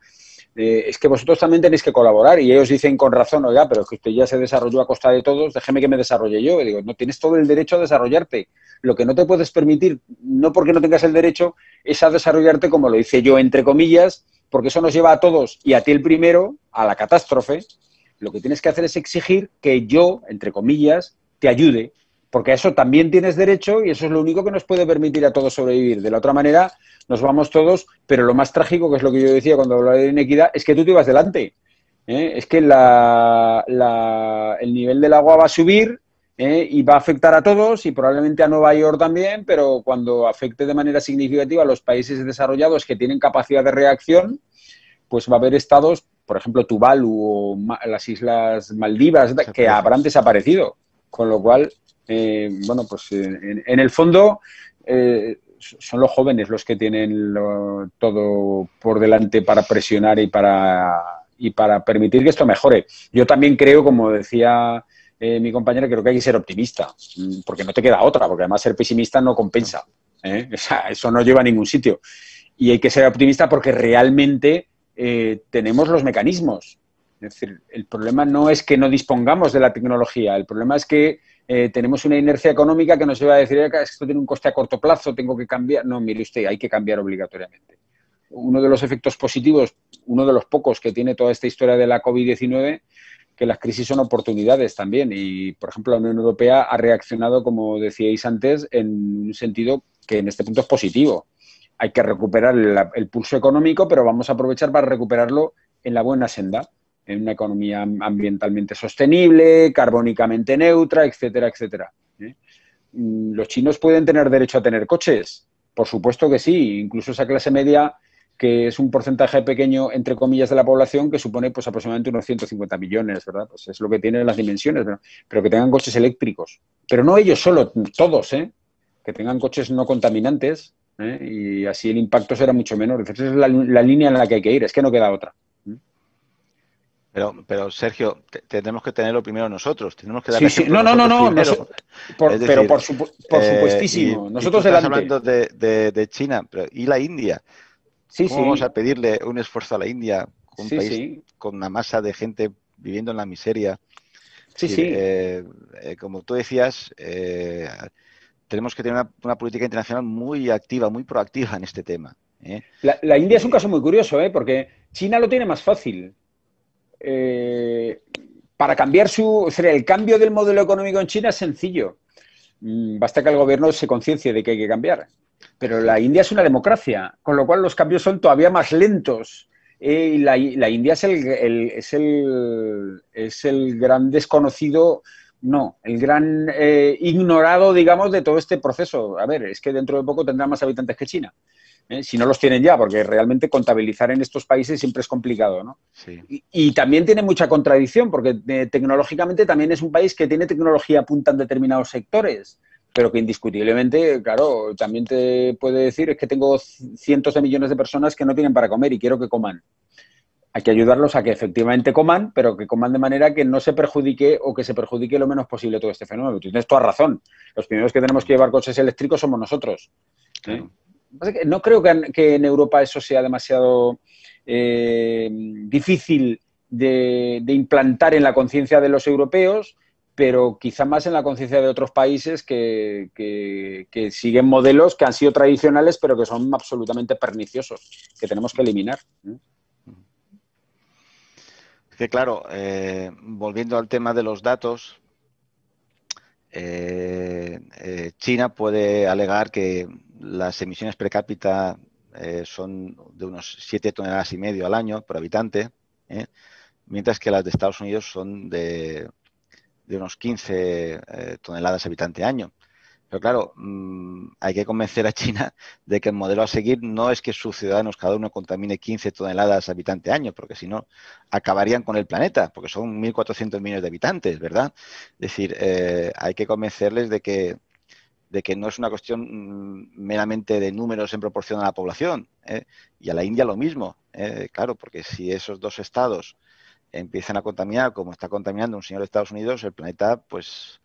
[0.56, 3.84] eh, es que vosotros también tenéis que colaborar y ellos dicen con razón, oiga, pero
[3.84, 6.60] que usted ya se desarrolló a costa de todos, déjeme que me desarrolle yo.
[6.60, 8.48] Y digo, no tienes todo el derecho a desarrollarte.
[8.82, 12.68] Lo que no te puedes permitir, no porque no tengas el derecho, es a desarrollarte
[12.68, 15.92] como lo hice yo, entre comillas, porque eso nos lleva a todos y a ti
[15.92, 17.60] el primero a la catástrofe.
[18.18, 21.94] Lo que tienes que hacer es exigir que yo, entre comillas, te ayude,
[22.31, 25.27] porque a eso también tienes derecho y eso es lo único que nos puede permitir
[25.27, 26.01] a todos sobrevivir.
[26.01, 26.73] De la otra manera,
[27.09, 29.97] nos vamos todos, pero lo más trágico, que es lo que yo decía cuando hablaba
[29.97, 31.55] de inequidad, es que tú te ibas delante.
[32.07, 32.32] ¿eh?
[32.36, 32.69] Es que el
[34.73, 36.01] nivel del agua va a subir
[36.39, 36.66] ¿eh?
[36.70, 40.66] y va a afectar a todos y probablemente a Nueva York también, pero cuando afecte
[40.66, 44.40] de manera significativa a los países desarrollados que tienen capacidad de reacción,
[45.09, 50.77] pues va a haber estados, por ejemplo, Tuvalu o las Islas Maldivas, que habrán desaparecido.
[51.11, 51.73] Con lo cual,
[52.10, 54.40] eh, bueno, pues en, el fondo
[55.78, 57.34] son los jóvenes los que tienen
[57.98, 61.00] todo por delante para presionar y para,
[61.38, 62.86] y para permitir que esto mejore.
[63.12, 64.84] Yo también creo, como decía
[65.22, 68.26] eh, mi compañera, creo que hay que ser optimista, mm, porque no te queda otra,
[68.26, 69.84] porque además ser pesimista no compensa.
[70.22, 70.48] ¿eh?
[70.90, 72.00] eso no lleva a ningún sitio.
[72.56, 76.78] Y hay que ser optimista porque realmente eh, tenemos los mecanismos.
[77.20, 80.86] Es decir, el problema no es que no dispongamos de la tecnología, el problema es
[80.86, 81.20] que
[81.52, 84.52] eh, tenemos una inercia económica que nos lleva a decir, esto tiene un coste a
[84.52, 85.85] corto plazo, tengo que cambiar.
[85.85, 87.77] No, mire usted, hay que cambiar obligatoriamente.
[88.28, 89.74] Uno de los efectos positivos,
[90.06, 92.82] uno de los pocos que tiene toda esta historia de la COVID-19,
[93.35, 95.10] que las crisis son oportunidades también.
[95.12, 100.18] Y, por ejemplo, la Unión Europea ha reaccionado, como decíais antes, en un sentido que
[100.18, 101.27] en este punto es positivo.
[101.78, 106.28] Hay que recuperar el pulso económico, pero vamos a aprovechar para recuperarlo en la buena
[106.28, 106.70] senda
[107.10, 111.92] en una economía ambientalmente sostenible, carbónicamente neutra, etcétera, etcétera.
[112.20, 112.34] ¿eh?
[112.92, 115.46] Mm, ¿Los chinos pueden tener derecho a tener coches?
[115.74, 117.94] Por supuesto que sí, incluso esa clase media
[118.36, 122.24] que es un porcentaje pequeño, entre comillas, de la población, que supone pues aproximadamente unos
[122.24, 123.46] 150 millones, ¿verdad?
[123.46, 124.86] Pues es lo que tienen las dimensiones,
[125.28, 126.58] pero que tengan coches eléctricos.
[126.88, 128.50] Pero no ellos solo, todos, ¿eh?
[129.04, 131.18] Que tengan coches no contaminantes, ¿eh?
[131.22, 133.02] y así el impacto será mucho menor.
[133.02, 133.48] Esa es la,
[133.82, 135.34] línea en la que hay que ir, es que no queda otra.
[137.12, 139.96] Pero, pero Sergio, tenemos que tenerlo primero nosotros.
[139.96, 140.64] Tenemos que dar sí, sí.
[140.68, 141.34] No, no, no, no.
[142.16, 144.28] pero por, supuestísimo.
[144.28, 145.48] Eh, nosotros estás hablando de,
[145.92, 147.42] de, China, pero ¿y la India?
[148.06, 152.00] Sí, ¿Cómo vamos a pedirle un esfuerzo a la India, un país con una masa
[152.00, 153.78] de gente viviendo en la miseria?
[154.54, 154.82] Sí, sí.
[154.82, 155.44] Eh,
[155.82, 156.94] eh, como tú decías,
[158.46, 162.14] tenemos que tener una, política internacional muy activa, muy proactiva en este tema.
[162.82, 164.30] La, la, India es un caso muy curioso, ¿eh?
[164.30, 166.14] porque China lo tiene más fácil.
[167.01, 168.02] Eh,
[168.56, 171.97] para cambiar su, el cambio del modelo económico en China es sencillo.
[172.60, 175.06] Mm, basta que el gobierno se conciencie de que hay que cambiar.
[175.59, 179.48] Pero la India es una democracia, con lo cual los cambios son todavía más lentos.
[179.78, 181.27] Eh, y la, India es el,
[181.74, 185.02] es, el, es el gran desconocido,
[185.40, 189.18] no, el gran eh, ignorado, digamos, de todo este proceso.
[189.18, 191.32] A ver, es que dentro de poco tendrá más habitantes que China.
[191.90, 192.02] ¿Eh?
[192.02, 195.78] si no los tienen ya, porque realmente contabilizar en estos países siempre es complicado, ¿no?
[196.28, 201.00] Y, también tiene mucha contradicción, porque eh, tecnológicamente también es un país que tiene tecnología
[201.00, 202.58] apunta en determinados sectores,
[202.94, 207.76] pero que indiscutiblemente, claro, también te puede decir es que tengo cientos de millones de
[207.76, 209.62] personas que no tienen para comer y quiero que coman.
[210.52, 213.72] Hay que ayudarlos a que efectivamente coman, pero que coman de manera que no se
[213.72, 216.40] perjudique o que se perjudique lo menos posible todo este fenómeno.
[216.40, 217.22] Tú tienes toda razón.
[217.54, 219.92] Los primeros que tenemos que llevar coches eléctricos somos nosotros.
[220.48, 220.64] ¿eh?
[221.44, 223.98] No creo que, en Europa eso sea demasiado
[224.46, 229.76] eh, difícil de, implantar en la conciencia de los europeos,
[230.14, 233.08] pero quizá más en la conciencia de otros países que,
[234.10, 238.98] siguen modelos que han sido tradicionales, pero que son absolutamente perniciosos, que tenemos que eliminar.
[241.96, 245.00] Que claro, eh, volviendo al tema de los datos,
[246.52, 249.86] eh, China puede alegar que
[250.18, 251.78] las emisiones per cápita
[252.14, 255.70] eh, son de unos 7 toneladas y medio al año por habitante,
[256.09, 256.27] ¿eh?
[256.86, 259.09] mientras que las de Estados Unidos son de,
[259.89, 262.52] unos 15 eh, toneladas habitante año.
[263.10, 265.52] Pero claro, mm, hay que convencer a China
[265.86, 269.12] de que el modelo a seguir no es que sus ciudadanos cada uno contamine 15
[269.12, 270.86] toneladas habitante año, porque si no,
[271.30, 274.72] acabarían con el planeta, porque son 1.400 millones de habitantes, ¿verdad?
[275.14, 275.56] Es decir,
[276.16, 277.58] hay que convencerles de que
[278.30, 282.28] de que no es una cuestión mm, meramente de números en proporción a la población.
[282.46, 282.64] ¿eh?
[282.98, 284.48] Y a la India lo mismo, ¿eh?
[284.52, 286.36] claro, porque si esos dos estados
[286.92, 290.80] empiezan a contaminar como está contaminando un señor de Estados Unidos, el planeta pues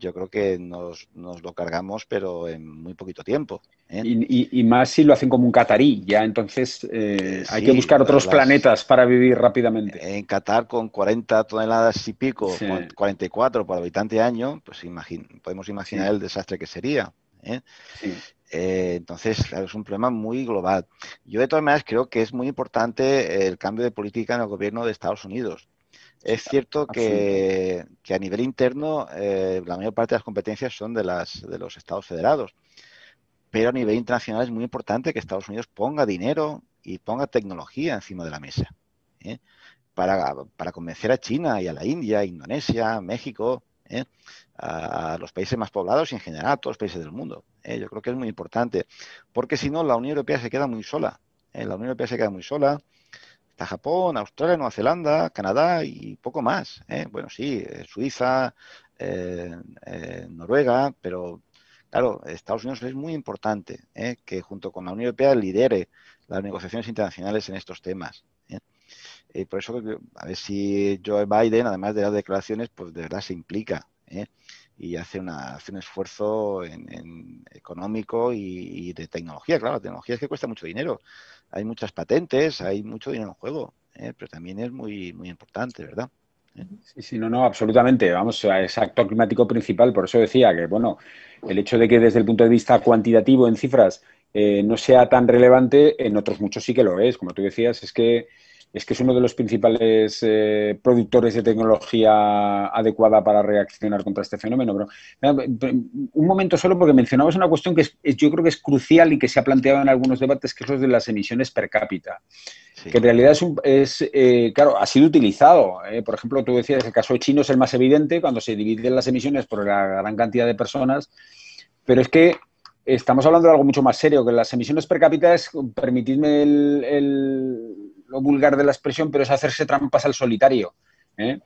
[0.00, 3.62] yo creo que nos, nos lo cargamos, pero en muy poquito tiempo.
[3.88, 4.02] ¿eh?
[4.04, 8.26] Y, más si lo hacen como un catarí, ya entonces eh, hay que buscar otros
[8.26, 10.18] planetas para vivir rápidamente.
[10.18, 12.56] En Qatar, con 40 toneladas y pico,
[12.94, 14.80] 44 por habitante año, pues
[15.42, 17.12] podemos imaginar el desastre que sería.
[17.42, 17.60] ¿eh?
[18.52, 20.86] entonces, claro, es un problema muy global.
[21.24, 24.48] Yo, de todas maneras, creo que es muy importante el cambio de política en el
[24.48, 25.68] gobierno de Estados Unidos.
[26.22, 31.02] Es cierto que, a nivel interno eh, la mayor parte de las competencias son de,
[31.02, 32.54] las, de los Estados federados,
[33.50, 37.94] pero a nivel internacional es muy importante que Estados Unidos ponga dinero y ponga tecnología
[37.94, 38.68] encima de la mesa
[39.20, 39.38] ¿eh?
[39.94, 40.34] para,
[40.72, 44.04] convencer a China y a la India, Indonesia, México, ¿eh?
[44.56, 47.44] a los países más poblados y en general a todos los países del mundo.
[47.64, 48.86] Yo creo que es muy importante,
[49.32, 51.18] porque si no la Unión Europea se queda muy sola.
[51.52, 52.78] La Unión Europea se queda muy sola
[53.66, 56.82] Japón, Australia, Nueva Zelanda, Canadá y poco más.
[56.88, 57.06] ¿eh?
[57.10, 58.54] Bueno, sí, eh, Suiza,
[58.98, 59.56] eh,
[60.28, 61.42] Noruega, pero
[61.90, 63.84] claro, Estados Unidos es muy importante
[64.24, 65.88] que junto con la Unión Europea lidere
[66.28, 68.24] las negociaciones internacionales en estos temas.
[69.48, 69.80] Por eso,
[70.16, 73.86] a ver si Joe Biden, además de las declaraciones, pues de verdad se implica
[74.82, 79.58] y hace, una, un esfuerzo en, económico y, de tecnología.
[79.58, 81.00] Claro, la tecnología es que cuesta mucho dinero.
[81.50, 84.14] Hay muchas patentes, hay mucho dinero en juego, ¿eh?
[84.16, 86.08] pero también es muy, muy importante, ¿verdad?
[86.54, 86.64] ¿Eh?
[86.82, 88.10] Sí, sí, no, no, absolutamente.
[88.10, 89.92] Vamos, es actor climático principal.
[89.92, 90.96] Por eso decía que, bueno,
[91.46, 94.02] el hecho de que desde el punto de vista cuantitativo en cifras
[94.32, 97.18] eh, no sea tan relevante, en otros muchos sí que lo es.
[97.18, 98.28] Como tú decías, es que
[98.72, 104.22] es que es uno de los principales eh, productores de tecnología adecuada para reaccionar contra
[104.22, 104.86] este fenómeno.
[105.20, 105.72] Pero,
[106.12, 107.84] un momento solo, porque mencionabas una cuestión que
[108.14, 110.70] yo creo que es crucial y que se ha planteado en algunos debates, que es
[110.70, 112.20] lo de las emisiones per cápita.
[112.84, 115.84] Que en realidad es, eh, claro, ha sido utilizado.
[115.90, 116.02] Eh.
[116.02, 118.94] Por ejemplo, tú decías que el caso chino es el más evidente cuando se dividen
[118.94, 121.10] las emisiones por la gran cantidad de personas,
[121.84, 122.36] pero es que
[122.86, 127.89] estamos hablando de algo mucho más serio, que las emisiones per cápita es, permitidme el
[128.10, 130.74] lo vulgar de la expresión, pero es hacerse trampas al solitario.
[131.16, 131.38] ¿eh?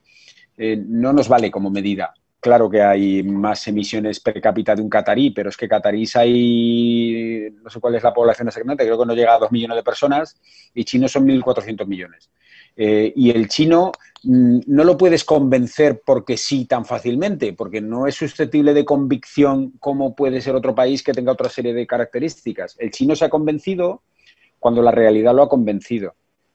[0.56, 2.14] Eh, no nos vale como medida.
[2.40, 7.50] Claro que hay más emisiones per cápita de un catarí, pero es que catarís hay,
[7.62, 9.82] no sé cuál es la población exactamente, creo que no llega a dos millones de
[9.82, 10.38] personas
[10.74, 12.30] y chinos son 1.400 millones.
[12.76, 13.92] Eh, y el chino
[14.24, 19.72] mm, no lo puedes convencer porque sí tan fácilmente, porque no es susceptible de convicción
[19.80, 22.76] como puede ser otro país que tenga otra serie de características.
[22.78, 24.02] El chino se ha convencido
[24.58, 26.14] cuando la realidad lo ha convencido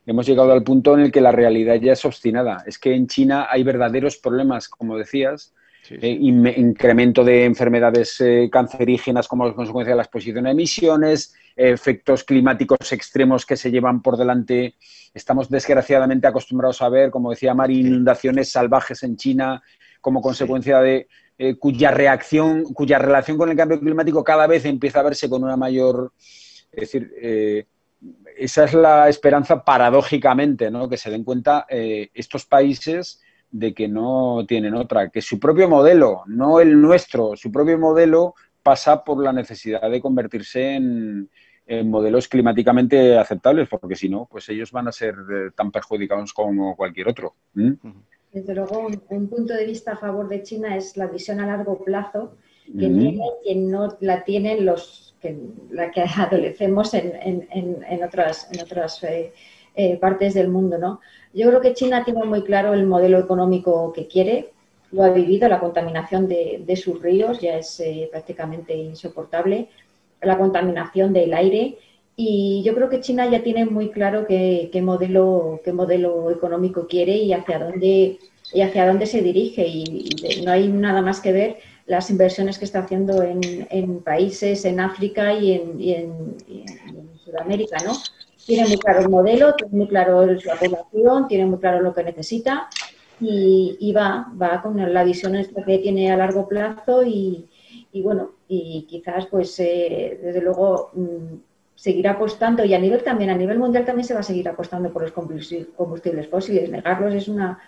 [0.10, 2.64] hemos llegado al punto en el que la realidad ya es obstinada.
[2.66, 5.54] Es que en China hay verdaderos problemas, como decías,
[5.88, 12.92] eh, incremento de enfermedades eh, cancerígenas como consecuencia de la exposición a emisiones, efectos climáticos
[12.92, 14.76] extremos que se llevan por delante.
[15.14, 19.62] Estamos desgraciadamente acostumbrados a ver, como decía Mari, inundaciones salvajes en China
[20.02, 21.08] como consecuencia de
[21.38, 25.44] eh, cuya reacción, cuya relación con el cambio climático cada vez empieza a verse con
[25.44, 26.14] una mayor,
[26.72, 27.14] es decir,
[28.40, 30.88] esa es la esperanza paradójicamente, ¿no?
[30.88, 33.22] Que se den cuenta eh, estos países
[33.52, 38.36] de que no tienen otra, que su propio modelo, no el nuestro, su propio modelo
[38.64, 41.30] pasa por la necesidad de convertirse en,
[41.86, 46.76] modelos climáticamente aceptables, porque si no, pues ellos van a ser eh, tan perjudicados como
[46.76, 47.36] cualquier otro.
[47.54, 51.84] Desde luego, un, punto de vista a favor de China es la visión a largo
[51.84, 55.36] plazo que tiene que no la tienen los que
[55.72, 59.34] la que adolecemos en, en, en otras, en otras eh,
[59.76, 60.78] eh, partes del mundo.
[60.78, 61.00] ¿no?
[61.34, 64.50] Yo creo que China tiene muy claro el modelo económico que quiere,
[64.92, 69.70] lo ha vivido, la contaminación de, de sus ríos ya es eh, prácticamente insoportable,
[70.22, 71.78] la contaminación del aire.
[72.16, 76.88] Y yo creo que China ya tiene muy claro qué, qué modelo, qué modelo económico
[76.88, 78.18] quiere y hacia dónde,
[78.52, 79.66] y hacia dónde se dirige.
[79.68, 80.10] y
[80.44, 81.58] no hay nada más que ver
[81.90, 86.38] las inversiones que está haciendo en, países, en África y en,
[87.26, 87.94] Sudamérica, ¿no?
[88.46, 92.04] Tiene muy claro el modelo, tiene muy claro la población, tiene muy claro lo que
[92.04, 92.70] necesita
[93.20, 95.34] y, va, va con la visión
[95.66, 97.50] que tiene a largo plazo y,
[98.04, 101.36] bueno, y quizás pues eh, desde luego mm,
[101.74, 104.94] seguir apostando y a nivel también, a nivel mundial también se va a seguir apostando
[104.94, 106.70] por los combustibles fósiles.
[106.70, 107.60] Negarlos es una,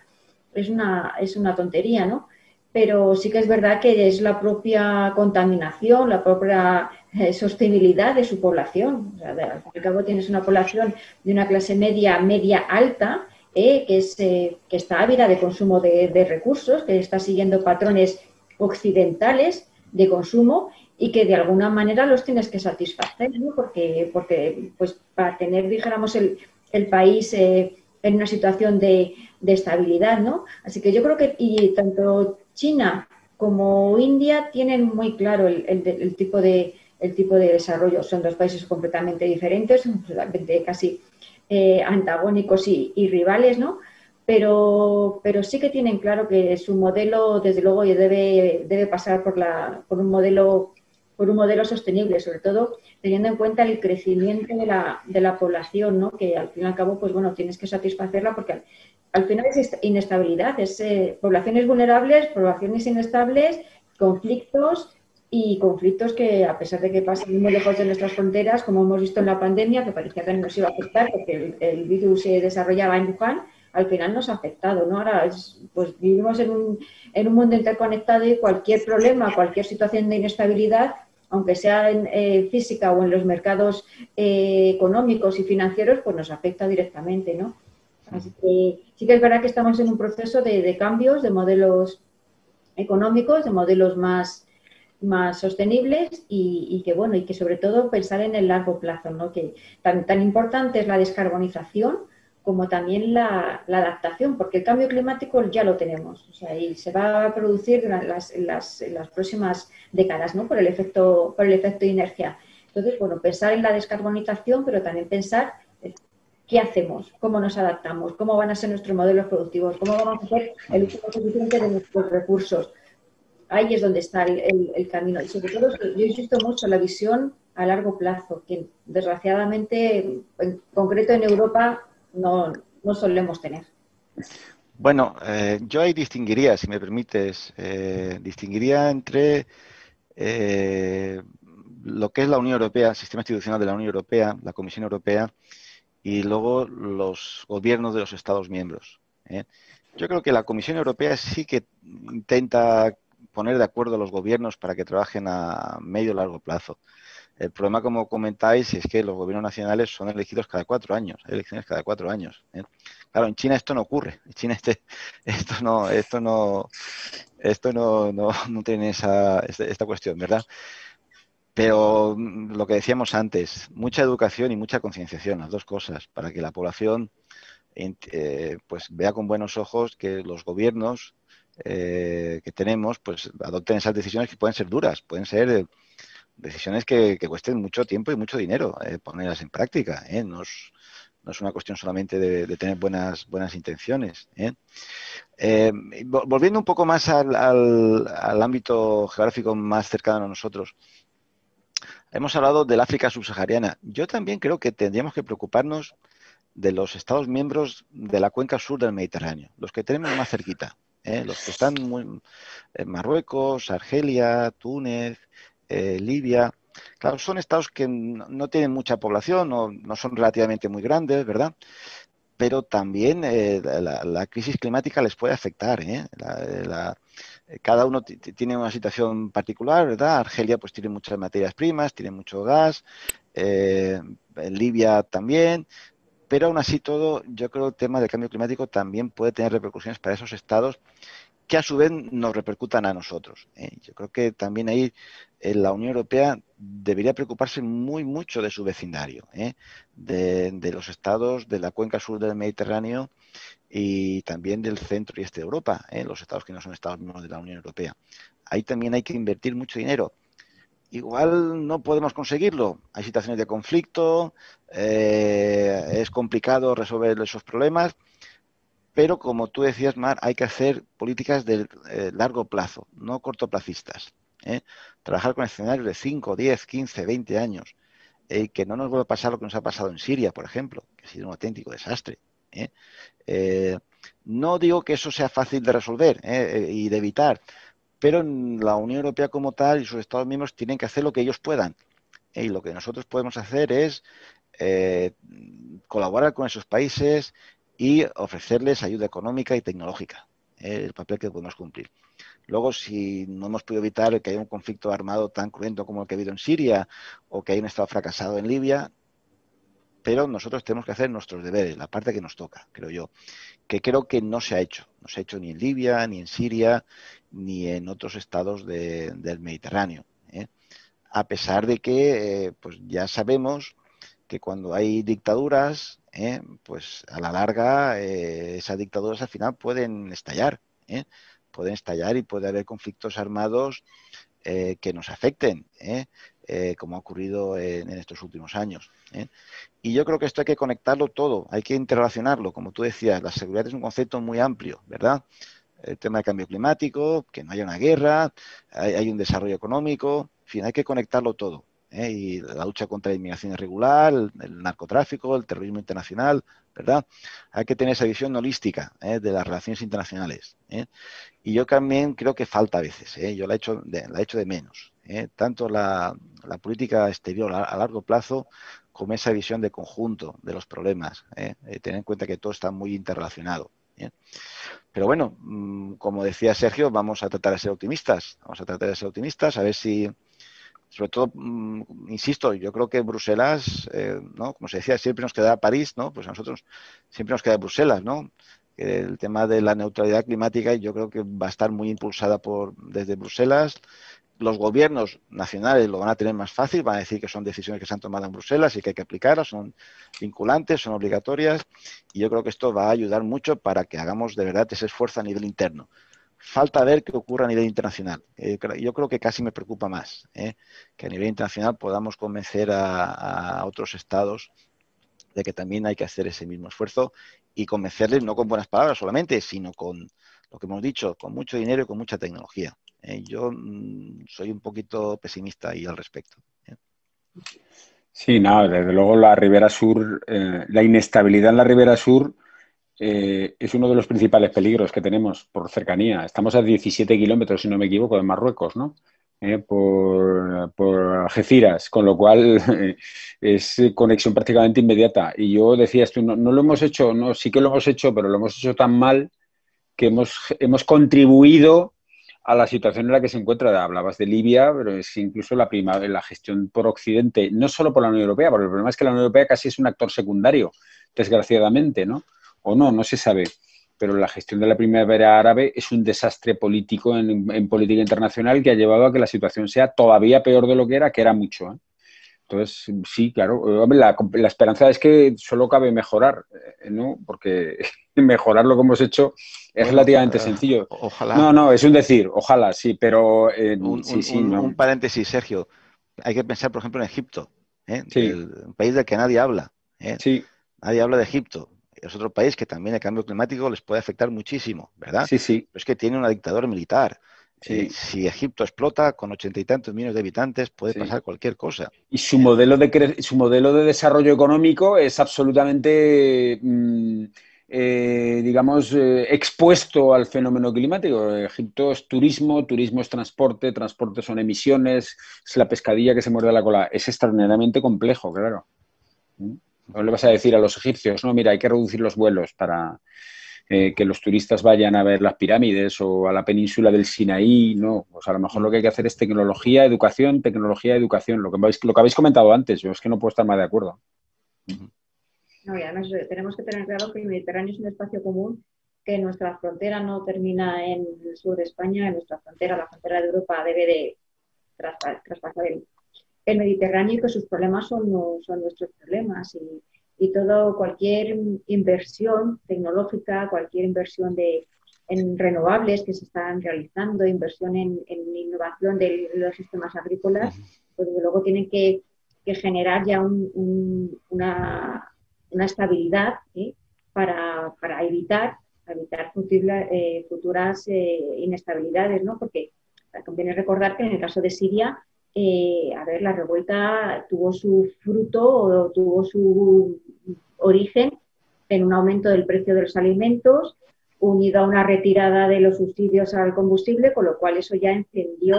[0.53, 2.27] es una, es una tontería, ¿no?
[2.73, 8.23] Pero sí que es verdad que es la propia contaminación, la propia eh, sostenibilidad de
[8.23, 9.19] su población.
[9.23, 10.93] al fin y al cabo tienes una población
[11.23, 15.81] de una clase media, media alta, eh, que, es, eh, que está ávida de consumo
[15.81, 18.21] de, recursos, que está siguiendo patrones
[18.57, 23.53] occidentales de consumo y que de alguna manera los tienes que satisfacer, ¿no?
[23.53, 26.37] porque, porque pues, para tener, dijéramos, el,
[26.71, 30.45] el país en una situación de, de estabilidad, ¿no?
[30.63, 33.07] Así que yo creo que y tanto China
[33.37, 38.03] como India tienen muy claro el, tipo de el tipo de desarrollo.
[38.03, 41.01] Son dos países completamente diferentes, completamente casi
[41.49, 43.79] eh, antagónicos y, rivales, ¿no?
[44.27, 49.39] Pero, pero sí que tienen claro que su modelo, desde luego, debe, debe pasar por,
[49.39, 50.75] la, por un modelo
[51.21, 55.37] por un modelo sostenible, sobre todo teniendo en cuenta el crecimiento de la, de la
[55.37, 56.09] población, ¿no?
[56.09, 58.63] que al fin y al cabo, pues bueno, tienes que satisfacerla porque
[59.11, 63.59] al, final es inestabilidad, es eh, poblaciones vulnerables, poblaciones inestables,
[63.99, 64.95] conflictos
[65.29, 69.01] y conflictos que, a pesar de que pasan muy lejos de nuestras fronteras, como hemos
[69.01, 72.23] visto en la pandemia, que parecía que no nos iba a afectar porque el, virus
[72.23, 73.43] se desarrollaba en Wuhan,
[73.73, 74.97] al final nos ha afectado, ¿no?
[74.97, 75.29] Ahora,
[75.75, 76.79] pues vivimos en un,
[77.13, 80.95] en un mundo interconectado y cualquier problema, cualquier situación de inestabilidad
[81.31, 83.85] aunque sea en eh, física o en los mercados
[84.17, 87.55] eh, económicos y financieros, pues nos afecta directamente, ¿no?
[88.11, 92.01] Así que sí que es verdad que estamos en un proceso de, cambios de modelos
[92.75, 94.45] económicos, de modelos más,
[94.99, 99.31] más sostenibles y, que bueno y que sobre todo pensar en el largo plazo, ¿no?
[99.31, 102.10] Que tan, tan importante es la descarbonización
[102.43, 106.91] como también la, adaptación, porque el cambio climático ya lo tenemos, o sea, y se
[106.91, 110.47] va a producir en las, las, las, próximas décadas, ¿no?
[110.47, 112.37] Por el efecto, por el efecto inercia.
[112.67, 115.53] Entonces, bueno, pensar en la descarbonización, pero también pensar
[116.51, 120.25] qué hacemos, cómo nos adaptamos, cómo van a ser nuestros modelos productivos, cómo vamos a
[120.25, 122.73] hacer el uso suficiente de nuestros recursos.
[123.47, 125.21] Ahí es donde está el, el, camino.
[125.21, 130.61] Y sobre todo, yo insisto mucho en la visión a largo plazo, que desgraciadamente, en
[130.73, 133.65] concreto en Europa, no, no solemos tener.
[134.77, 139.45] Bueno, eh, yo ahí distinguiría, si me permites, eh, distinguiría entre
[140.15, 141.21] eh,
[141.83, 144.83] lo que es la Unión Europea, el sistema institucional de la Unión Europea, la Comisión
[144.83, 145.31] Europea,
[146.01, 148.99] y luego los gobiernos de los Estados miembros.
[149.97, 152.97] Yo creo que la Comisión Europea sí que intenta
[153.31, 156.79] poner de acuerdo a los gobiernos para que trabajen a medio y largo plazo.
[157.41, 161.33] El problema, como comentáis, es que los gobiernos nacionales son elegidos cada cuatro años, hay
[161.33, 162.45] elecciones cada cuatro años.
[162.53, 162.61] ¿eh?
[163.11, 164.19] Claro, en China esto no ocurre.
[164.27, 164.83] En China este,
[165.25, 166.69] esto no, esto no,
[167.39, 168.31] esto no, no,
[168.63, 170.43] tiene esa, esta cuestión, ¿verdad?
[171.55, 176.31] Pero mm, lo que decíamos antes, mucha educación y mucha concienciación, las dos cosas, para
[176.31, 177.09] que la población
[177.73, 181.15] eh, pues vea con buenos ojos que los gobiernos
[181.65, 185.65] eh, que tenemos pues adopten esas decisiones que pueden ser duras, pueden ser
[186.41, 190.03] decisiones que, cuesten mucho tiempo y mucho dinero eh, ponerlas en práctica.
[190.07, 190.23] ¿eh?
[190.23, 190.71] No, es,
[191.39, 194.27] una cuestión solamente de, tener buenas, buenas intenciones.
[194.35, 194.53] ¿eh?
[196.05, 200.75] volviendo un poco más al, al, ámbito geográfico más cercano a nosotros,
[202.11, 203.77] hemos hablado del África subsahariana.
[203.81, 205.95] Yo también creo que tendríamos que preocuparnos
[206.55, 210.75] de los Estados miembros de la cuenca sur del Mediterráneo, los que tenemos más cerquita.
[211.03, 215.19] los que están en Marruecos, Argelia, Túnez,
[215.71, 216.51] eh, Libia.
[216.99, 221.53] Claro, son estados que no, tienen mucha población, no, son relativamente muy grandes, ¿verdad?
[222.37, 225.81] Pero también eh, la, crisis climática les puede afectar.
[225.81, 226.05] ¿eh?
[227.61, 230.17] cada uno tiene una situación particular, ¿verdad?
[230.19, 232.83] Argelia pues tiene muchas materias primas, tiene mucho gas,
[234.35, 235.67] Libia también,
[236.27, 239.51] pero aún así todo, yo creo que el tema del cambio climático también puede tener
[239.51, 240.79] repercusiones para esos estados
[241.51, 243.49] que a su vez nos repercutan a nosotros.
[243.81, 244.93] Yo creo que también ahí
[245.41, 249.53] la Unión Europea debería preocuparse muy mucho de su vecindario, ¿eh?
[249.95, 253.09] de, los estados de la cuenca sur del Mediterráneo
[253.69, 257.23] y también del centro y este de Europa, los estados que no son estados miembros
[257.23, 257.93] de la Unión Europea.
[258.45, 260.13] Ahí también hay que invertir mucho dinero.
[260.91, 262.81] Igual no podemos conseguirlo.
[262.91, 264.33] Hay situaciones de conflicto,
[264.69, 267.95] es complicado resolver esos problemas
[268.93, 274.13] pero como tú decías, Mar, hay que hacer políticas de eh, largo plazo, no cortoplacistas.
[274.43, 274.61] ¿Eh?
[275.03, 277.75] Trabajar con escenarios de 5, 10, 15, 20 años.
[278.29, 280.45] y que no nos vuelva a pasar lo que nos ha pasado en Siria, por
[280.45, 282.19] ejemplo, que ha sido un auténtico desastre.
[282.51, 283.79] ¿eh?
[284.25, 287.41] no digo que eso sea fácil de resolver y de evitar,
[287.99, 291.21] pero la Unión Europea como tal y sus Estados miembros tienen que hacer lo que
[291.21, 291.75] ellos puedan.
[292.33, 294.03] Y lo que nosotros podemos hacer es
[295.87, 297.33] colaborar con esos países,
[297.81, 300.27] y ofrecerles ayuda económica y tecnológica,
[300.59, 300.83] ¿eh?
[300.85, 301.89] el papel que podemos cumplir.
[302.51, 306.07] Luego, si no hemos podido evitar que haya un conflicto armado tan cruento como el
[306.07, 306.85] que ha habido en Siria
[307.29, 308.91] o que haya un Estado fracasado en Libia,
[310.03, 313.09] pero nosotros tenemos que hacer nuestros deberes, la parte que nos toca, creo yo,
[313.67, 314.85] que creo que no se ha hecho.
[314.99, 316.83] No se ha hecho ni en Libia, ni en Siria,
[317.31, 320.03] ni en otros estados del Mediterráneo.
[320.27, 320.47] ¿eh?
[321.09, 323.77] A pesar de que, eh, pues ya sabemos
[324.27, 326.41] que cuando hay dictaduras, ¿eh?
[326.63, 330.59] pues a la larga esas dictaduras al final pueden estallar.
[331.51, 333.83] Pueden estallar y puede haber conflictos armados
[334.43, 336.05] eh, que nos afecten, ¿eh?
[336.47, 338.91] Eh, como ha ocurrido en, estos últimos años.
[339.81, 342.51] Y yo creo que esto hay que conectarlo todo, hay que interrelacionarlo.
[342.51, 345.23] Como tú decías, la seguridad es un concepto muy amplio, ¿verdad?
[345.83, 348.33] El tema del cambio climático, que no haya una guerra,
[348.71, 351.63] hay, un desarrollo económico, en fin, hay que conectarlo todo.
[351.91, 356.43] Y la lucha contra la inmigración irregular, el, narcotráfico, el terrorismo internacional,
[356.73, 357.05] ¿verdad?
[357.51, 360.55] Hay que tener esa visión holística de las relaciones internacionales.
[361.43, 363.35] Y yo también creo que falta a veces, ¿eh?
[363.35, 364.93] yo la he hecho de, la hecho de menos.
[365.03, 365.27] ¿eh?
[365.35, 366.15] Tanto la,
[366.61, 368.47] política exterior a, largo plazo
[368.91, 371.25] como esa visión de conjunto de los problemas.
[371.35, 371.55] ¿eh?
[371.81, 373.71] tener en cuenta que todo está muy interrelacionado.
[374.91, 378.37] Pero bueno, mm, como decía Sergio, vamos a tratar de ser optimistas.
[378.41, 380.09] Vamos a tratar de ser optimistas, a ver si,
[380.91, 383.89] sobre todo, mm, insisto, yo creo que Bruselas,
[384.35, 384.53] ¿no?
[384.53, 386.11] Como se decía, siempre nos queda París, ¿no?
[386.11, 386.65] Pues a nosotros
[387.09, 388.29] siempre nos queda Bruselas, ¿no?
[388.77, 392.75] el tema de la neutralidad climática yo creo que va a estar muy impulsada por
[392.75, 393.75] desde Bruselas.
[394.39, 397.79] Los gobiernos nacionales lo van a tener más fácil, van a decir que son decisiones
[397.79, 399.75] que se han tomado en Bruselas y que hay que aplicarlas, son
[400.19, 401.61] vinculantes, son obligatorias,
[402.11, 404.87] y yo creo que esto va a ayudar mucho para que hagamos de verdad ese
[404.87, 405.89] esfuerzo a nivel interno.
[406.43, 408.23] Falta ver qué ocurre a nivel internacional.
[408.35, 410.55] Eh, yo creo que casi me preocupa más ¿eh?
[410.95, 414.51] que a nivel internacional podamos convencer a otros estados
[415.33, 417.13] de que también hay que hacer ese mismo esfuerzo
[417.53, 420.07] y convencerles no con buenas palabras solamente, sino con
[420.51, 422.75] lo que hemos dicho, con mucho dinero y con mucha tecnología.
[423.01, 423.23] ¿eh?
[423.23, 426.37] yo mm, soy un poquito pesimista ahí al respecto.
[426.65, 426.75] ¿eh?
[428.11, 432.35] Sí, no, desde luego la Ribera Sur, la inestabilidad en la Ribera Sur
[432.97, 436.23] es uno de los principales peligros que tenemos por cercanía.
[436.23, 438.95] Estamos a 17 kilómetros, si no me equivoco, de Marruecos, ¿no?
[439.43, 442.61] Eh, por, por, Algeciras, con lo cual
[443.41, 445.33] es conexión prácticamente inmediata.
[445.35, 448.29] Y yo decía esto, no, lo hemos hecho, no, sí que lo hemos hecho, pero
[448.29, 449.31] lo hemos hecho tan mal
[449.95, 451.93] que hemos, hemos contribuido
[452.43, 453.83] a la situación en la que se encuentra.
[453.83, 458.03] Hablabas de Libia, pero es incluso la, prima, la gestión por Occidente, no solo por
[458.03, 460.11] la Unión Europea, porque el problema es que la Unión Europea casi es un actor
[460.11, 460.71] secundario,
[461.15, 462.23] desgraciadamente, ¿no?
[462.63, 463.45] O no, no se sabe
[464.01, 468.71] pero la gestión de la primavera árabe es un desastre político en, política internacional que
[468.71, 471.33] ha llevado a que la situación sea todavía peor de lo que era, que era
[471.33, 471.71] mucho.
[471.71, 471.77] ¿eh?
[472.49, 474.15] Entonces, sí, claro, la,
[474.47, 476.45] esperanza es que solo cabe mejorar,
[476.83, 477.19] eh, ¿no?
[477.27, 477.77] Porque
[478.15, 479.35] mejorar lo que hemos hecho
[479.71, 480.87] es relativamente eh, sencillo.
[480.89, 481.35] Ojalá.
[481.35, 483.49] No, no, es un decir, ojalá, sí, pero...
[483.79, 485.67] un, sí, sí, un, paréntesis, Sergio.
[486.23, 487.51] Hay que pensar, por ejemplo, en Egipto,
[487.87, 489.71] un país del que nadie habla.
[490.17, 490.43] Sí.
[490.81, 491.69] Nadie habla de Egipto
[492.01, 495.27] es otro país que también el cambio climático les puede afectar muchísimo, ¿verdad?
[495.27, 495.67] Sí, sí.
[495.71, 497.19] Pero es que tiene una dictadura militar.
[497.63, 501.91] Eh, si Egipto explota con ochenta y tantos millones de habitantes, puede pasar cualquier cosa.
[502.09, 507.25] Y su modelo de, su modelo de desarrollo económico es absolutamente, mm,
[507.67, 511.35] eh, digamos, eh, expuesto al fenómeno climático.
[511.35, 515.15] Egipto es turismo, turismo es transporte, transporte son emisiones,
[515.47, 516.89] es la pescadilla que se muerde la cola.
[516.91, 518.65] Es extraordinariamente complejo, claro.
[519.37, 519.53] ¿Mm?
[519.93, 522.53] No le vas a decir a los egipcios, no, mira, hay que reducir los vuelos
[522.53, 522.99] para
[523.69, 527.75] eh, que los turistas vayan a ver las pirámides o a la península del Sinaí,
[527.75, 528.05] no.
[528.11, 531.51] Pues a lo mejor lo que hay que hacer es tecnología, educación, tecnología, educación, lo
[531.51, 533.63] que, habéis, lo que habéis comentado antes, yo es que no puedo estar más de
[533.63, 533.99] acuerdo.
[535.63, 538.63] No, y además eh, tenemos que tener claro que el Mediterráneo es un espacio común,
[539.05, 543.21] que nuestra frontera no termina en el sur de España, en nuestra frontera, la frontera
[543.21, 544.17] de Europa debe de
[545.23, 545.85] traspasar el,
[546.51, 548.11] el Mediterráneo y que sus problemas son,
[548.41, 549.55] son nuestros problemas.
[549.55, 549.81] Y,
[550.23, 554.67] y todo, cualquier inversión tecnológica, cualquier inversión de,
[555.11, 560.55] en renovables que se están realizando, inversión en, innovación de los sistemas agrícolas,
[560.95, 562.01] pues luego tienen que,
[562.45, 565.09] generar ya una,
[565.49, 566.35] una, estabilidad
[567.13, 568.57] para, para, evitar,
[568.87, 572.37] evitar eh, futuras eh, inestabilidades, ¿no?
[572.39, 572.71] Porque
[573.25, 574.97] conviene recordar que en el caso de Siria
[575.33, 579.99] eh, a ver, la revuelta tuvo su fruto o tuvo su
[580.57, 581.17] origen
[581.69, 583.77] en un aumento del precio de los alimentos,
[584.19, 588.57] unido a una retirada de los subsidios al combustible, con lo cual eso ya encendió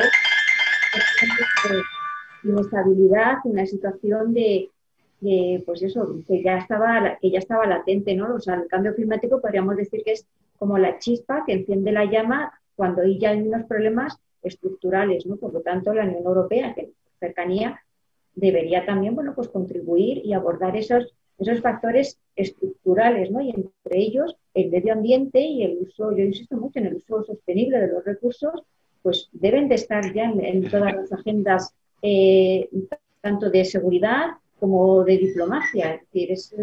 [2.42, 4.70] inestabilidad, una situación de,
[5.64, 8.34] pues eso, que ya estaba, que ya estaba latente, ¿no?
[8.34, 10.26] O sea, el cambio climático podríamos decir que es
[10.58, 15.36] como la chispa que enciende la llama cuando ya hay unos problemas estructurales, ¿no?
[15.36, 17.80] Por lo tanto, la Unión Europea, que cercanía,
[18.34, 23.40] debería también, bueno, pues contribuir y abordar esos, esos factores estructurales, ¿no?
[23.40, 27.22] Y entre ellos el medio ambiente y el uso, yo insisto mucho en el uso
[27.22, 28.62] sostenible de los recursos,
[29.02, 32.68] pues deben de estar ya en, todas las agendas, eh,
[33.20, 35.94] tanto de seguridad como de diplomacia.
[35.94, 36.54] Es decir, es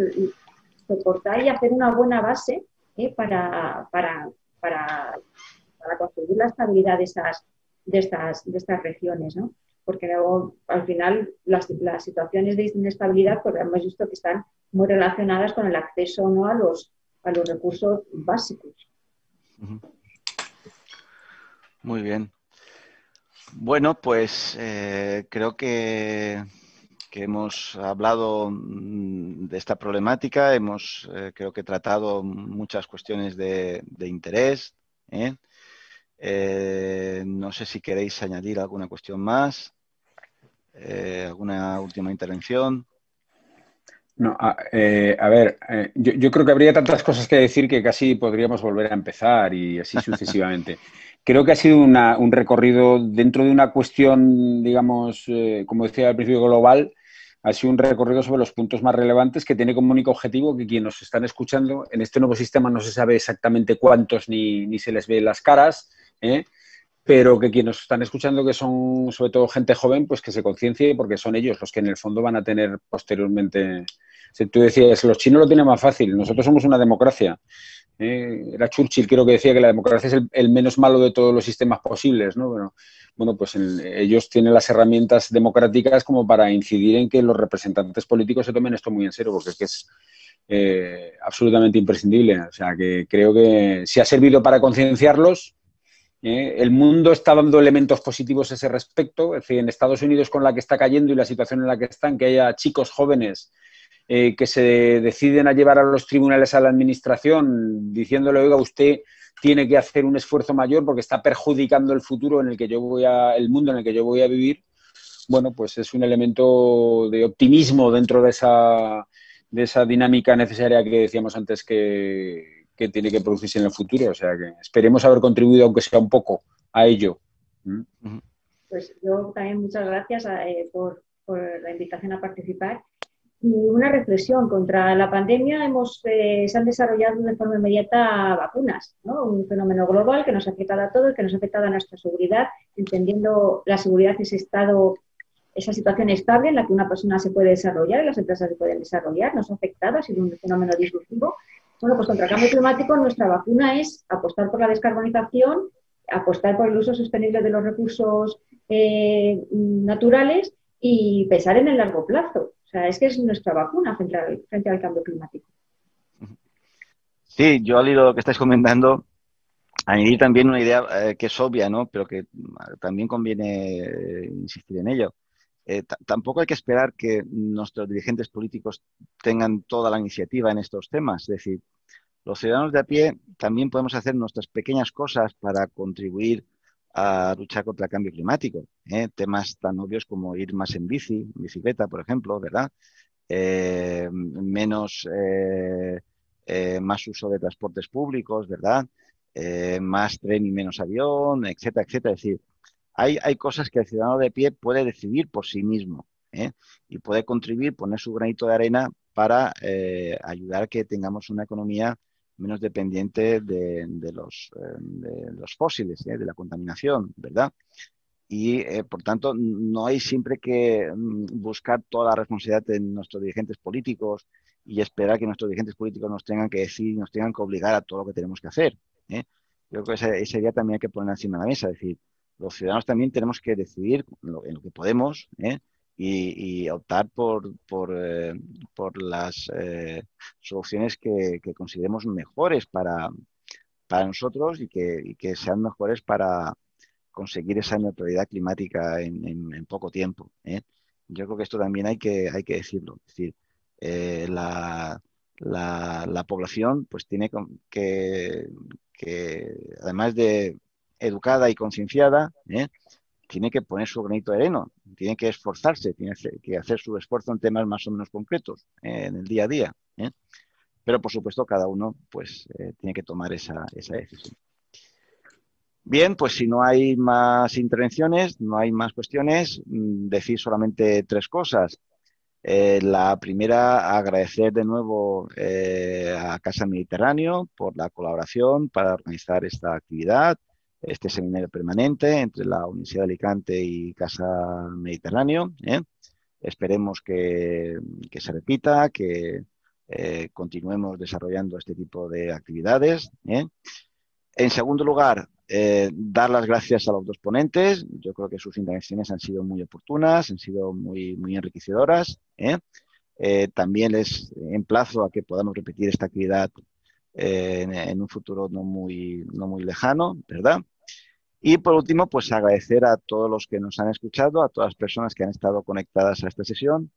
[0.88, 2.64] soportar y hacer una buena base
[2.95, 3.14] ¿eh?
[3.14, 4.30] para, para,
[4.61, 5.19] para
[5.80, 7.43] para conseguir la estabilidad de, esas,
[7.90, 9.53] de, estas, de estas regiones, ¿no?
[9.84, 14.88] Porque luego, al final, las, las situaciones de inestabilidad, pues hemos visto que están muy
[14.88, 16.45] relacionadas con el acceso ¿no?
[16.45, 16.91] a, los,
[17.24, 18.88] a los recursos básicos.
[21.82, 22.32] Muy bien.
[23.53, 26.45] Bueno, pues eh, creo que,
[27.11, 34.76] hemos hablado mm, de esta problemática, hemos eh, creo que tratado muchas cuestiones de, interés.
[35.10, 35.36] ¿eh?
[36.22, 39.74] No sé si queréis añadir alguna cuestión más,
[40.74, 42.86] alguna última intervención.
[44.20, 44.54] No, a,
[45.30, 45.58] ver,
[45.96, 49.54] yo, yo, creo que habría tantas cosas que decir que casi podríamos volver a empezar
[49.54, 50.78] y así sucesivamente.
[51.24, 56.18] creo que ha sido un recorrido dentro de una cuestión, digamos, eh, como decía al
[56.18, 56.91] principio, global,
[57.44, 60.68] ha sido un recorrido sobre los puntos más relevantes que tiene como único objetivo que
[60.68, 64.91] quienes nos están escuchando, en este nuevo sistema no se sabe exactamente cuántos ni, se
[64.91, 65.90] les ve las caras,
[66.22, 66.46] ¿eh?
[67.04, 70.94] pero que quienes están escuchando, que son sobre todo gente joven, pues que se conciencie
[70.94, 73.86] porque son ellos los que en el fondo van a tener posteriormente...
[74.32, 77.40] Si tú decías, los chinos lo tienen más fácil, nosotros somos una democracia.
[77.98, 78.52] ¿eh?
[78.54, 81.44] era Churchill, creo que decía que la democracia es el, menos malo de todos los
[81.44, 82.50] sistemas posibles, ¿no?
[82.50, 82.76] Bueno,
[83.16, 88.46] bueno pues ellos tienen las herramientas democráticas como para incidir en que los representantes políticos
[88.46, 89.90] se tomen esto muy en serio, porque es que es
[90.48, 92.40] eh, absolutamente imprescindible.
[92.41, 95.56] O sea, que creo que si ha servido para concienciarlos.
[96.22, 96.56] ¿Eh?
[96.58, 99.36] el mundo está dando elementos positivos a ese respecto.
[99.36, 101.78] Es decir, en Estados Unidos con la que está cayendo y la situación en la
[101.78, 103.52] que están, que haya chicos jóvenes
[104.12, 104.62] eh, que se
[105.02, 109.02] deciden a llevar a los tribunales a la administración diciéndole, oiga, usted
[109.40, 112.82] tiene que hacer un esfuerzo mayor porque está perjudicando el futuro en el que yo
[112.82, 114.64] voy a, el mundo en el que yo voy a vivir,
[115.28, 119.08] bueno, pues es un elemento de optimismo dentro de esa,
[119.52, 124.11] de esa dinámica necesaria que decíamos antes que, tiene que producirse en el futuro.
[124.11, 127.19] O sea que esperemos haber contribuido, aunque sea un poco, a ello.
[127.65, 128.19] ¿Mm?
[128.69, 132.81] Pues yo también muchas gracias eh, por, por la invitación a participar
[133.41, 134.49] y una reflexión.
[134.49, 139.23] Contra la pandemia hemos, eh, se han desarrollado de forma inmediata vacunas, ¿no?
[139.23, 141.97] un fenómeno global que nos ha afectado a todos, que nos ha afectado a nuestra
[141.97, 144.95] seguridad, entendiendo la seguridad ese estado,
[145.56, 148.80] esa situación estable en la que una persona se puede desarrollar, las empresas se pueden
[148.80, 151.35] desarrollar, nos ha afectado, ha sido un fenómeno disruptivo.
[151.81, 155.69] Bueno, pues contra el cambio climático nuestra vacuna es apostar por la descarbonización,
[156.11, 162.06] apostar por el uso sostenible de los recursos eh, naturales y pensar en el largo
[162.06, 162.53] plazo.
[162.65, 165.45] O sea, es que es nuestra vacuna frente al, cambio climático.
[167.23, 169.06] Sí, yo al hilo lo que estáis comentando,
[169.85, 171.88] añadir también una idea eh, que es obvia, ¿no?
[171.88, 172.26] Pero que
[172.80, 175.14] también conviene eh, insistir en ello.
[175.65, 178.81] Eh, tampoco hay que esperar que nuestros dirigentes políticos
[179.22, 181.23] tengan toda la iniciativa en estos temas.
[181.23, 181.61] Es decir,
[182.26, 186.45] los ciudadanos de a pie también podemos hacer nuestras pequeñas cosas para contribuir
[186.94, 188.65] a luchar contra el cambio climático.
[188.86, 189.10] ¿eh?
[189.14, 192.72] Temas tan obvios como ir más en bici, bicicleta, por ejemplo, ¿verdad?
[193.27, 195.07] Eh, menos,
[196.81, 198.88] más uso de transportes públicos, ¿verdad?
[199.81, 202.15] más tren y menos avión, etcétera, etcétera.
[202.15, 202.41] Es decir,
[203.00, 206.08] hay, cosas que el ciudadano de pie puede decidir por sí mismo
[206.88, 209.54] y puede contribuir, poner su granito de arena para
[210.24, 211.98] ayudar a que tengamos una economía
[212.40, 216.18] menos dependiente de, los, eh, los, fósiles, ¿eh?
[216.18, 217.54] de la contaminación, ¿verdad?
[218.28, 223.22] Y, eh, por tanto, no hay siempre que mm, buscar toda la responsabilidad en nuestros
[223.22, 224.28] dirigentes políticos
[224.66, 227.82] y esperar que nuestros dirigentes políticos nos tengan que decir, nos tengan que obligar a
[227.82, 228.78] todo lo que tenemos que hacer.
[229.72, 231.74] Yo creo que esa, esa, idea también hay que poner encima de la mesa, es
[231.74, 231.98] decir,
[232.40, 235.60] los ciudadanos también tenemos que decidir en lo, que podemos, ¿eh?
[235.98, 238.34] y, optar por, por, eh,
[238.95, 240.03] las eh,
[240.40, 243.10] soluciones que, consideremos mejores para,
[243.88, 246.53] para nosotros y que, que, sean mejores para
[247.11, 250.32] conseguir esa neutralidad climática en, en, poco tiempo.
[251.10, 252.99] Yo creo que esto también hay que, hay que decirlo.
[253.06, 253.36] Es decir,
[254.30, 255.02] la,
[255.40, 257.30] la, la, población pues tiene
[257.70, 258.48] que,
[258.94, 260.57] que, además de
[261.00, 262.68] educada y concienciada, ¿eh?
[263.28, 264.66] tiene que poner su granito de arena,
[264.96, 269.06] tiene que esforzarse, tiene que hacer su esfuerzo en temas más o menos concretos eh,
[269.06, 269.74] en el día a día.
[269.98, 270.10] ¿eh?
[270.84, 272.48] Pero, por supuesto, cada uno pues,
[272.80, 274.36] tiene que tomar esa, decisión.
[275.84, 281.28] Bien, pues si no hay más intervenciones, no hay más cuestiones, mm, decir solamente tres
[281.28, 281.80] cosas.
[282.42, 285.28] la primera, agradecer de nuevo
[286.18, 290.38] a Casa Mediterráneo por la colaboración para organizar esta actividad
[290.81, 294.26] este seminario permanente entre la Universidad de Alicante y Casa
[294.76, 295.53] Mediterráneo.
[295.64, 295.81] ¿eh?
[296.41, 297.77] Esperemos que,
[298.19, 299.43] se repita, que
[299.88, 303.10] eh, continuemos desarrollando este tipo de actividades.
[303.27, 303.45] ¿eh?
[304.35, 305.27] En segundo lugar,
[305.91, 307.85] dar las gracias a los dos ponentes.
[307.99, 312.19] Yo creo que sus intervenciones han sido muy oportunas, han sido muy, muy enriquecedoras.
[313.53, 316.51] también les emplazo a que podamos repetir esta actividad
[317.22, 320.60] en, un futuro no muy, no muy lejano, ¿verdad?
[321.41, 324.76] Y por último, pues agradecer a todos los que nos han escuchado, a todas las
[324.76, 326.91] personas que han estado conectadas a esta sesión,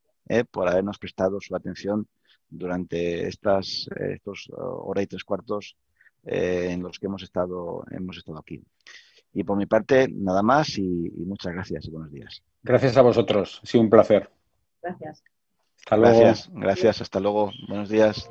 [0.50, 2.06] por habernos prestado su atención
[2.48, 5.76] durante estas estos hora y tres cuartos
[6.24, 8.62] eh, en los que hemos estado, hemos estado aquí.
[9.32, 12.42] Y por mi parte, nada más y, muchas gracias y buenos días.
[12.62, 14.30] Gracias a vosotros, ha sido un placer.
[14.82, 15.24] Gracias.
[15.78, 16.20] Hasta luego.
[16.20, 17.50] Gracias, gracias, hasta luego.
[17.68, 18.30] Buenos días.